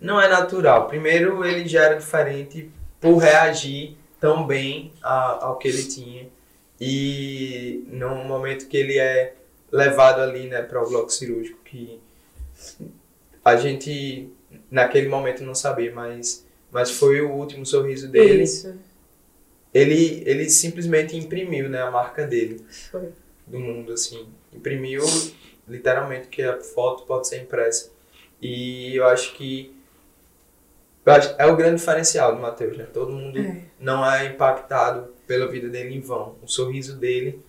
[0.00, 0.86] não é natural.
[0.88, 2.70] Primeiro, ele já era diferente
[3.00, 6.28] por reagir tão bem a- ao que ele tinha.
[6.80, 9.34] E no momento que ele é
[9.70, 12.00] levado ali, né, para o bloco cirúrgico, que
[13.44, 14.28] a gente
[14.70, 18.42] naquele momento não sabia, mas, mas foi o último sorriso dele.
[18.44, 18.74] Isso.
[19.72, 23.08] Ele, ele simplesmente imprimiu, né, a marca dele Foi.
[23.46, 24.26] do mundo, assim.
[24.52, 25.04] Imprimiu
[25.70, 27.90] literalmente que a foto pode ser impressa.
[28.40, 29.74] E eu acho que
[31.04, 32.84] eu acho- é o grande diferencial do Matheus, né?
[32.92, 33.62] Todo mundo É.
[33.78, 36.36] não é impactado pela vida dele em vão.
[36.42, 37.40] O sorriso dele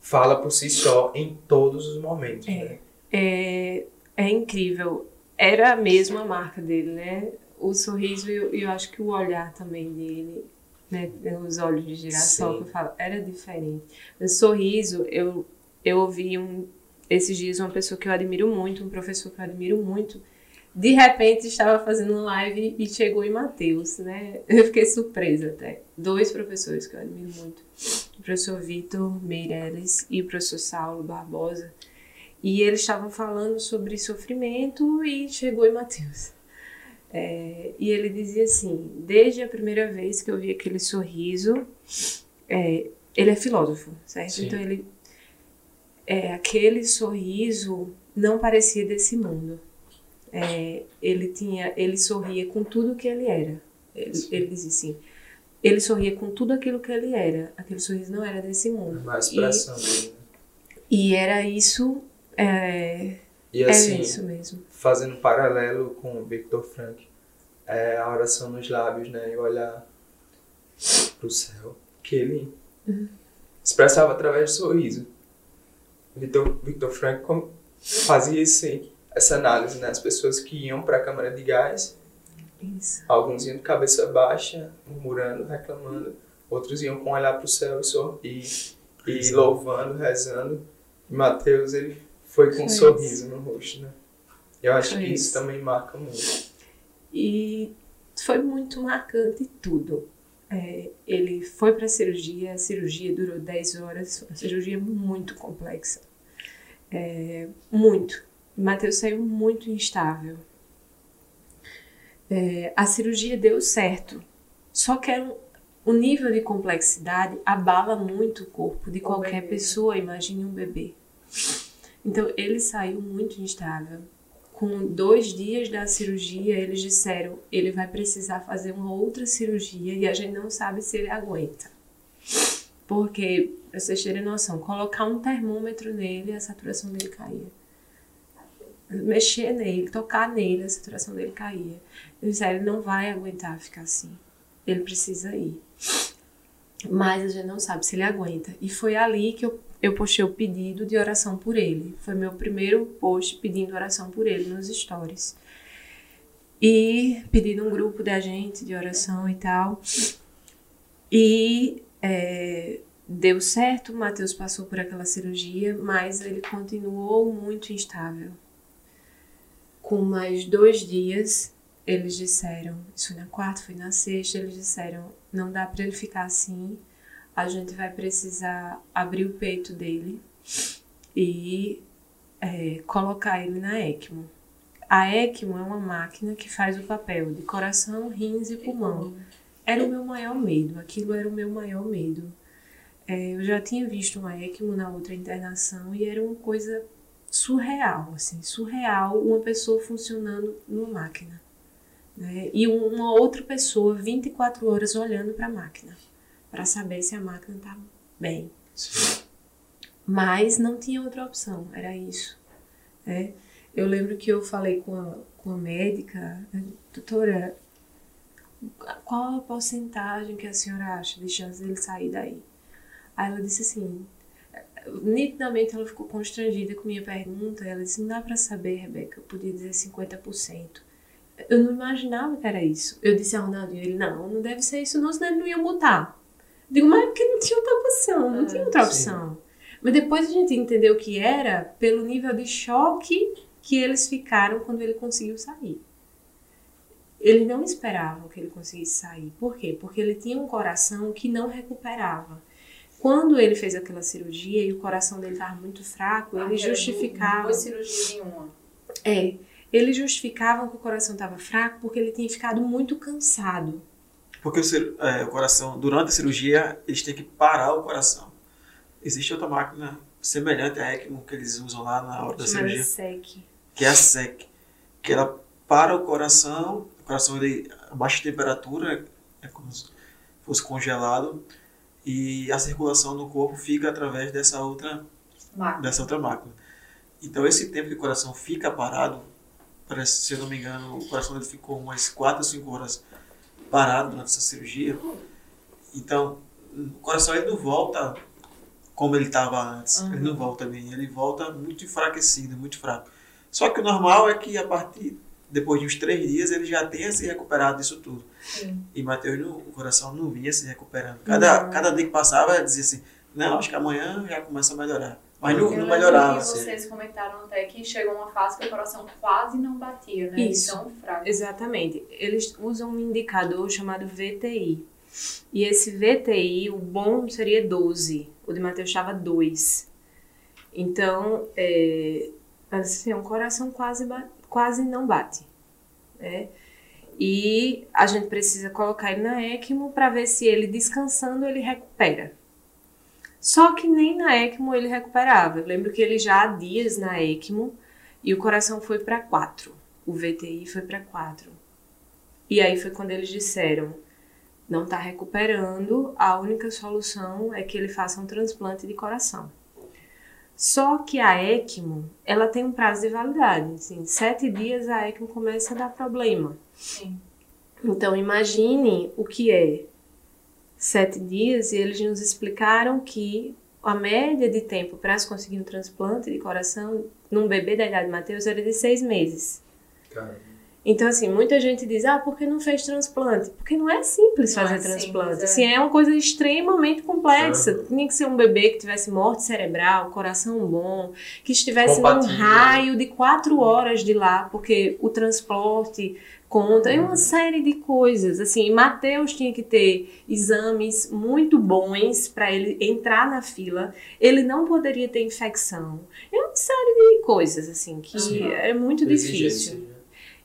[0.00, 2.46] fala por si só em todos os momentos.
[2.46, 2.78] né?
[3.12, 3.84] É,
[4.16, 5.06] é incrível.
[5.36, 7.28] Era a marca dele, né?
[7.58, 10.44] O sorriso e eu, eu acho que o olhar também dele,
[10.90, 11.10] né?
[11.46, 12.58] Os olhos de girassol Sim.
[12.58, 13.84] que eu falo, era diferente.
[14.20, 15.44] O sorriso, eu,
[15.84, 16.66] eu ouvi um,
[17.14, 20.20] esses dias uma pessoa que eu admiro muito, um professor que eu admiro muito,
[20.74, 24.40] de repente estava fazendo live e chegou em Mateus, né?
[24.48, 25.82] Eu fiquei surpresa até.
[25.96, 27.62] Dois professores que eu admiro muito.
[28.18, 31.72] O professor Vitor Meirelles e o professor Saulo Barbosa.
[32.42, 36.32] E eles estavam falando sobre sofrimento e chegou em Mateus.
[37.12, 41.64] É, e ele dizia assim: desde a primeira vez que eu vi aquele sorriso,
[42.48, 44.32] é, ele é filósofo, certo?
[44.32, 44.46] Sim.
[44.46, 44.84] Então ele.
[46.06, 49.58] É, aquele sorriso não parecia desse mundo.
[50.32, 53.62] É, ele tinha, ele sorria com tudo que ele era.
[53.94, 54.96] Ele, ele dizia assim:
[55.62, 57.52] ele sorria com tudo aquilo que ele era.
[57.56, 59.08] Aquele sorriso não era desse mundo.
[59.08, 60.08] A expressão dele.
[60.08, 60.14] né?
[60.90, 62.02] E era isso.
[62.36, 63.14] É,
[63.52, 64.62] E é assim, isso mesmo.
[64.70, 67.06] fazendo um paralelo com o Victor Frank,
[67.66, 69.32] é a oração nos lábios, né?
[69.32, 69.86] E olhar
[71.20, 72.52] pro céu, que ele
[73.62, 75.06] expressava através do sorriso.
[76.16, 77.24] Victor, Victor Frank
[77.80, 79.88] fazia esse, essa análise, né?
[79.88, 81.98] As pessoas que iam para a câmara de gás,
[82.62, 83.02] Isso.
[83.08, 86.16] alguns iam de cabeça baixa, murmurando, reclamando,
[86.48, 87.80] outros iam com olhar para o céu
[88.22, 88.40] e,
[89.06, 90.66] e, e louvando, rezando.
[91.10, 92.78] E Mateus, ele foi com Foi um isso.
[92.78, 93.90] sorriso no rosto, né?
[94.62, 95.32] Eu acho Foi que isso isso.
[95.34, 96.44] também marca muito.
[97.12, 97.72] E
[98.24, 100.08] foi muito marcante tudo.
[100.50, 105.34] É, ele foi para a cirurgia, a cirurgia durou 10 horas, foi uma cirurgia muito
[105.34, 106.00] complexa.
[106.90, 108.24] É, muito.
[108.56, 110.36] Matheus saiu muito instável.
[112.30, 114.22] É, a cirurgia deu certo,
[114.72, 115.36] só que era um-
[115.84, 119.48] o nível de complexidade abala muito o corpo de O qualquer bebê.
[119.48, 120.94] pessoa, imagine um bebê.
[122.04, 124.00] Então ele saiu muito instável.
[124.54, 130.06] Com dois dias da cirurgia, eles disseram ele vai precisar fazer uma outra cirurgia e
[130.06, 131.70] a gente não sabe se ele aguenta.
[132.86, 137.46] Porque, pra vocês terem noção, colocar um termômetro nele, a saturação dele caía.
[138.88, 141.80] Mexer nele, tocar nele, a saturação dele caía.
[142.22, 144.10] Eles disseram, ele não vai aguentar ficar assim.
[144.66, 145.60] Ele precisa ir.
[146.88, 148.54] Mas a gente não sabe se ele aguenta.
[148.60, 151.94] E foi ali que eu, eu postei o pedido de oração por ele.
[151.98, 155.36] Foi meu primeiro post pedindo oração por ele nos stories.
[156.60, 159.82] E pedi num grupo da gente de oração e tal.
[161.12, 168.30] E é, deu certo, o Matheus passou por aquela cirurgia, mas ele continuou muito instável.
[169.82, 171.52] Com mais dois dias,
[171.86, 175.92] eles disseram, isso foi na quarta, foi na sexta, eles disseram, não dá para ele
[175.92, 176.78] ficar assim,
[177.34, 180.20] a gente vai precisar abrir o peito dele
[181.16, 181.82] e
[182.40, 184.28] é, colocar ele na ECMO.
[184.88, 189.14] A ECMO é uma máquina que faz o papel de coração, rins e pulmão.
[189.66, 192.32] Era o meu maior medo, aquilo era o meu maior medo.
[193.06, 196.82] É, eu já tinha visto uma ECMO na outra internação e era uma coisa
[197.30, 201.40] surreal, assim, surreal, uma pessoa funcionando numa máquina.
[202.16, 202.50] Né?
[202.54, 205.96] E um- uma outra pessoa 24 horas olhando para a máquina,
[206.54, 207.80] para saber se a máquina estava
[208.18, 208.48] bem.
[210.06, 212.38] Mas não tinha outra opção, era isso.
[213.04, 213.34] né?
[213.74, 216.46] Eu lembro que eu falei com a, com a médica,
[216.92, 217.56] doutora,
[219.04, 222.40] qual a porcentagem que a senhora acha de chance dele sair daí?
[223.16, 224.06] Aí ela disse assim,
[225.02, 229.24] nitidamente ela ficou constrangida com minha pergunta, ela disse, não dá pra saber, Rebeca, eu
[229.24, 230.82] podia dizer 50%.
[231.48, 232.96] Eu não imaginava que era isso.
[233.02, 235.58] Eu disse a Ronaldinho, ele, não, não deve ser isso não, senão ele não ia
[235.58, 236.23] botar.
[236.70, 239.38] Digo, mas é porque não tinha outra opção, não tinha outra opção.
[239.82, 244.80] Mas depois a gente entendeu que era pelo nível de choque que eles ficaram quando
[244.82, 245.80] ele conseguiu sair.
[247.20, 249.32] Eles não esperavam que ele conseguisse sair.
[249.38, 249.76] Por quê?
[249.78, 252.42] Porque ele tinha um coração que não recuperava.
[252.98, 257.42] Quando ele fez aquela cirurgia e o coração dele estava muito fraco, ele justificava.
[257.44, 258.48] Duas cirurgias em uma.
[259.04, 259.34] É,
[259.70, 263.82] eles justificavam que o coração estava fraco porque ele tinha ficado muito cansado.
[264.44, 268.30] Porque o, é, o coração, durante a cirurgia, eles têm que parar o coração.
[269.02, 273.42] Existe outra máquina semelhante à ECMO que eles usam lá na hora da cirurgia, SEC.
[273.74, 274.46] que é a SEC.
[275.02, 279.06] Que ela para o coração, o coração ele a baixa temperatura,
[279.40, 279.86] é como se
[280.42, 281.42] fosse congelado,
[282.04, 285.06] e a circulação no corpo fica através dessa outra
[285.56, 285.80] Máquina.
[285.80, 286.52] dessa outra máquina.
[287.22, 289.22] Então, esse tempo que o coração fica parado,
[289.88, 293.04] parece, se eu não me engano, o coração dele ficou umas 4 ou 5 horas
[293.74, 294.96] parado durante essa cirurgia.
[295.96, 296.38] Então,
[296.72, 298.14] o coração ele não volta
[298.94, 300.00] como ele estava antes.
[300.02, 303.10] Ele não volta bem, ele volta muito enfraquecido, muito fraco.
[303.50, 305.18] Só que o normal é que a partir,
[305.50, 308.24] depois de uns 3 dias, ele já tenha se recuperado disso tudo.
[308.40, 308.80] Sim.
[308.94, 311.18] E Mateus, não- o coração não vinha se recuperando.
[311.24, 313.02] Cada, cada dia que passava, dizia assim,
[313.34, 315.18] não, acho que amanhã já começa a melhorar.
[315.44, 316.38] Mas não, Eu não melhorava.
[316.38, 320.40] que vocês comentaram até que chegou uma fase que o coração quase não batia, né?
[320.40, 320.72] Isso.
[320.72, 321.28] Tão fraco.
[321.28, 322.02] Exatamente.
[322.08, 324.82] Eles usam um indicador chamado VTI.
[325.52, 328.32] E esse VTI, o bom seria 12.
[328.46, 329.92] O de Mateus estava 2.
[330.72, 332.30] Então, é,
[332.70, 334.08] assim, o coração quase,
[334.48, 335.46] quase não bate.
[336.18, 336.48] Né?
[337.20, 342.32] E a gente precisa colocar ele na ECMO para ver se ele descansando ele recupera.
[343.44, 345.60] Só que nem na ECMO ele recuperava.
[345.60, 347.74] Eu lembro que ele já há dias na ECMO
[348.24, 351.50] e o coração foi para 4 o VTI foi para 4.
[352.48, 353.94] E aí foi quando eles disseram:
[354.68, 359.50] não está recuperando, a única solução é que ele faça um transplante de coração.
[360.56, 363.74] Só que a ECMO, ela tem um prazo de validade.
[363.74, 366.56] Assim, sete dias a ECMO começa a dar problema.
[366.72, 367.20] Sim.
[367.82, 369.84] Então imagine o que é
[370.86, 375.64] sete dias e eles nos explicaram que a média de tempo para se conseguir um
[375.64, 379.62] transplante de coração num bebê da idade de Mateus era de seis meses.
[380.10, 380.38] Cara,
[380.86, 383.48] Então, assim, muita gente diz, ah, por que não fez transplante?
[383.50, 385.28] Porque não é simples Não fazer é transplante.
[385.30, 385.44] simples, é.
[385.44, 387.72] Assim, é uma coisa extremamente complexa.
[387.72, 387.84] Uhum.
[387.86, 391.12] Tinha que ser um bebê que tivesse morte cerebral, coração bom,
[391.42, 392.36] que estivesse num Compatível.
[392.36, 396.16] raio de quatro horas de lá, porque o transporte
[396.54, 397.06] conta, é Uhum.
[397.06, 398.38] uma série de coisas.
[398.38, 403.92] Assim, Mateus tinha que ter exames muito bons para ele entrar na fila.
[404.20, 406.00] Ele não poderia ter infecção.
[406.32, 408.52] É uma série de coisas, assim, que Uhum.
[408.52, 409.78] é muito difícil.
[409.80, 409.86] né?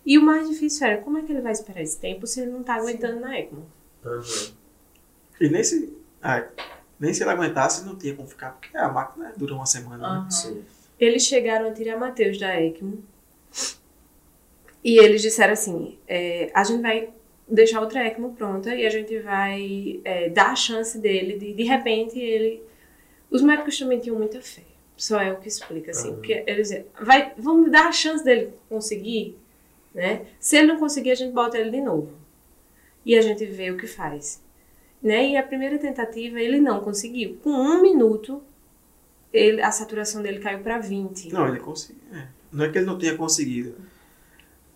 [0.03, 2.49] E o mais difícil era como é que ele vai esperar esse tempo se ele
[2.49, 3.65] não tá aguentando na ECMO?
[4.03, 4.21] Uhum.
[5.39, 6.43] E nem se, ah,
[6.99, 9.97] nem se ele aguentasse, não tinha como ficar, porque a máquina dura uma semana.
[9.97, 10.07] Né?
[10.21, 10.31] Aham.
[10.31, 10.63] Sim.
[10.99, 12.97] Eles chegaram a tirar Matheus da ECMO
[14.83, 17.09] e eles disseram assim: é, a gente vai
[17.47, 21.63] deixar outra ECMO pronta e a gente vai é, dar a chance dele de, de
[21.63, 22.63] repente, ele.
[23.29, 24.63] Os médicos também tinham muita fé.
[24.97, 26.09] Só é o que explica, assim.
[26.09, 26.15] Uhum.
[26.15, 26.69] Porque eles
[26.99, 29.37] vai, vamos dar a chance dele conseguir,
[29.93, 30.25] né?
[30.39, 32.11] Se ele não conseguir, a gente bota ele de novo.
[33.05, 34.41] E a gente vê o que faz.
[35.01, 35.29] Né?
[35.29, 37.37] E a primeira tentativa ele não conseguiu.
[37.41, 38.43] Com um minuto,
[39.31, 41.31] ele, a saturação dele caiu para 20.
[41.31, 42.01] Não, ele conseguiu.
[42.13, 42.27] é.
[42.51, 43.75] Não é que ele não tenha conseguido.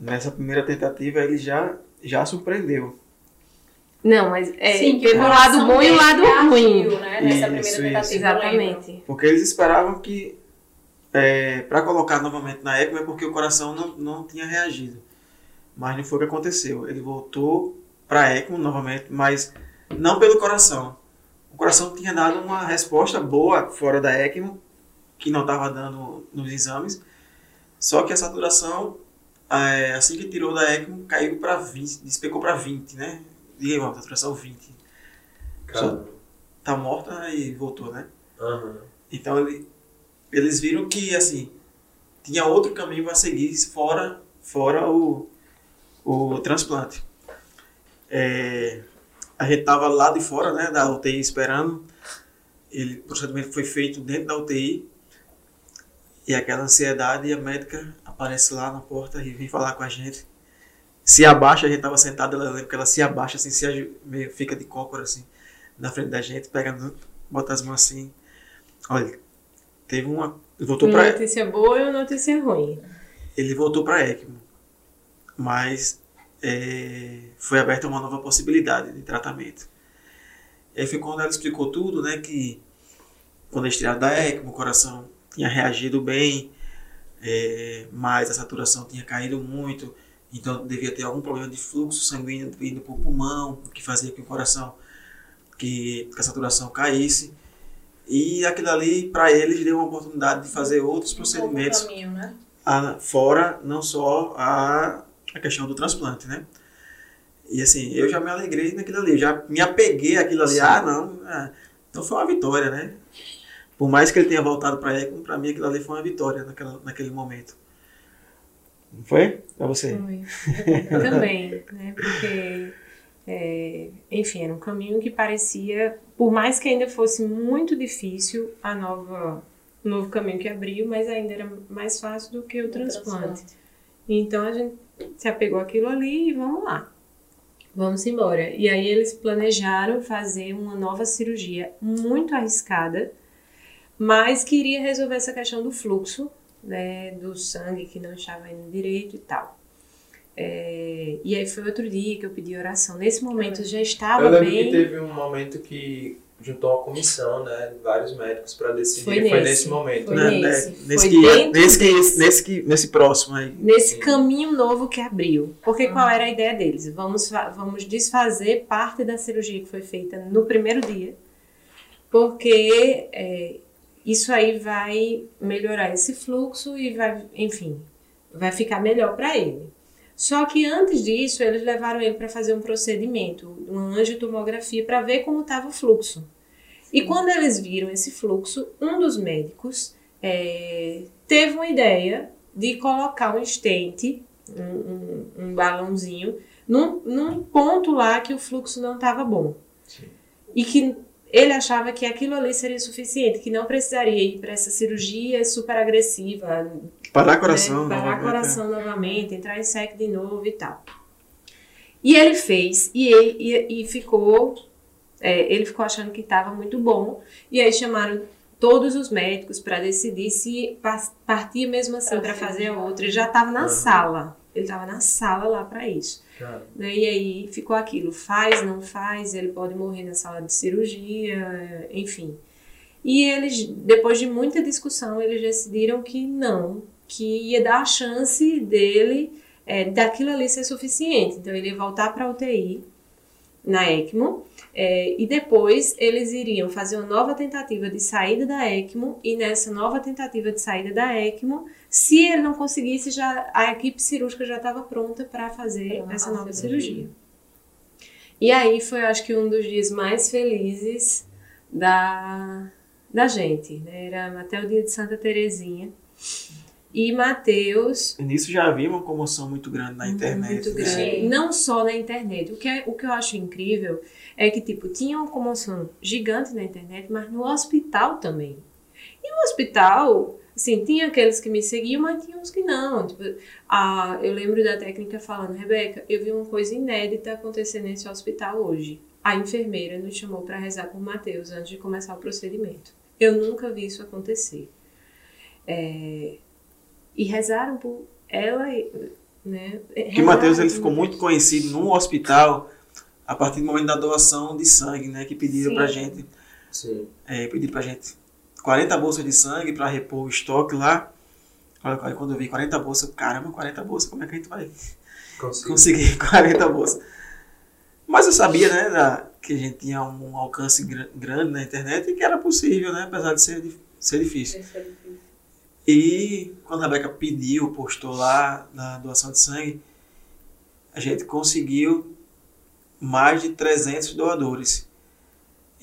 [0.04, 3.00] Nessa primeira tentativa, ele já, já surpreendeu.
[4.04, 6.88] Não, mas é, Sim, que teve o lado bom e o lado ruim.
[6.90, 7.22] Né?
[7.22, 8.14] Nessa Isso, primeira isso.
[8.14, 9.04] Exatamente.
[9.08, 10.38] Porque eles esperavam que,
[11.70, 15.02] para colocar novamente na ECMO, é porque o coração não, não tinha reagido.
[15.76, 16.88] Mas não foi o que aconteceu.
[16.90, 19.54] Ele voltou para a ECMO novamente, mas
[19.98, 20.98] não pelo coração.
[21.54, 24.62] O coração tinha dado uma resposta boa fora da ECMO,
[25.18, 27.02] que não estava dando nos exames.
[27.80, 28.98] Só que a saturação,
[29.54, 33.22] eh, assim que tirou da ECMO, caiu para 20, despecou para 20, né?
[33.60, 34.74] Diga aí, ó, saturação 20.
[35.68, 36.06] Cara,
[36.64, 38.08] Tá morta e voltou, né?
[38.40, 38.78] aham.
[39.12, 39.68] Então ele-
[40.32, 41.52] eles viram que assim
[42.24, 45.30] tinha outro caminho a seguir fora fora o,
[46.06, 47.04] o transplante.
[48.10, 48.84] É,
[49.38, 51.84] a gente tava lá de fora, né, da UTI esperando.
[52.72, 54.90] Ele, o procedimento foi feito dentro da UTI
[56.28, 59.90] e aquela ansiedade e a médica aparece lá na porta e vem falar com a
[59.90, 60.26] gente.
[61.04, 64.32] Se abaixa, a gente tava sentado, ela lembra que ela se abaixa assim, se meio
[64.32, 65.26] fica de cócora assim
[65.78, 66.78] na frente da gente, pega,
[67.30, 68.14] bota as mãos assim.
[68.90, 69.20] Olha,
[69.88, 70.40] teve uma.
[70.60, 72.80] Voltou Uma pra, notícia boa e uma notícia ruim.
[73.36, 74.40] ele voltou para ECMO,
[75.36, 76.00] mas
[76.42, 79.68] é, foi aberta uma nova possibilidade de tratamento.
[80.76, 82.62] E aí foi quando ela explicou tudo, né, que
[83.52, 86.52] quando eles tiraram da ECMO, o coração tinha reagido bem,
[87.24, 89.94] é, mas a saturação tinha caído muito,
[90.34, 94.12] então devia ter algum problema de fluxo sanguíneo indo para o pulmão, o que fazia
[94.12, 94.76] que o coração,
[95.58, 97.34] que, que a saturação caísse.
[98.08, 102.34] E aquilo ali, para eles, deu uma oportunidade de fazer outros procedimentos Um caminho, né?
[102.66, 106.46] a- fora não só a, a questão do transplante, né?
[107.50, 110.54] E assim, eu já me alegrei naquilo ali, eu já me apeguei àquilo ali.
[110.54, 110.60] Sim.
[110.62, 111.20] Ah, não.
[111.26, 111.50] ah,
[111.90, 112.94] então foi uma vitória, né?
[113.84, 116.46] Por mais que ele tenha voltado para ECMO, para mim aquilo ali foi uma vitória
[116.46, 117.58] naquela, naquele momento.
[118.94, 119.42] Não foi?
[119.58, 119.98] Para você?
[119.98, 120.24] Foi.
[120.88, 121.94] Também, né?
[121.94, 122.72] Porque,
[123.28, 128.74] é, enfim, era um caminho que parecia, por mais que ainda fosse muito difícil, a
[128.74, 129.44] nova,
[129.84, 133.44] o novo caminho que abriu, mas ainda era mais fácil do que o transplante.
[134.08, 134.76] Então a gente
[135.18, 136.90] se apegou àquilo ali e vamos lá.
[137.76, 138.50] Vamos embora.
[138.50, 143.12] E aí eles planejaram fazer uma nova cirurgia muito arriscada,
[144.04, 146.30] mas que iria resolver essa questão do fluxo,
[146.62, 149.58] né, do sangue que não estava indo direito e tal.
[150.36, 152.98] É, e aí foi outro dia que eu pedi oração.
[152.98, 154.66] Nesse momento eu já estava Eu lembro bem.
[154.66, 157.68] que teve um momento que juntou uma comissão, né?
[157.68, 159.06] de Vários médicos para decidir.
[159.06, 160.06] Foi Foi, nesse, nesse momento.
[160.08, 160.32] foi né?
[160.32, 160.70] Nesse.
[160.70, 162.20] né, nesse, Foi que, nesse, que, desse.
[162.20, 163.54] nesse, que, nesse próximo aí.
[163.58, 164.00] nesse Sim.
[164.00, 165.56] caminho novo que abriu.
[165.62, 166.90] Porque qual era a ideia deles?
[166.90, 171.16] Vamos, vamos desfazer parte da cirurgia que foi feita no primeiro dia,
[172.10, 173.58] porque é,
[174.06, 177.82] isso aí vai melhorar esse fluxo e vai, enfim,
[178.34, 179.72] vai ficar melhor para ele.
[180.16, 185.20] Só que antes disso, eles levaram ele para fazer um procedimento, uma angiotomografia, para ver
[185.20, 186.28] como estava o fluxo.
[186.92, 193.36] E quando eles viram esse fluxo, um dos médicos é, teve uma ideia de colocar
[193.36, 194.22] um stent,
[194.56, 199.56] um, um, um balãozinho, num, num ponto lá que o fluxo não estava bom.
[199.84, 200.06] Sim.
[200.56, 200.96] E que
[201.34, 205.76] ele achava que aquilo ali seria suficiente, que não precisaria ir para essa cirurgia super
[205.76, 206.72] agressiva,
[207.12, 207.88] Parar coração.
[207.88, 210.84] né, parar novamente, coração novamente, entrar em SEC de novo e tal.
[212.04, 214.56] E ele fez, e, ele, e, e ficou,
[215.22, 218.22] é, ele ficou achando que estava muito bom, e aí chamaram
[218.60, 223.06] todos os médicos para decidir se pa- partia mesmo assim para fazer a outra.
[223.06, 223.68] Ele já estava na Aham.
[223.70, 226.24] sala, ele estava na sala lá para isso.
[226.76, 226.96] Né?
[226.96, 232.38] E aí ficou aquilo, faz, não faz, ele pode morrer na sala de cirurgia, enfim.
[233.04, 238.60] E eles, depois de muita discussão, eles decidiram que não, que ia dar a chance
[238.60, 239.32] dele,
[239.66, 241.38] é, daquilo ali ser suficiente.
[241.38, 242.84] Então ele ia voltar para a UTI,
[243.66, 249.20] na ECMO, é, e depois eles iriam fazer uma nova tentativa de saída da ECMO,
[249.24, 251.66] e nessa nova tentativa de saída da ECMO,
[251.96, 256.30] se ele não conseguisse, já, a equipe cirúrgica já estava pronta para fazer Pra essa
[256.32, 256.82] a nova cirurgia.
[256.92, 257.10] cirurgia.
[258.42, 261.28] E aí foi, acho que, um dos dias mais felizes
[261.72, 262.68] da,
[263.14, 263.76] da gente.
[263.78, 264.08] Né?
[264.08, 265.92] Era até o dia de Santa Terezinha.
[266.92, 270.52] E Mateus E nisso já havia uma comoção muito grande na internet.
[270.68, 270.84] muito né?
[270.84, 271.22] grande.
[271.28, 272.52] Não só na internet.
[272.52, 274.02] O que, é- o que eu acho incrível
[274.36, 278.58] é que, tipo, tinha uma comoção gigante na internet, mas no hospital também.
[279.24, 283.08] E no hospital, assim, tinha aqueles que me seguiam, mas tinha uns que não.
[283.08, 283.24] Tipo,
[283.68, 288.64] a, eu lembro da técnica falando, Rebeca, eu vi uma coisa inédita acontecer nesse hospital
[288.64, 289.02] hoje.
[289.24, 292.94] A enfermeira nos chamou para rezar por Mateus antes de começar o procedimento.
[293.20, 294.70] Eu nunca vi isso acontecer.
[295.66, 296.36] É,
[297.16, 298.92] e rezaram por ela, e,
[299.46, 299.80] né?
[300.14, 302.70] Que o Matheus ele ficou muito conhecido no hospital
[303.26, 305.24] a partir do momento da doação de sangue, né?
[305.24, 306.26] Que pediram pra gente.
[306.70, 307.08] sim.
[307.26, 308.23] É, pediram pra gente
[308.64, 311.12] 40 bolsas de sangue pra repor o estoque lá.
[311.84, 314.48] Olha, quando eu vi 40 bolsas, eu, caramba, 40 bolsas, como é que a gente
[314.50, 314.72] vai
[315.38, 315.68] Consegui.
[315.70, 317.04] conseguir 40 bolsas?
[318.08, 322.10] Mas eu sabia, né, da- que a gente tinha um alcance gr- grande na internet
[322.10, 323.04] e que era possível, né?
[323.04, 324.64] Apesar de ser, di- ser difícil.
[325.86, 329.82] E quando a Rebeca pediu, postou lá na doação de sangue,
[330.94, 332.16] a gente conseguiu
[333.00, 334.88] mais de 300 doadores.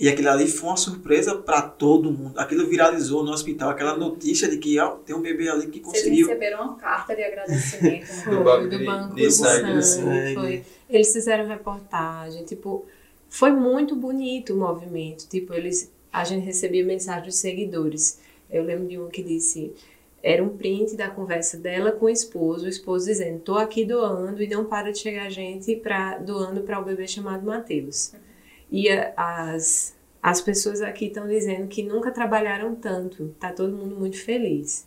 [0.00, 2.32] E aquilo ali foi uma surpresa para todo mundo.
[2.38, 6.04] Aquilo viralizou no hospital, aquela notícia de que ó, tem um bebê ali que Vocês
[6.04, 6.26] conseguiu.
[6.26, 8.06] receberam uma carta de agradecimento.
[8.06, 10.34] Foi, banco do banco de de sangue, sangue, né?
[10.34, 10.64] foi.
[10.88, 12.86] Eles fizeram reportagem, tipo,
[13.28, 15.28] foi muito bonito o movimento.
[15.28, 18.20] Tipo, eles, a gente recebia mensagem dos seguidores.
[18.50, 19.74] Eu lembro de um que disse,
[20.22, 24.42] era um print da conversa dela com o esposo, o esposo dizendo, tô aqui doando
[24.42, 28.14] e não para de chegar gente pra, doando para o bebê chamado Mateus.
[28.70, 33.96] E a- as, as pessoas aqui estão dizendo que nunca trabalharam tanto, tá todo mundo
[33.96, 34.86] muito feliz.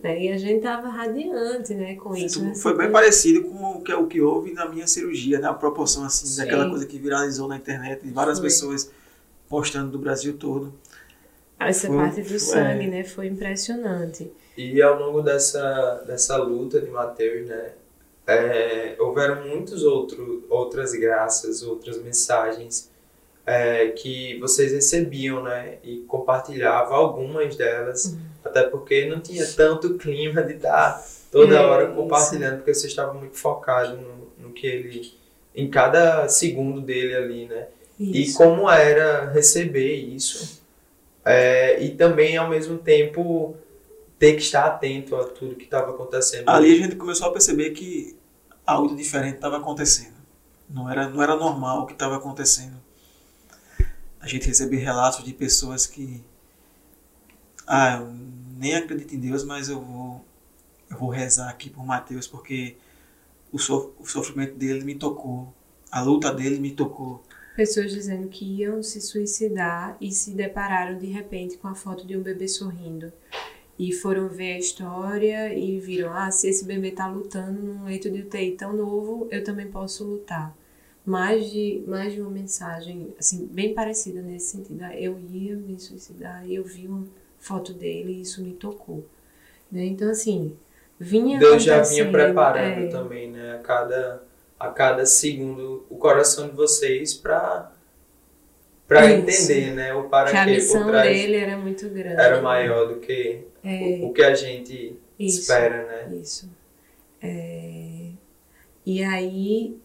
[0.00, 0.22] Né?
[0.26, 2.40] E a gente tava radiante, né, com isso.
[2.44, 2.54] né?
[2.54, 5.48] Foi bem parecido com o que, o que houve na minha cirurgia, né?
[5.48, 6.36] A proporção assim, Sim.
[6.36, 8.46] daquela coisa que viralizou na internet, e várias Foi.
[8.46, 8.90] pessoas
[9.48, 10.72] postando do Brasil todo.
[11.58, 13.02] Essa Foi- parte do foi- sangue, né?
[13.02, 14.30] Foi impressionante.
[14.56, 17.72] E ao longo dessa, dessa luta de Mateus, né,
[18.24, 22.88] é, houveram muitas outro, outras graças, outras mensagens
[23.48, 28.14] é, que vocês recebiam, né, e compartilhavam algumas delas,
[28.44, 31.02] até porque não tinha tanto clima de estar
[31.32, 31.94] toda É, hora isso.
[31.94, 35.14] compartilhando, porque vocês estavam muito focados no, no que ele,
[35.54, 37.68] em cada segundo dele ali, né,
[37.98, 38.36] e Isso.
[38.36, 40.62] como era receber isso
[41.24, 43.56] é, e também ao mesmo tempo
[44.18, 47.70] ter que estar atento a tudo que estava acontecendo Ali a gente começou a perceber
[47.70, 48.16] que
[48.66, 50.14] algo diferente estava acontecendo.
[50.68, 52.76] Não era, não era normal o que estava acontecendo.
[54.20, 56.22] A gente recebia relatos de pessoas que.
[57.66, 58.12] Ah, eu
[58.58, 60.24] nem acredito em Deus, mas eu vou,
[60.90, 62.76] eu vou rezar aqui por Mateus porque
[63.52, 65.52] o, sof- o sofrimento dele me tocou.
[65.90, 67.22] A luta dele me tocou.
[67.56, 72.16] Pessoas dizendo que iam se suicidar e se depararam de repente com a foto de
[72.16, 73.12] um bebê sorrindo.
[73.78, 78.10] E foram ver a história e viram: ah, se esse bebê tá lutando num leito
[78.10, 80.54] de UTI tão novo, eu também posso lutar.
[81.08, 84.82] Mais de, mais de uma mensagem, assim, bem parecida nesse sentido.
[84.82, 87.06] Ah, Eu ia me suicidar e eu vi uma
[87.38, 89.04] foto dele e isso me tocou.
[89.72, 89.86] Né?
[89.86, 90.54] Então, assim,
[91.00, 94.22] vinha Deus já vinha preparando é, também né a cada
[94.58, 97.72] a cada segundo o coração de vocês para
[98.86, 102.20] para entender né o para que a missão dele era muito grande.
[102.20, 104.00] era maior do que É.
[104.02, 105.40] o, o que a gente Isso.
[105.40, 106.50] espera né Isso.
[107.22, 108.10] É,
[108.84, 109.76] E aí,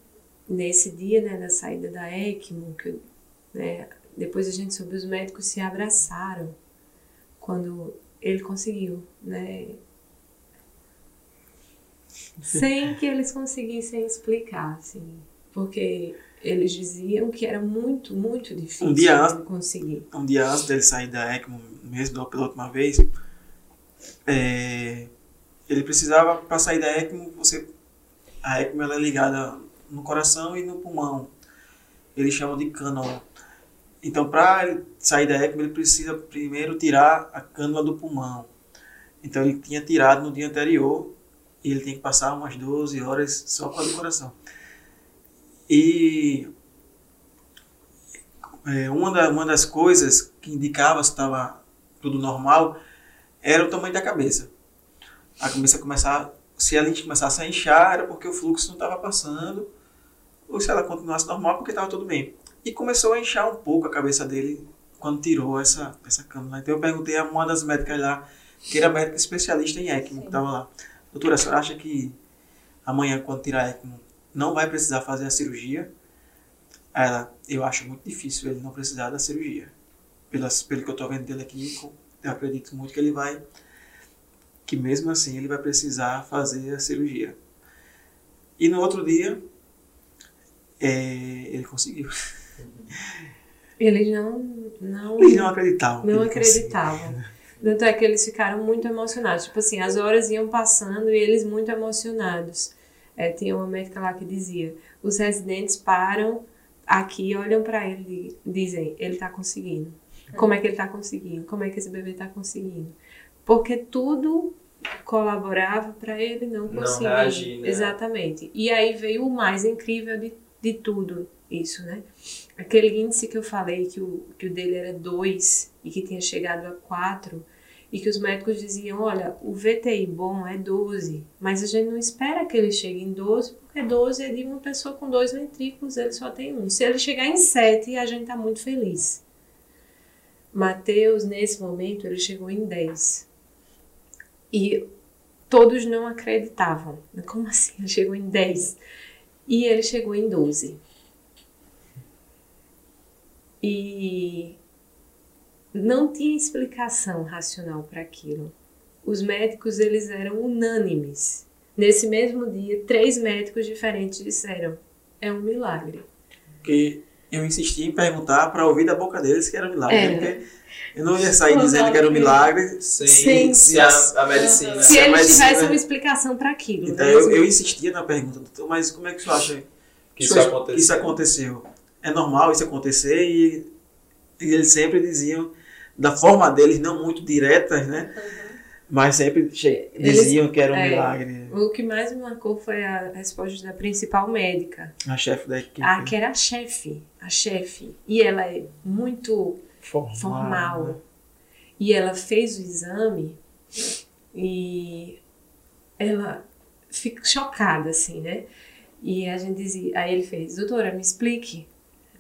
[0.53, 2.99] nesse dia né, da saída da ECMO, que,
[3.53, 6.55] né, depois a gente soube os médicos se abraçaram
[7.39, 9.67] quando ele conseguiu, né?
[12.41, 15.19] Sem que eles conseguissem explicar, assim.
[15.51, 20.05] Porque eles diziam que era muito, muito difícil Um dia antes- conseguir.
[20.13, 22.97] um dia antes dele sair da ECMO, mesmo pela última vez,
[24.27, 25.07] é,
[25.69, 27.67] ele precisava, para sair da ECMO, você,
[28.41, 29.57] a ECMO ela é ligada
[29.93, 31.29] no coração e no pulmão.
[32.15, 33.21] Eles chamam de cânula.
[34.01, 38.45] Então, para ele sair da ECMO, ele precisa primeiro tirar a cânula do pulmão.
[39.23, 41.13] Então, ele tinha tirado no dia anterior
[41.63, 44.33] e ele tem que passar umas 12 horas só com a do coração.
[45.69, 46.49] E
[48.65, 51.61] é, uma, da- uma das coisas que indicava se estava
[52.01, 52.77] tudo normal
[53.41, 54.51] era o tamanho da cabeça.
[55.39, 59.67] A cabeça começar, se ela começasse a inchar, era porque o fluxo não estava passando,
[60.53, 62.35] ou se ela continuasse normal, porque estava tudo bem.
[62.63, 64.65] E começou a inchar um pouco a cabeça dele
[64.99, 66.59] quando tirou essa, essa cânula.
[66.59, 70.27] Então eu perguntei a uma das médicas lá, que era médica especialista em ECMO, que
[70.27, 70.69] estava lá.
[71.11, 72.13] Doutora, a senhora acha que
[72.85, 73.99] amanhã, quando tirar a ECMO,
[74.33, 75.91] não vai precisar fazer a cirurgia?
[76.93, 79.73] Ela, eu acho muito difícil ele não precisar da cirurgia.
[80.29, 81.79] Pelas, pelo que eu estou vendo dele aqui,
[82.21, 83.41] eu acredito muito que ele vai,
[84.67, 87.35] que mesmo assim ele vai precisar fazer a cirurgia.
[88.59, 89.41] E no outro dia,
[90.85, 92.09] é, ele conseguiu.
[93.79, 94.39] Eles não,
[94.79, 96.05] não Eles não acreditavam.
[96.05, 97.23] Não acreditavam.
[97.61, 99.45] Tanto é que eles ficaram muito emocionados.
[99.45, 102.75] Tipo assim, as horas iam passando e eles muito emocionados.
[103.15, 106.43] É, tinha uma médica lá que dizia: os residentes param
[106.85, 109.93] aqui, olham para ele e dizem: ele tá conseguindo.
[110.35, 111.45] Como é que ele tá conseguindo?
[111.45, 112.93] Como é que esse bebê tá conseguindo?
[113.45, 114.53] Porque tudo
[115.05, 117.05] colaborava para ele não Não conseguir.
[117.07, 117.69] reagir, né?
[117.69, 118.51] Exatamente.
[118.53, 120.33] E aí veio o mais incrível de,
[120.63, 122.01] de tudo isso, né?
[122.57, 126.21] Aquele índice que eu falei que o, que o dele era 2 e que tinha
[126.21, 127.45] chegado a 4
[127.91, 131.97] e que os médicos diziam, olha, o VTI bom é 12, mas a gente não
[131.97, 135.97] espera que ele chegue em 12, porque 12 é de uma pessoa com dois ventrículos,
[135.97, 136.69] ele só tem um.
[136.69, 139.23] Se ele chegar em 7, a gente tá muito feliz.
[140.51, 143.29] Mateus, nesse momento, ele chegou em 10.
[144.51, 144.87] E
[145.49, 146.99] todos não acreditavam.
[147.27, 147.73] Como assim?
[147.79, 148.77] Ele chegou em 10.
[149.53, 150.79] E ele chegou em 12.
[153.61, 154.55] E
[155.71, 158.51] não tinha explicação racional para aquilo.
[159.05, 161.45] Os médicos eles eram unânimes.
[161.77, 164.75] Nesse mesmo dia, três médicos diferentes disseram:
[165.21, 166.03] é um milagre.
[166.57, 169.97] Porque eu insisti em perguntar para ouvir da boca deles que era um milagre.
[169.97, 170.15] Era.
[170.15, 170.47] Porque
[170.95, 172.81] eu não ia sair dizendo que era um milagre.
[172.81, 173.53] sem, Sim.
[173.53, 173.87] se a,
[174.17, 175.65] a medicina Se É, eles mas, tivessem né?
[175.67, 176.89] uma explicação para aquilo.
[176.89, 177.13] Então né?
[177.13, 179.63] eu, eu insistia na pergunta, doutor, mas como é que o senhor acha
[180.15, 181.63] que isso que aconteceu isso aconteceu?
[182.01, 183.23] É normal isso acontecer?
[183.23, 183.71] E,
[184.41, 185.51] e eles sempre diziam,
[185.97, 188.13] da forma deles, não muito diretas, né?
[188.89, 190.89] Mas sempre che- Eles- diziam que era um é.
[190.89, 191.47] milagre.
[191.51, 195.81] O que mais me marcou foi a resposta da principal médica, A chefe da equipe.
[195.81, 197.95] a que era a chefe, a chefe.
[198.07, 200.15] E ela é muito formal.
[200.15, 201.01] formal.
[201.79, 203.37] E ela fez o exame
[204.33, 205.19] e
[205.99, 206.45] ela
[206.89, 208.45] fica chocada, assim, né?
[209.01, 211.67] E a gente dizia, aí ele fez, doutora, me explique.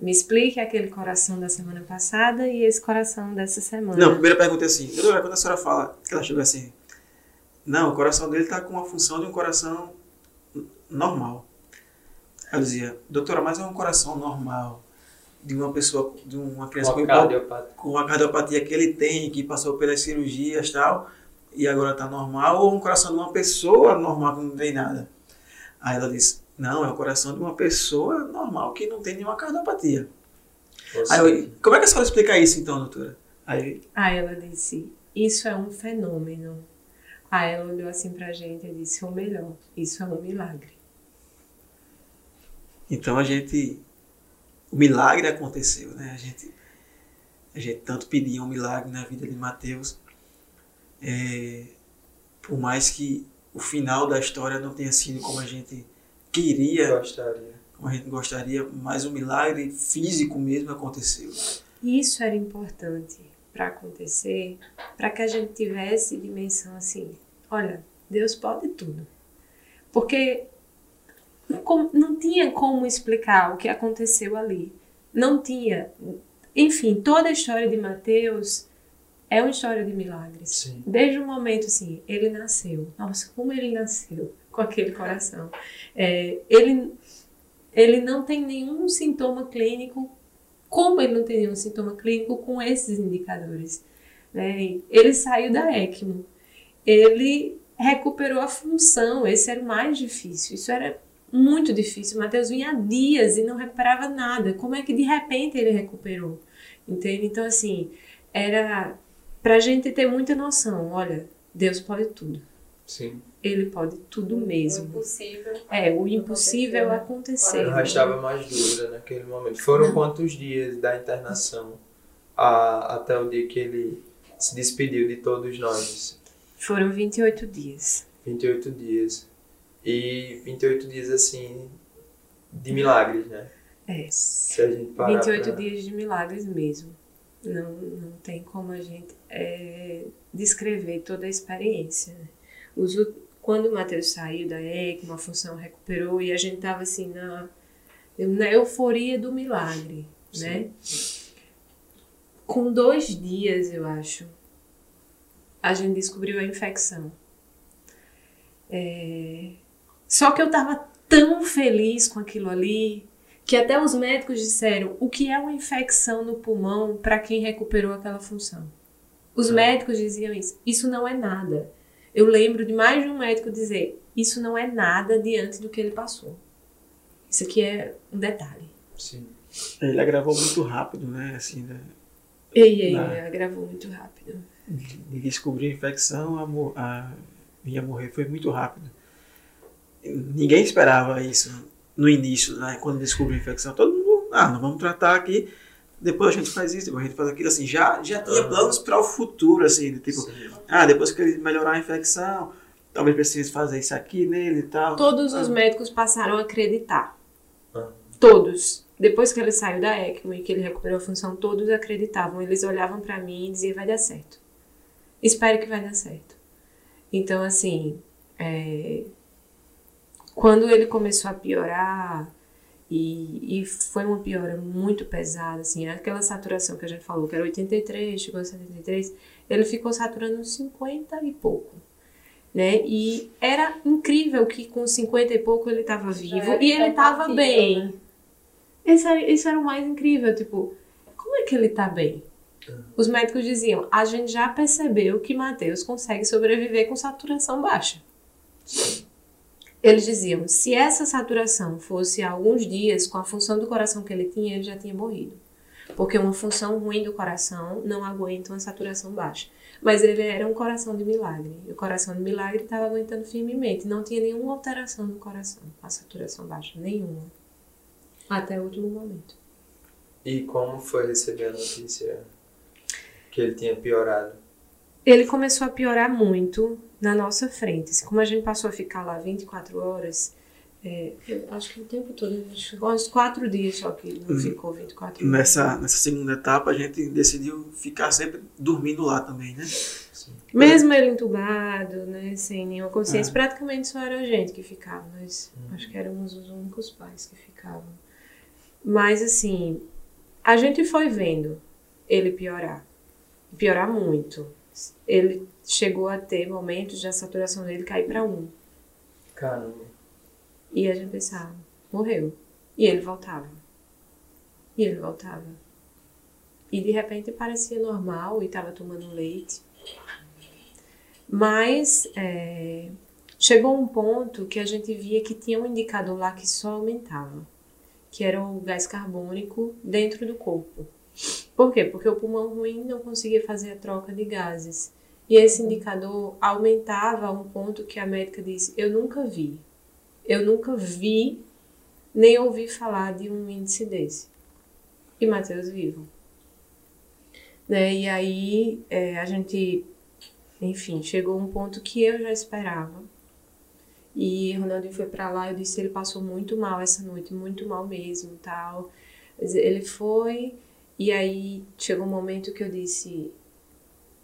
[0.01, 3.97] Me explique aquele coração da semana passada e esse coração dessa semana.
[3.97, 6.73] Não, a primeira pergunta é assim, doutora, quando a senhora fala, que ela chegou assim,
[7.65, 9.93] não, o coração dele está com a função de um coração
[10.89, 11.45] normal.
[12.51, 14.82] Eu dizia, doutora, mas é um coração normal
[15.43, 17.73] de uma pessoa, de uma criança com, cardiopatia.
[17.75, 21.09] com a cardiopatia que ele tem, que passou pelas cirurgias e tal,
[21.55, 25.09] e agora está normal, ou um coração de uma pessoa normal que não tem nada?
[25.81, 29.35] Aí ela disse, não, é o coração de uma pessoa normal que não tem nenhuma
[29.35, 30.07] cardiopatia.
[31.09, 33.17] Aí eu, como é que a senhora explica isso então, doutora?
[33.45, 36.63] Aí, Aí ela disse, isso é um fenômno.
[37.29, 40.71] Aí ela olhou assim pra gente e disse, ou melhor, isso é um milagre.
[42.89, 43.81] então a gente,
[44.73, 46.09] o milagre aconteceu, né?
[46.11, 46.51] A gente,
[47.53, 49.99] a gente tanto pedia um milagre na vida de Mateus,
[50.99, 51.65] é,
[52.41, 55.85] por mais que o final da história não tenha sido como a gente
[56.31, 57.53] queria, Gostaria.
[57.77, 61.31] como a gente gostaria, mas o milagre físico mesmo aconteceu.
[61.83, 63.19] E isso era importante
[63.53, 64.57] para acontecer,
[64.97, 67.15] para que a gente tivesse dimensão assim,
[67.51, 69.05] olha, Deus pode tudo.
[69.91, 70.47] Porque
[71.59, 74.71] com- não tinha como explicar o que aconteceu ali.
[75.13, 75.91] Não tinha.
[76.55, 78.67] Enfim, toda a história de Mateus
[79.29, 80.49] é uma história de milagres.
[80.49, 80.83] Sim.
[80.85, 82.87] Desde o momento assim, ele nasceu.
[82.97, 85.49] Nossa, como ele nasceu com aquele coração.
[85.95, 86.91] É, ele,
[87.73, 90.09] ele não tem nenhum sintoma clínico.
[90.69, 93.83] Como ele não tem nenhum sintoma clínico com esses indicadores?
[94.33, 94.79] né?
[94.89, 96.25] Ele saiu da ECMO.
[96.85, 99.25] Ele recuperou a função.
[99.27, 100.55] Esse era o mais difícil.
[100.55, 100.99] Isso era
[101.33, 102.19] muito difícil.
[102.19, 104.53] Mateus vinha há dias e não recuperava nada.
[104.53, 106.39] Como é que de repente ele recuperou?
[106.87, 107.25] Entende?
[107.25, 107.89] Então, assim,
[108.33, 108.95] era
[109.41, 110.91] pra gente ter muita noção.
[110.91, 112.39] Olha, Deus pode tudo.
[112.85, 113.21] Sim.
[113.41, 114.85] Ele pode tudo O mesmo.
[114.85, 115.53] impossível.
[115.69, 117.61] É, o impossível Aconteceu.
[117.61, 117.63] acontecer.
[117.63, 119.61] Não restava mais dúvida naquele momento.
[119.61, 121.73] Foram quantos dias da internação
[122.37, 124.01] a- até o dia que ele
[124.39, 126.19] se despediu de todos nós?
[126.57, 128.05] Foram 28 dias.
[128.25, 129.27] 28 dias.
[129.83, 131.69] E 28 dias assim
[132.51, 133.49] de milagres, né?
[133.87, 134.07] É.
[134.09, 136.95] Se a gente parar 28 pra- dias de milagres mesmo.
[137.43, 142.13] Não, não tem como a gente é, descrever toda a experiência.
[142.13, 142.27] né?
[142.75, 142.95] Os
[143.41, 147.49] quando o Matheus saiu da ECMO, a função recuperou e a gente tava assim na,
[148.17, 150.07] na euforia do milagre,
[150.39, 150.69] né?
[152.47, 154.25] Com dois dias, eu acho,
[155.61, 157.11] a gente descobriu a infecção.
[158.69, 159.51] É,
[160.13, 160.75] Só que eu tava
[161.09, 163.03] tão feliz com aquilo ali
[163.43, 167.91] que até os médicos disseram o que é uma infecção no pulmão para quem recuperou
[167.91, 168.71] aquela função.
[169.35, 169.53] Os Ah.
[169.53, 170.59] médicos diziam isso.
[170.63, 171.67] Isso não é nada.
[172.13, 175.81] Eu lembro de mais de um médico dizer: isso não é nada diante do que
[175.81, 176.37] ele passou.
[177.27, 178.69] Isso aqui é um detalhe.
[178.95, 179.25] Sim.
[179.81, 181.33] Ele agravou muito rápido, né?
[181.35, 181.79] Assim, né?
[182.53, 183.11] Ei, ei, Ah.
[183.15, 184.43] ela gravou muito rápido.
[184.67, 187.11] de descobrir a infecção a, a
[187.63, 188.91] vinha morrer foi muito rápido.
[190.03, 191.51] Ninguém esperava isso
[191.95, 192.77] no início, né?
[192.81, 193.73] Quando descobriu a infecção.
[193.73, 195.47] Todo mundo, ah, nós vamos tratar aqui,
[196.01, 197.65] depois a gente faz isso, depois a gente faz aquilo, assim.
[197.65, 198.47] Já, já tinha Ah.
[198.47, 200.49] planos para o futuro, assim, do tipo, Sim.
[200.67, 202.51] ah, depois que ele melhorar a infecção,
[202.93, 204.95] talvez precise fazer isso aqui nele e tal.
[204.95, 205.51] Todos os Ah.
[205.53, 207.17] médicos passaram a acreditar.
[207.73, 207.87] Ah.
[208.19, 208.83] Todos.
[208.99, 212.41] Depois que ele saiu da ECMO e que ele recuperou a função, todos acreditavam.
[212.41, 214.39] Eles olhavam pra mim e diziam: vai dar certo.
[215.21, 216.35] Espero que vai dar certo.
[217.11, 217.99] Então, assim,
[218.39, 219.03] é,
[220.35, 222.33] quando ele começou a piorar,
[222.89, 227.35] e, e foi uma piora muito pesada, assim, aquela saturação que a gente falou, que
[227.35, 229.13] era 83, chegou a 73,
[229.49, 231.75] ele ficou saturando uns 50 e pouco
[232.53, 232.81] né?
[232.85, 237.85] E era incrível que com 50 e pouco ele estava vivo e ele estava bem.
[237.85, 237.93] né?
[238.85, 240.75] Isso era, isso era o mais incrível, tipo,
[241.15, 242.21] como é que ele tá bem?
[242.95, 248.01] Os médicos diziam, a gente já percebeu que Mateus consegue sobreviver com saturação baixa.
[249.83, 254.13] Eles diziam, se essa saturação fosse há alguns dias, com a função do coração que
[254.13, 255.37] ele tinha, ele já tinha morrido.
[255.97, 259.49] Porque uma função ruim do coração não aguenta uma saturação baixa.
[259.81, 261.59] Mas ele era um coração de milagre.
[261.67, 263.85] E o coração de milagre estava aguentando firmemente.
[263.85, 267.25] Não tinha nenhuma alteração no coração, a saturação baixa, nenhuma.
[268.29, 269.35] Até o último momento.
[270.23, 272.23] E como foi receber a notícia
[273.29, 274.37] que ele tinha piorado?
[275.05, 277.91] Ele começou a piorar muito na nossa frente.
[277.91, 280.33] Assim, Como a gente passou a ficar lá 24 horas,
[280.85, 282.45] É, eu acho que o tempo todo,
[282.83, 284.39] uns quatro dias só que não Hum.
[284.39, 285.31] ficou 24 horas.
[285.39, 289.63] Nessa, nessa segunda etapa, a gente decidiu ficar sempre dormindo lá também, né?
[290.53, 293.33] Mesmo ele entubado, né, sem nenhuma consciência, É.
[293.33, 297.37] praticamente só era a gente que ficava, mas acho que éramos os únicos pais que
[297.37, 297.87] ficavam.
[298.83, 299.81] Mas assim,
[300.43, 301.61] a gente foi vendo
[302.09, 302.85] ele piorar,
[303.57, 304.45] piorar muito.
[305.07, 308.47] Ele chegou a ter momentos de a saturação dele cair para um.
[309.35, 309.85] Caramba.
[310.73, 311.55] E a gente pensava,
[311.91, 312.33] morreu.
[312.77, 313.49] E ele voltava.
[314.77, 315.45] E ele voltava.
[316.71, 319.61] E de repente parecia normal e estava tomando leite.
[321.29, 322.89] Mas é,
[323.37, 327.45] chegou um ponto que a gente via que tinha um indicador lá que só aumentava,
[328.09, 330.87] que era o gás carbônico dentro do corpo.
[331.55, 331.85] Por quê?
[331.85, 334.93] Porque o pulmão ruim não conseguia fazer a troca de gases.
[335.29, 339.59] E esse indicador aumentava a um ponto que a médica disse: Eu nunca vi.
[340.25, 341.43] Eu nunca vi
[342.13, 344.27] nem ouvi falar de um índice desse.
[345.19, 346.07] E Matheus vivo.
[347.67, 347.93] Né?
[347.93, 349.85] E aí é, a gente,
[350.61, 353.03] enfim, chegou a um ponto que eu já esperava.
[354.15, 357.87] E Ronaldinho foi pra lá, eu disse ele passou muito mal essa noite, muito mal
[357.87, 358.91] mesmo, tal.
[359.39, 360.53] Ele foi
[360.97, 363.31] e aí chegou um momento que eu disse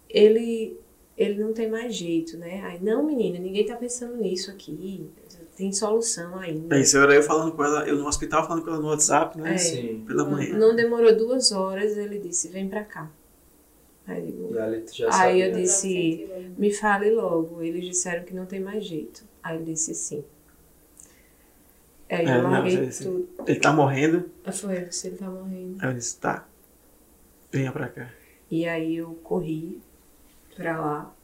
[0.08, 0.76] ele
[1.16, 2.62] ele não tem mais jeito, né?
[2.64, 5.06] Aí não, menina, ninguém tá pensando nisso aqui.
[5.54, 6.74] Tem solução ainda.
[6.74, 9.38] É isso, era eu falando com ela, eu no hospital falando com ela no WhatsApp,
[9.38, 9.54] né?
[9.54, 9.58] É.
[9.58, 10.02] Sim.
[10.06, 10.56] Pela manhã.
[10.56, 13.10] Não demorou duas horas, ele disse, vem pra cá.
[14.06, 15.48] Aí, eu digo, E ali tu já Aí sabia.
[15.48, 17.60] eu disse- me fale logo.
[17.60, 19.22] Eles disseram que não tem mais jeito.
[19.42, 20.24] Aí ele disse sim.
[22.08, 23.28] Aí É, eu não, larguei você- você- tudo.
[23.46, 24.30] Ele tá morrendo.
[24.44, 25.76] Aí Foi, você ele tá morrendo.
[25.80, 26.48] Aí eu disse, tá.
[27.50, 28.10] Venha pra cá.
[28.50, 29.80] E aí eu corri
[30.54, 31.14] pra lá.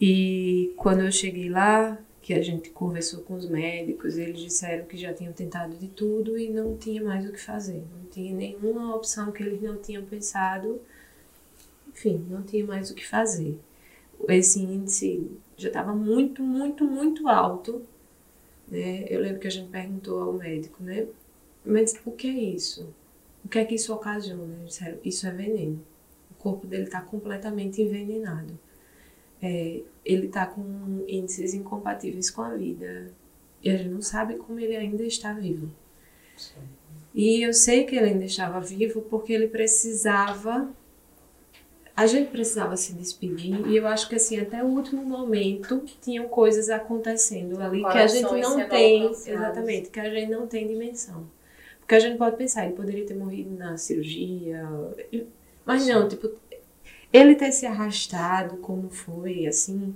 [0.00, 4.96] E quando eu cheguei lá, que a gente conversou com os médicos, eles disseram que
[4.96, 7.82] já tinham tentado de tudo e não tinha mais o que fazer.
[7.96, 10.80] Não tinha nenhuma opção que eles não tinham pensado.
[11.88, 13.58] Enfim, não tinha mais o que fazer.
[14.28, 17.82] Esse índice já estava muito, muito, muito alto.
[18.68, 19.04] Né?
[19.08, 21.08] Eu lembro que a gente perguntou ao médico, né?
[21.66, 22.94] Mas o que é isso?
[23.52, 24.64] O que é que isso ocasiona?
[24.64, 25.84] Disseram, isso é veneno.
[26.30, 28.58] O corpo dele está completamente envenenado.
[29.42, 33.12] É, ele está com índices incompatíveis com a vida.
[33.62, 35.70] E a gente não sabe como ele ainda está vivo.
[37.14, 40.70] E eu sei que ele ainda estava vivo porque ele precisava.
[41.94, 43.66] A gente precisava se despedir.
[43.68, 48.06] E eu acho que assim, até o último momento tinham coisas acontecendo ali que a
[48.06, 49.02] gente Corações não tem.
[49.02, 49.28] alcançados.
[49.28, 51.28] Exatamente, que a gente não tem dimensão.
[51.92, 54.62] Porque a gente pode pensar, ele poderia ter morrido na cirurgia.
[55.66, 56.30] Mas não, tipo,
[57.12, 59.94] ele ter se arrastado como foi, assim,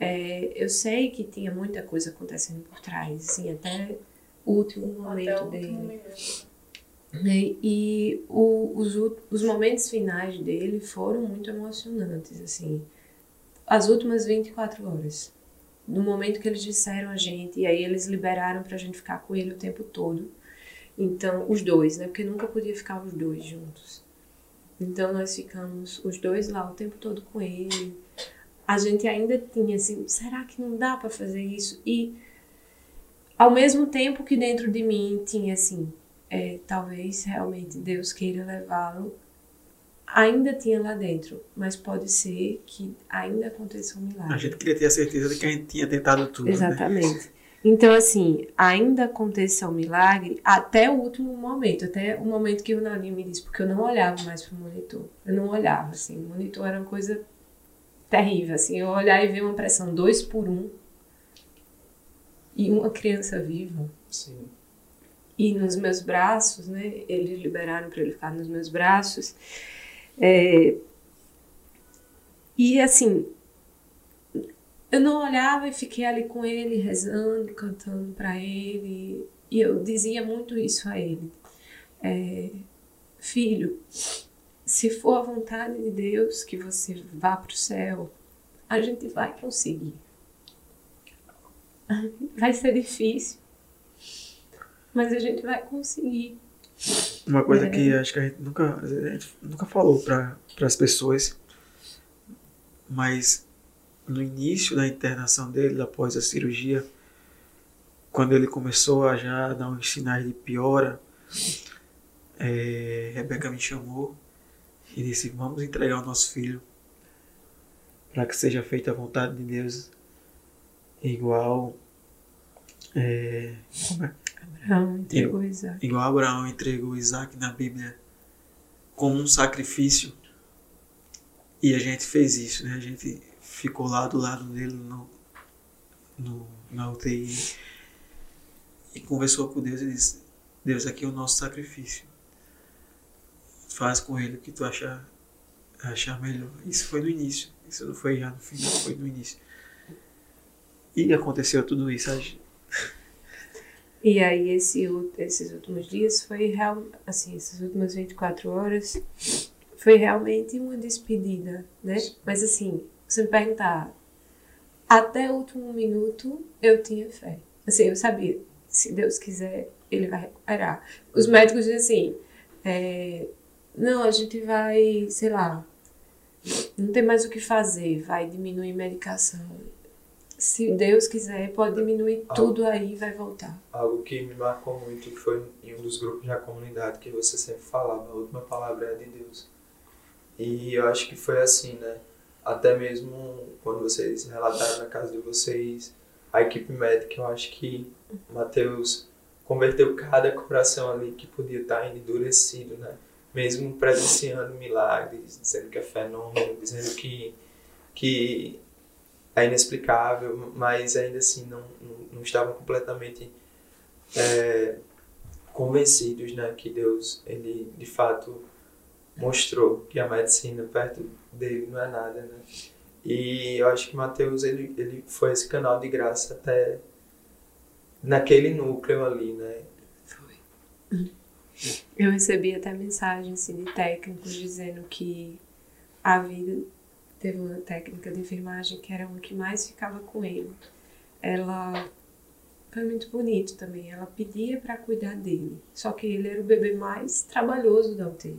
[0.00, 3.96] é, eu sei que tinha muita coisa acontecendo por trás, assim, até
[4.44, 5.66] o último momento o dele.
[5.66, 6.46] último minuto.
[7.12, 7.54] né?
[7.62, 8.96] E o- os,
[9.30, 12.82] os momentos finais dele foram muito emocionantes, assim.
[13.66, 15.32] As últimas 24 horas.
[15.86, 19.36] No momento que eles disseram a gente, e aí eles liberaram pra gente ficar com
[19.36, 20.30] ele o tempo todo.
[20.98, 22.06] Então, os dois, né?
[22.06, 24.02] Porque nunca podia ficar os dois juntos.
[24.80, 27.96] Então, nós ficamos os dois lá o tempo todo com ele.
[28.66, 31.80] A gente ainda tinha assim, será que não dá pra fazer isso?
[31.86, 32.14] E
[33.38, 35.92] ao mesmo tempo que dentro de mim tinha assim,
[36.28, 39.14] é, talvez realmente Deus queira levá-lo.
[40.06, 44.34] Ainda tinha lá dentro, mas pode ser que ainda aconteça um milagre.
[44.34, 46.48] A gente queria ter a certeza de que a gente tinha tentado tudo.
[46.48, 47.26] Né?
[47.68, 52.78] Então, assim, ainda aconteça o milagre até o último momento, até o momento que o
[52.78, 55.04] Ronaldinho me disse, porque eu não olhava mais pro monitor.
[55.24, 57.22] Eu não olhava, assim, o monitor era uma coisa
[58.08, 60.70] terrível, assim, eu olhar e ver uma pressão 2 por 1 um,
[62.54, 63.90] e uma criança viva.
[64.08, 64.46] Sim.
[65.36, 67.02] E nos meus braços, né?
[67.08, 69.34] Eles liberaram para ele ficar nos meus braços.
[70.20, 70.76] É,
[72.56, 73.26] E assim,
[74.96, 79.26] eu não olhava e fiquei ali com ele, rezando, cantando para ele.
[79.50, 81.30] E eu dizia muito isso a ele.
[82.02, 82.50] É,
[83.18, 83.80] Filho,
[84.64, 88.12] se for a vontade de Deus que você vá para o céu,
[88.68, 89.94] a gente vai conseguir.
[92.36, 93.38] Vai ser difícil,
[94.92, 96.36] mas a gente vai conseguir.
[97.24, 97.70] Uma coisa É.
[97.70, 101.38] que acho que a gente nunca, a gente nunca falou para as pessoas,
[102.90, 103.45] mas
[104.08, 106.84] no início da internação dele, após a cirurgia,
[108.12, 111.00] quando ele começou a já dar uns sinais de piora,
[112.38, 114.16] é, Rebeca me chamou
[114.96, 116.62] e disse: Vamos entregar o nosso filho
[118.12, 119.90] para que seja feita a vontade de Deus,
[121.02, 121.76] igual
[122.94, 123.54] É,
[123.88, 124.14] como é?
[124.64, 125.86] Abraão entregou Isaac.
[125.86, 127.96] Igual Abraão entregou Isaac na Bíblia
[128.94, 130.12] como um sacrifício.
[131.62, 132.74] E a gente fez isso, né?
[132.74, 133.22] A gente
[133.56, 135.08] ficou lá do lado dele no,
[136.18, 137.54] no, na UTI
[138.94, 140.22] e conversou com Deus e disse:
[140.64, 142.04] Deus, aqui é o nosso sacrifício.
[143.70, 145.08] Faz com ele o que tu achar,
[145.82, 146.50] achar melhor.
[146.66, 147.48] Isso foi no início.
[147.68, 149.38] Isso não foi já no final, foi no início.
[150.94, 152.10] E aconteceu tudo isso.
[152.14, 152.40] gente-
[154.04, 154.86] E aí esse,
[155.18, 159.02] esses últimos dias foi real, assim, essas últimas 24 horas
[159.78, 161.96] foi realmente uma despedida, né?
[162.24, 163.94] Mas assim, se me perguntar,
[164.88, 167.38] até o último minuto eu tinha fé.
[167.66, 168.38] Assim, eu sabia,
[168.68, 170.84] se Deus quiser, ele vai recuperar.
[171.14, 172.16] Os médicos dizem assim,
[172.64, 173.26] é,
[173.76, 175.64] não, a gente vai, sei lá,
[176.76, 179.46] não tem mais o que fazer, vai diminuir medicação.
[180.38, 183.58] Se Deus quiser, pode diminuir tudo aí e vai voltar.
[183.72, 187.62] Algo que me marcou muito foi em um dos grupos da comunidade que você sempre
[187.62, 189.48] falava, a última palavra é de Deus.
[190.38, 191.96] E eu acho que foi assim, né?
[192.46, 195.92] Até mesmo quando vocês relataram na casa de vocês,
[196.32, 197.92] a equipe médica, eu acho que
[198.30, 199.08] Mateus
[199.44, 202.94] converteu cada coração ali que podia estar endurecido, né?
[203.34, 207.34] Mesmo presenciando milagres, dizendo que é fenômeno, dizendo que,
[207.92, 208.60] que
[209.34, 213.28] é inexplicável, mas ainda assim não, não, não estavam completamente
[214.16, 214.76] é,
[215.52, 218.44] convencidos né, que Deus, ele de fato
[219.16, 222.38] mostrou que a medicina perto dele não é nada, né?
[223.04, 226.78] E eu acho que Mateus, ele, ele foi esse canal de graça até
[228.02, 229.62] naquele núcleo ali, né?
[231.98, 235.38] Eu recebi até mensagens assim, de técnicos dizendo que
[236.04, 236.62] a vida
[237.18, 240.52] teve uma técnica de enfermagem que era uma que mais ficava com ele.
[241.22, 241.88] Ela
[242.70, 243.90] foi muito bonito também.
[243.90, 248.38] Ela pedia para cuidar dele, só que ele era o bebê mais trabalhoso da UTI,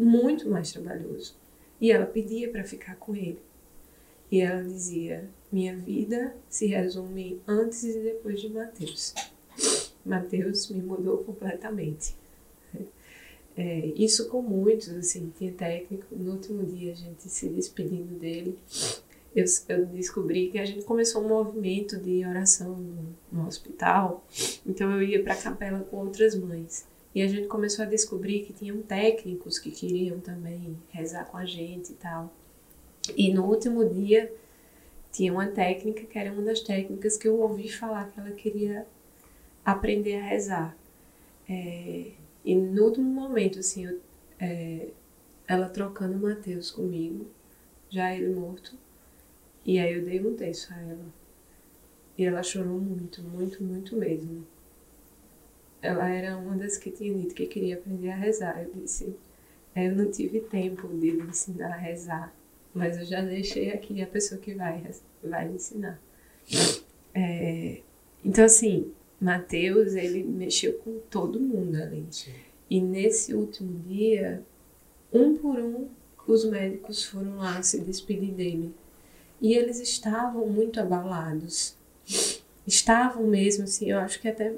[0.00, 1.34] muito mais trabalhoso.
[1.80, 3.40] E ela pedia para ficar com ele.
[4.30, 9.14] E ela dizia: minha vida se resume antes e depois de Mateus.
[10.04, 12.14] Mateus me mudou completamente.
[13.56, 16.06] É, isso com muitos, assim, tinha técnico.
[16.12, 18.58] No último dia, a gente se despedindo dele,
[19.36, 24.24] eu, eu descobri que a gente começou um movimento de oração no, no hospital.
[24.64, 26.86] Então, eu ia para a capela com outras mães.
[27.14, 31.44] E a gente começou a descobrir que tinham técnicos que queriam também rezar com a
[31.44, 32.32] gente e tal.
[33.16, 34.32] E no último dia,
[35.10, 38.86] tinha uma técnica que era uma das técnicas que eu ouvi falar que ela queria
[39.64, 40.76] aprender a rezar.
[41.48, 42.12] É,
[42.44, 44.00] e no último momento, assim, eu,
[44.38, 44.88] é,
[45.48, 47.26] ela trocando Mateus comigo,
[47.88, 48.78] já ele morto,
[49.64, 51.06] e aí eu dei um texto a ela.
[52.16, 54.46] E ela chorou muito, muito, muito mesmo.
[55.82, 58.62] Ela era uma das que tinha dito que queria aprender a rezar.
[58.62, 59.14] Eu disse,
[59.74, 62.34] "É, eu não tive tempo de lhe ensinar a rezar,
[62.74, 64.82] mas eu já deixei aqui a pessoa que vai,
[65.22, 66.00] vai lhe ensinar.
[67.14, 67.80] É,
[68.24, 72.06] então, assim, Mateus, ele mexeu com todo mundo ali.
[72.10, 72.32] Sim.
[72.68, 74.42] E nesse último dia,
[75.12, 75.88] um por um,
[76.26, 78.72] os médicos foram lá se despedir dele.
[79.40, 81.74] E eles estavam muito abalados.
[82.66, 84.54] Estavam mesmo, assim, eu acho que até.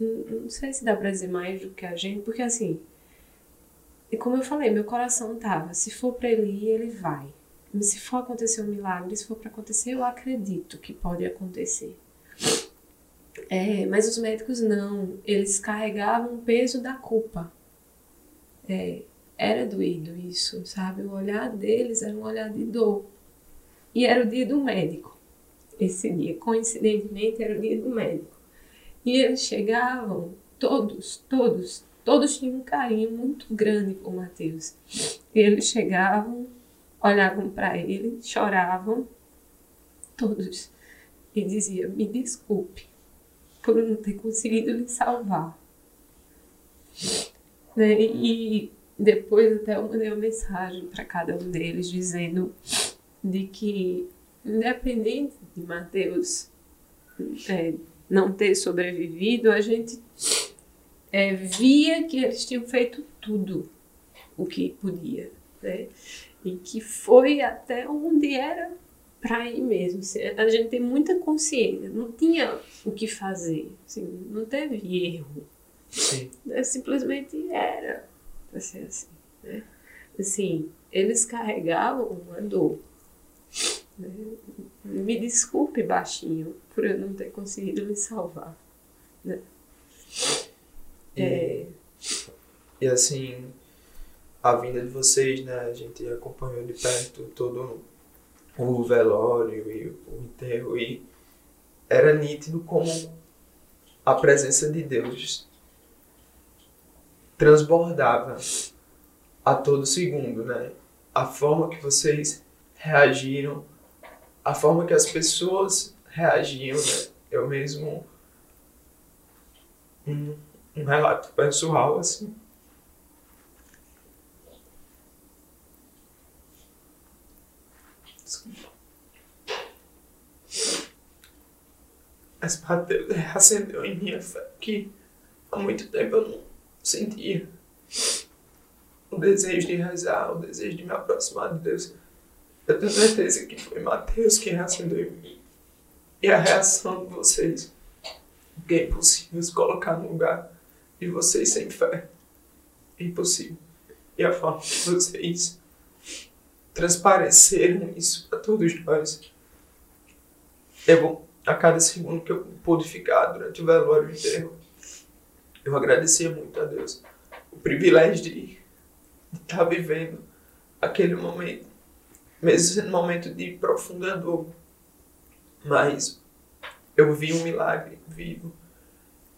[0.00, 2.80] Não sei se dá pra dizer mais do que a gente, porque assim.
[4.18, 5.74] Como eu falei, meu coração tava.
[5.74, 7.26] Se for pra ele ir, ele vai.
[7.80, 11.96] Se for acontecer um milagre, se for pra acontecer, eu acredito que pode acontecer.
[13.50, 17.52] É, mas os médicos não, eles carregavam o peso da culpa.
[18.68, 19.02] É,
[19.36, 21.02] era doído isso, sabe?
[21.02, 23.04] O olhar deles era um olhar de dor.
[23.94, 25.16] E era o dia do médico.
[25.78, 28.37] Esse dia, coincidentemente, era o dia do médico.
[29.04, 34.74] E eles chegavam, todos, todos, todos tinham um carinho muito grande por Mateus.
[35.34, 36.46] E eles chegavam,
[37.00, 39.06] olhavam para ele, choravam,
[40.16, 40.70] todos,
[41.34, 42.86] e diziam: Me desculpe
[43.62, 45.58] por não ter conseguido lhe salvar.
[47.76, 48.00] Né?
[48.00, 52.52] E depois até eu mandei uma mensagem para cada um deles dizendo
[53.22, 54.08] de que,
[54.44, 56.50] independente de Mateus
[57.48, 57.74] é,
[58.08, 60.00] não ter sobrevivido, a gente
[61.12, 63.68] é, via que eles tinham feito tudo
[64.36, 65.30] o que podia,
[65.62, 65.88] né?
[66.44, 68.70] E que foi até onde era
[69.20, 70.00] para ir mesmo.
[70.00, 75.44] assim, A gente tem muita consciência, não tinha o que fazer, assim, não teve erro.
[75.90, 76.30] Sim.
[76.44, 76.62] né?
[76.62, 78.08] Simplesmente era
[78.50, 79.08] pra ser assim,
[79.42, 79.62] né?
[80.18, 82.78] Assim, eles carregavam uma dor.
[83.98, 84.10] né?
[84.88, 88.56] Me desculpe, baixinho, por eu não ter conseguido lhe salvar.
[89.24, 89.40] Né?
[91.16, 91.66] E, É.
[92.80, 93.52] e assim,
[94.42, 95.58] a vinda de vocês, né?
[95.60, 97.82] A gente acompanhou de perto todo
[98.56, 101.02] o velório e o enterro e
[101.88, 102.90] era nítido como
[104.04, 105.46] a presença de Deus
[107.36, 108.36] transbordava
[109.44, 110.72] a todo segundo, né?
[111.14, 112.44] A forma que vocês
[112.74, 113.64] reagiram,
[114.44, 117.08] a forma que as pessoas reagiam, né?
[117.30, 118.06] Eu mesmo
[120.06, 120.36] um,
[120.76, 122.34] um relato pessoal assim.
[132.40, 134.90] Mas Mateus reacendeu em minha fé que
[135.50, 136.40] há muito tempo eu não
[136.82, 137.48] sentia
[139.10, 141.94] o desejo de rezar, o desejo de me aproximar de Deus.
[142.68, 145.40] Eu tenho certeza que foi Mateus que reacendeu em mim.
[146.22, 147.72] E a reação de vocês,
[148.66, 150.52] que é impossível se colocar no lugar
[151.00, 152.08] de vocês sem fé.
[153.00, 153.56] É impossível.
[154.18, 155.58] E a forma que vocês
[156.74, 159.32] transpareceram isso para todos nós.
[160.86, 164.54] Eu, a cada segundo que eu pude ficar durante o velório inteiro,
[165.64, 167.02] eu agradecia muito a Deus
[167.50, 168.58] o privilégio de
[169.32, 170.22] estar vivendo
[170.80, 171.66] aquele momento,
[172.40, 174.46] mesmo sendo um momento de profunda dor.
[175.64, 176.20] Mas
[176.96, 178.52] eu vi um milagre vivo.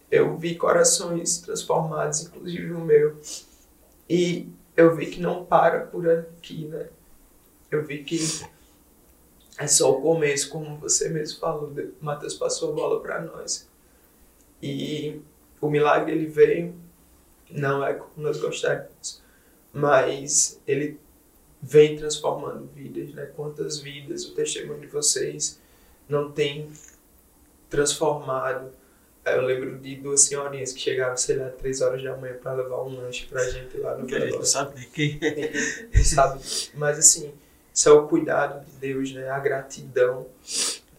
[0.09, 3.19] Eu vi corações transformados, inclusive o meu.
[4.09, 6.89] E eu vi que não para por aqui, né?
[7.69, 8.19] Eu vi que
[9.57, 11.73] é só o começo, como você mesmo falou.
[12.01, 13.69] Matheus passou a bola para nós.
[14.61, 15.21] E
[15.61, 16.75] o milagre ele veio,
[17.49, 19.21] não é como nós gostaríamos,
[19.71, 20.99] mas ele
[21.61, 23.27] vem transformando vidas, né?
[23.35, 25.59] Quantas vidas o testemunho de vocês
[26.09, 26.69] não tem
[27.69, 28.71] transformado.
[29.23, 32.81] Eu lembro de duas senhorinhas que chegavam, sei lá, três horas da manhã para levar
[32.83, 35.51] um lanche pra gente lá no Que a gente não sabe quem é.
[35.83, 36.41] Ninguém sabe.
[36.73, 37.31] Mas assim,
[37.73, 39.29] isso é o cuidado de Deus, né?
[39.29, 40.27] A gratidão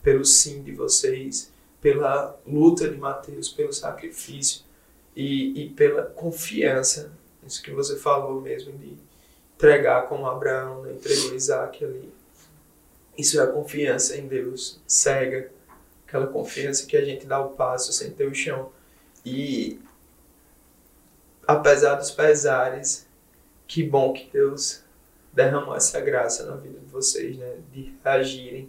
[0.03, 4.63] pelo sim de vocês, pela luta de Mateus, pelo sacrifício
[5.17, 7.13] e, e pela confiança.
[7.45, 8.97] Isso que você falou mesmo de
[9.63, 10.93] entregar como Abraão, né?
[10.93, 12.13] entregou Isaac ali.
[13.17, 15.53] Isso é a confiança em Deus cega,
[16.05, 18.73] aquela confiança que a gente dá o passo sem ter o chão.
[19.25, 19.81] E
[21.47, 23.07] apesar dos pesares,
[23.69, 24.83] que bom que Deus
[25.33, 27.59] derramou essa graça na vida de vocês, né?
[27.73, 28.69] De reagirem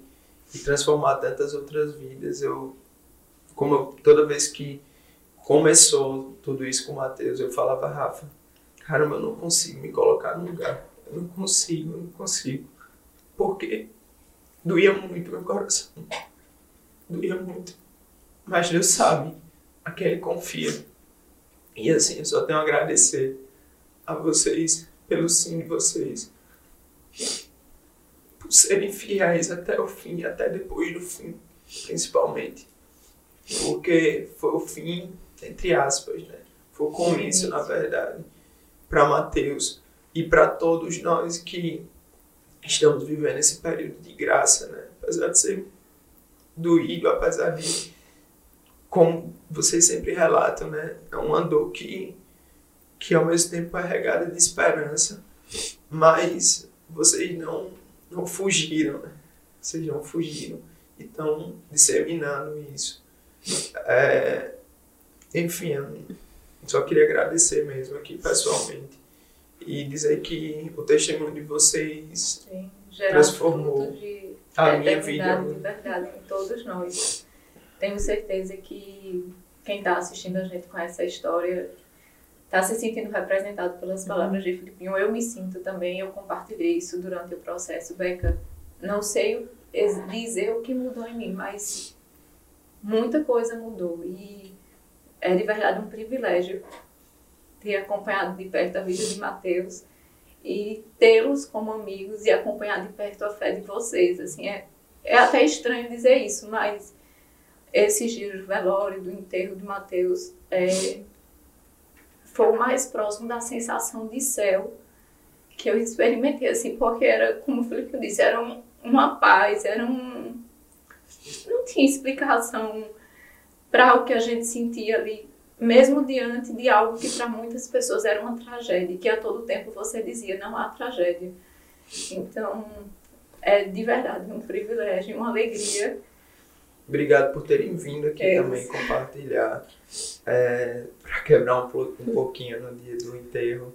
[0.53, 2.43] e transformar tantas outras vidas.
[2.43, 2.77] Eu,
[3.55, 4.79] como eu, toda vez que
[5.37, 8.27] começou tudo isso com o Mateus, eu falava, Rafa,
[8.85, 10.87] caramba, eu não consigo me colocar no lugar.
[11.07, 12.67] Eu não consigo, eu não consigo.
[13.35, 13.87] Porque
[14.63, 15.91] doía muito meu coração.
[17.09, 17.75] Doía muito.
[18.45, 19.35] Mas Deus sabe
[19.83, 20.85] a quem Ele confia.
[21.75, 23.37] E assim, eu só tenho a agradecer
[24.05, 26.31] a vocês pelo sim de vocês.
[28.39, 31.35] Por serem fiéis até o fim, até depois do fim,
[31.85, 32.67] principalmente.
[33.63, 36.39] Porque foi o fim, entre aspas, né?
[36.71, 38.23] Foi o começo, na verdade,
[38.93, 39.81] para Mateus
[40.13, 41.83] e para todos nós que
[42.63, 44.83] estamos vivendo esse período de graça, né?
[45.01, 45.65] Apesar de ser
[46.55, 47.91] doído, apesar de,
[48.87, 50.95] como vocês sempre relatam, né?
[51.11, 52.15] É uma dor que,
[52.99, 55.23] que ao mesmo tempo é regada de esperança,
[55.89, 57.71] mas vocês não,
[58.11, 59.11] não fugiram, né?
[59.59, 60.61] Vocês não fugiram
[60.99, 63.03] e estão disseminando isso.
[63.87, 64.53] É,
[65.33, 65.73] enfim,
[66.65, 68.99] só queria agradecer mesmo aqui pessoalmente
[69.65, 75.37] e dizer que o testemunho de vocês Sim, Transformou de a minha vida.
[75.37, 77.25] de verdade em todos nós.
[77.79, 79.33] Tenho certeza que
[79.63, 81.71] quem está assistindo a gente com essa história
[82.45, 84.95] está se sentindo representado pelas palavras de Filipinho.
[84.95, 87.95] Eu me sinto também, eu compartilhei isso durante o processo.
[87.95, 88.37] Beca,
[88.79, 89.49] não sei
[90.09, 91.97] dizer o que mudou em mim, mas
[92.81, 94.03] muita coisa mudou.
[94.05, 94.42] E
[95.23, 96.63] é de verdade um privilégio
[97.59, 99.83] ter acompanhado de perto a vida de Mateus
[100.43, 104.19] e tê-los como amigos e acompanhar de perto a fé de vocês.
[104.19, 104.65] Assim, é,
[105.03, 106.93] é até estranho dizer isso, mas
[107.71, 110.99] esses dias do velório, do enterro de Mateus, é,
[112.25, 114.73] foi o mais próximo da sensação de céu
[115.55, 119.85] que eu experimentei, assim, porque era, como o Felipe disse, era um- uma paz, era
[119.85, 120.41] um...
[121.47, 122.89] Não tinha explicação
[123.73, 125.27] para o que a gente sentia ali,
[125.59, 129.71] mesmo diante de algo que para muitas pessoas era uma tragédia, que a todo tempo
[129.71, 131.31] você dizia, não há tragédia.
[132.11, 132.65] Então,
[133.41, 135.97] É de verdade um privilégio, uma alegria.
[136.87, 139.65] Obrigado por terem vindo aqui É também compartilhar.
[140.25, 143.73] É, para quebrar um, um pouquinho no dia do enterro.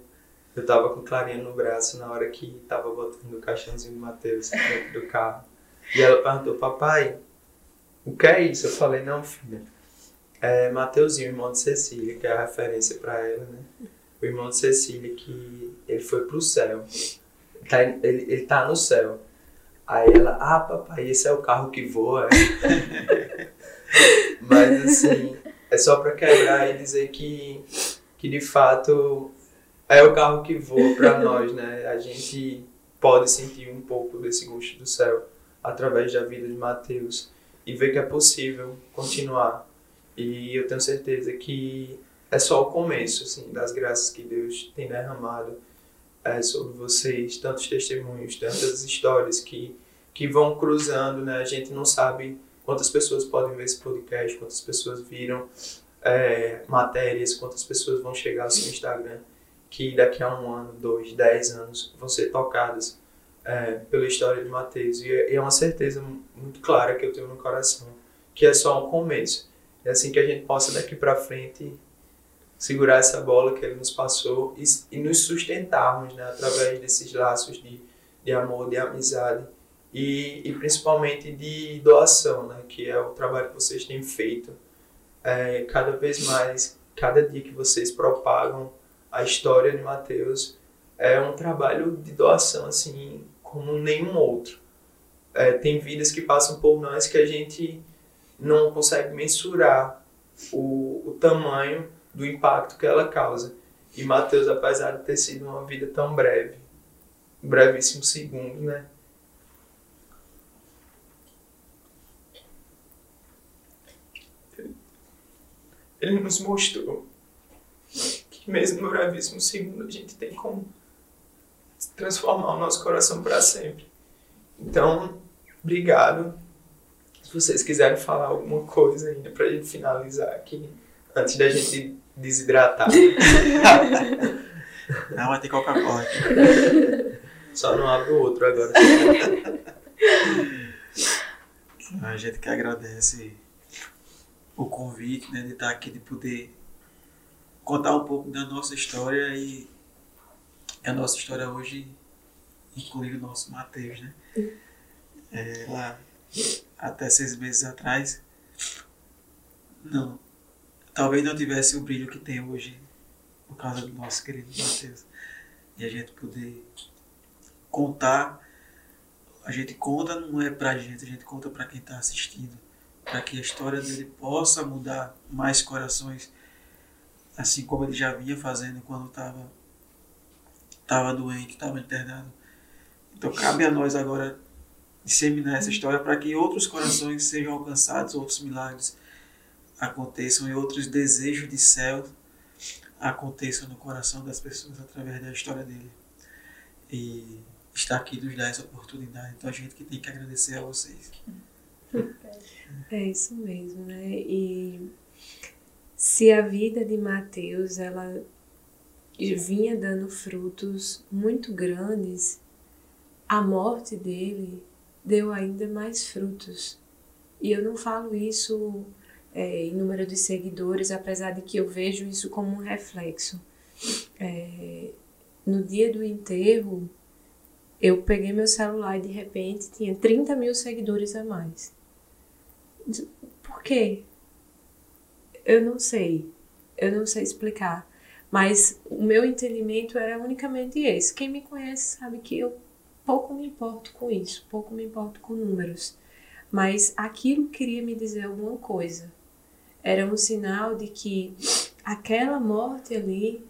[0.55, 4.49] Eu tava com Clarinha no braço na hora que tava botando o caixãozinho do Matheus
[4.49, 5.43] dentro do carro.
[5.93, 7.17] E ela perguntou, papai,
[8.05, 8.67] o que é isso?
[8.67, 9.61] Eu falei, não, filha.
[10.41, 13.59] É Mateuzinho, irmão de Cecília, que é a referência para ela, né?
[14.21, 16.85] O irmão de Cecília, que ele foi pro céu.
[17.67, 19.19] Tá, ele, ele tá no céu.
[19.85, 22.29] Aí ela, ah, papai, esse é o carro que voa.
[22.31, 23.49] é?"
[24.41, 25.35] Mas assim,
[25.69, 27.63] é só pra quebrar e dizer que,
[28.17, 29.31] que de fato
[29.87, 31.87] é o carro que voa pra nós, né?
[31.87, 32.63] A gente
[32.99, 35.27] pode sentir um pouco desse gosto do céu
[35.63, 37.31] através da vida de Mateus
[37.65, 39.68] e ver que é possível continuar.
[40.21, 41.99] E eu tenho certeza que
[42.31, 45.57] é só o começo, assim, das graças que Deus tem derramado
[46.23, 49.75] é, sobre vocês, tantos testemunhos, tantas histórias que,
[50.13, 51.37] que vão cruzando, né?
[51.37, 55.47] A gente não sabe quantas pessoas podem ver esse podcast, quantas pessoas viram
[56.03, 59.19] é, matérias, quantas pessoas vão chegar ao seu Instagram,
[59.69, 62.99] que daqui a um ano, dois, dez anos vão ser tocadas
[63.43, 65.01] é, pela história de Mateus.
[65.01, 66.03] E é, é uma certeza
[66.35, 67.87] muito clara que eu tenho no coração,
[68.35, 69.48] que é só um começo.
[69.83, 71.79] É assim que a gente possa daqui para frente
[72.57, 77.61] segurar essa bola que ele nos passou e, e nos sustentarmos né, através desses laços
[77.63, 77.81] de,
[78.23, 79.45] de amor, de amizade
[79.93, 84.51] e, e principalmente de doação, né, que é o trabalho que vocês têm feito.
[85.23, 88.71] É, cada vez mais, cada dia que vocês propagam
[89.11, 90.57] a história de Mateus,
[90.97, 94.59] é um trabalho de doação assim como nenhum outro.
[95.33, 97.81] É, tem vidas que passam por nós que a gente
[98.39, 100.03] não consegue mensurar
[100.51, 103.55] o, o tamanho do impacto que ela causa.
[103.95, 106.57] E Mateus, apesar de ter sido uma vida tão breve,
[107.41, 108.85] brevíssimo segundo, né?
[115.99, 117.05] Ele nos mostrou
[117.89, 120.65] que mesmo no brevíssimo segundo a gente tem como
[121.95, 123.85] transformar o nosso coração para sempre.
[124.57, 125.21] Então,
[125.61, 126.39] obrigado.
[127.29, 130.67] Se vocês quiserem falar alguma coisa ainda pra gente finalizar aqui,
[131.15, 132.87] antes da gente desidratar.
[135.15, 137.19] Não, vai ter Coca-Cola aqui.
[137.53, 138.73] Só não abre o outro agora.
[142.01, 143.37] A gente que agradece
[144.57, 146.51] o convite, né, de estar aqui, de poder
[147.63, 149.69] contar um pouco da nossa história e
[150.83, 151.87] a nossa história hoje
[152.75, 154.13] inclui o nosso Mateus, né?
[155.31, 155.99] É, lá,
[156.77, 158.21] até seis meses atrás,
[159.83, 160.19] não,
[160.93, 162.79] talvez não tivesse o brilho que tem hoje
[163.47, 165.05] por causa do nosso querido Mateus.
[165.77, 166.65] E a gente poder
[167.71, 168.39] contar,
[169.45, 172.57] a gente conta não é pra gente, a gente conta pra quem tá assistindo,
[173.03, 176.31] para que a história dele possa mudar mais corações,
[177.37, 179.49] assim como ele já vinha fazendo quando estava
[180.85, 182.33] tava doente, estava internado.
[183.15, 184.39] Então cabe a nós agora
[185.03, 188.97] disseminar essa história para que outros corações sejam alcançados, outros milagres
[189.79, 192.05] aconteçam e outros desejos de céu
[192.99, 195.89] aconteçam no coração das pessoas através da história dele.
[196.91, 197.39] E
[197.73, 199.35] está aqui nos dá essa oportunidade.
[199.37, 201.11] Então a gente que tem que agradecer a vocês.
[202.91, 204.09] É isso mesmo, né?
[204.09, 204.91] E
[205.95, 208.23] se a vida de Mateus ela
[209.17, 212.39] vinha dando frutos muito grandes,
[213.27, 214.63] a morte dele
[215.09, 216.79] deu ainda mais frutos.
[217.41, 218.85] E eu não falo isso
[219.33, 223.41] é, em número de seguidores, apesar de que eu vejo isso como um reflexo.
[224.19, 224.91] É,
[225.45, 226.87] no dia do enterro,
[227.81, 231.73] eu peguei meu celular e de repente tinha 30 mil seguidores a mais.
[233.41, 234.03] Por quê?
[235.43, 236.29] Eu não sei.
[236.77, 237.89] Eu não sei explicar.
[238.29, 241.15] Mas o meu entendimento era unicamente esse.
[241.15, 242.55] Quem me conhece sabe que eu
[243.09, 245.97] pouco me importo com isso, pouco me importo com números.
[246.51, 249.11] Mas aquilo queria me dizer alguma coisa.
[249.81, 251.35] Era um sinal de que
[251.83, 253.43] aquela morte ali,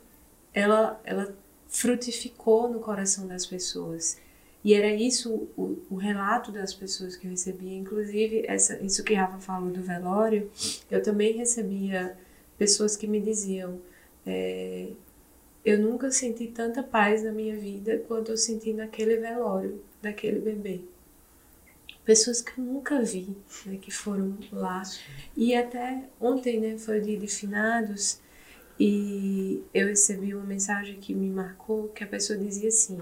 [0.53, 1.35] ela, ela
[1.67, 4.17] frutificou no coração das pessoas.
[4.63, 7.77] E era isso o, o relato das pessoas que eu recebia.
[7.77, 10.49] Inclusive, essa, isso que Rafa falou do velório,
[10.89, 12.17] eu também recebia
[12.57, 13.81] pessoas que me diziam:
[14.25, 14.87] é,
[15.65, 20.81] Eu nunca senti tanta paz na minha vida quanto eu senti naquele velório daquele bebê.
[22.05, 24.81] Pessoas que eu nunca vi, né, que foram lá.
[25.35, 28.19] E até ontem, né, foi o dia de finados,
[28.79, 32.99] e eu recebi uma mensagem que me marcou, que a pessoa dizia assim: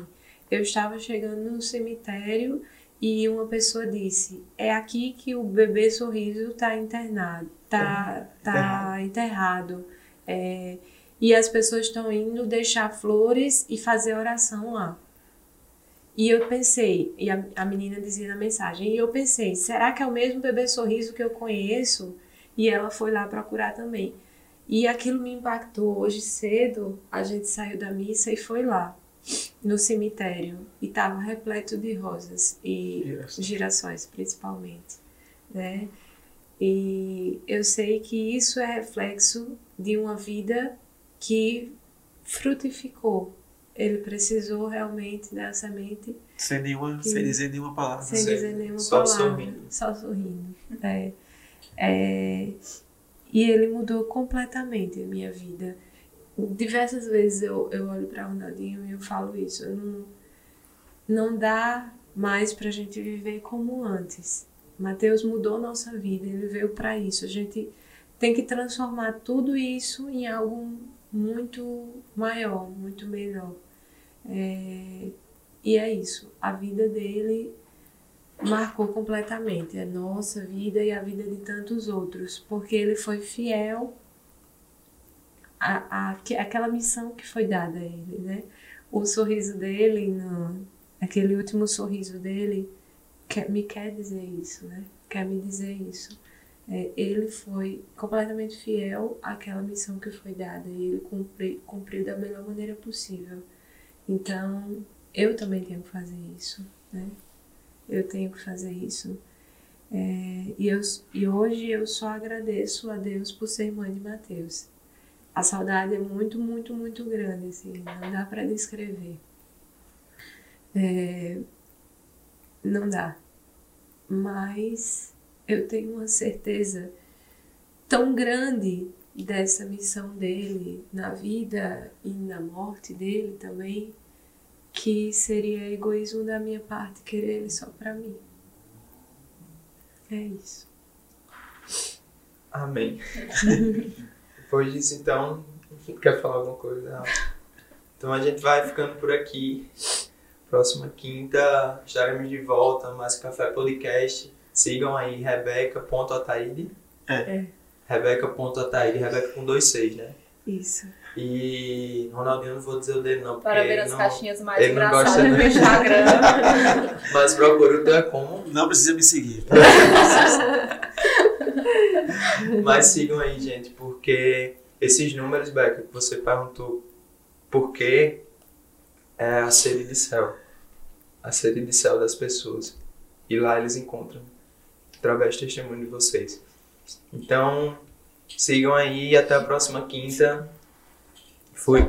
[0.50, 2.64] eu estava chegando no cemitério
[3.00, 9.86] e uma pessoa disse: é aqui que o bebê sorriso está internado, tá, tá enterrado.
[10.26, 10.78] É,
[11.20, 14.98] e as pessoas estão indo deixar flores e fazer oração lá.
[16.16, 20.02] E eu pensei, e a, a menina dizia na mensagem, e eu pensei, será que
[20.02, 22.16] é o mesmo bebê sorriso que eu conheço?
[22.58, 24.16] E ela foi lá procurar também.
[24.68, 26.00] E aquilo me impactou.
[26.00, 28.98] Hoje cedo, a gente saiu da missa e foi lá,
[29.64, 30.66] no cemitério.
[30.82, 33.46] E estava repleto de rosas e Girassóis.
[33.46, 34.96] girassóis, principalmente.
[35.54, 35.88] Né?
[36.60, 40.76] E eu sei que isso é reflexo de uma vida
[41.20, 41.72] que
[42.24, 43.36] frutificou.
[43.76, 47.12] Ele precisou realmente da semente Sem, nenhuma, Sim.
[47.12, 48.04] sem dizer nenhuma palavra.
[48.04, 49.24] sem dizer nenhuma Só palavra.
[49.30, 49.60] sorrindo.
[49.70, 50.56] Só sorrindo.
[50.82, 51.12] É.
[51.78, 52.50] É,
[53.32, 55.78] e ele mudou completamente a minha vida.
[56.38, 59.64] Diversas vezes eu, eu olho para o Ronaldinho e eu falo isso.
[59.64, 60.06] Eu não,
[61.08, 64.48] não dá mais pra gente viver como antes.
[64.78, 67.26] Mateus mudou nossa vida, ele veio para isso.
[67.26, 67.70] A gente
[68.18, 70.80] tem que transformar tudo isso em algo
[71.12, 73.56] muito maior, muito melhor.
[74.30, 75.10] É,
[75.64, 76.32] e é isso.
[76.42, 77.54] A vida dele
[78.44, 83.94] marcou completamente a nossa vida e a vida de tantos outros, porque ele foi fiel
[85.60, 88.44] à, à, que- àquela missão que foi dada a ele, né?
[88.92, 90.66] O sorriso dele, no,
[91.02, 92.70] aquele último sorriso dele,
[93.28, 94.84] quer, me quer dizer isso, né?
[95.10, 96.20] Quer me dizer isso.
[96.70, 102.18] É, ele foi completamente fiel àquela missão que foi dada e ele cumpri, cumpriu da
[102.18, 103.42] melhor maneira possível.
[104.08, 107.08] Então, eu também tenho que fazer isso, né?
[107.88, 109.18] Eu tenho que fazer isso.
[109.92, 110.82] É, e, eu,
[111.14, 114.68] e hoje eu só agradeço a Deus por ser mãe de Mateus.
[115.34, 119.18] A saudade é muito, muito, muito grande, assim, não dá para descrever.
[120.76, 121.40] É,
[122.64, 123.18] não dá.
[124.10, 125.14] Mas
[125.48, 126.92] eu tenho uma certeza
[127.88, 133.94] tão grande dessa missão dele na vida e na morte dele também,
[134.72, 138.16] que seria egoísmo da minha parte querer ele só pra mim.
[140.12, 140.68] É isso.
[142.52, 143.00] Amém.
[144.38, 145.44] Depois disso, então,
[146.02, 146.90] quer falar alguma coisa?
[146.90, 147.04] Não.
[147.98, 149.70] Então a gente vai ficando por aqui.
[150.50, 154.34] Próxima quinta estaremos de volta, mais Café Podcast.
[154.58, 156.72] Sigam aí, rebeca.ataíde.
[157.08, 157.14] É.
[157.14, 157.46] É.
[157.88, 160.16] Rebeca.ataíde, Rebeca com dois seis, né?
[160.48, 160.88] Isso.
[161.16, 163.98] E Ronaldinho, não vou dizer o dele não, porque Para ver as não...
[164.00, 165.58] caixinhas mais ele não gosta engraçadas no muito.
[165.58, 166.98] Instagram.
[167.14, 168.48] Mas procura o teu é como.
[168.48, 169.46] Não precisa me seguir.
[172.64, 176.84] Mas sigam aí, gente, porque esses números, Beca, que você perguntou
[177.52, 178.22] por quê,
[179.20, 180.36] é a sede de céu.
[181.22, 182.76] A sede de céu das pessoas.
[183.30, 184.22] E lá eles encontram,
[184.98, 186.42] através do testemunho de vocês.
[187.14, 187.78] Então,
[188.28, 190.50] sigam aí e até a próxima quinta.
[191.54, 191.88] Fui.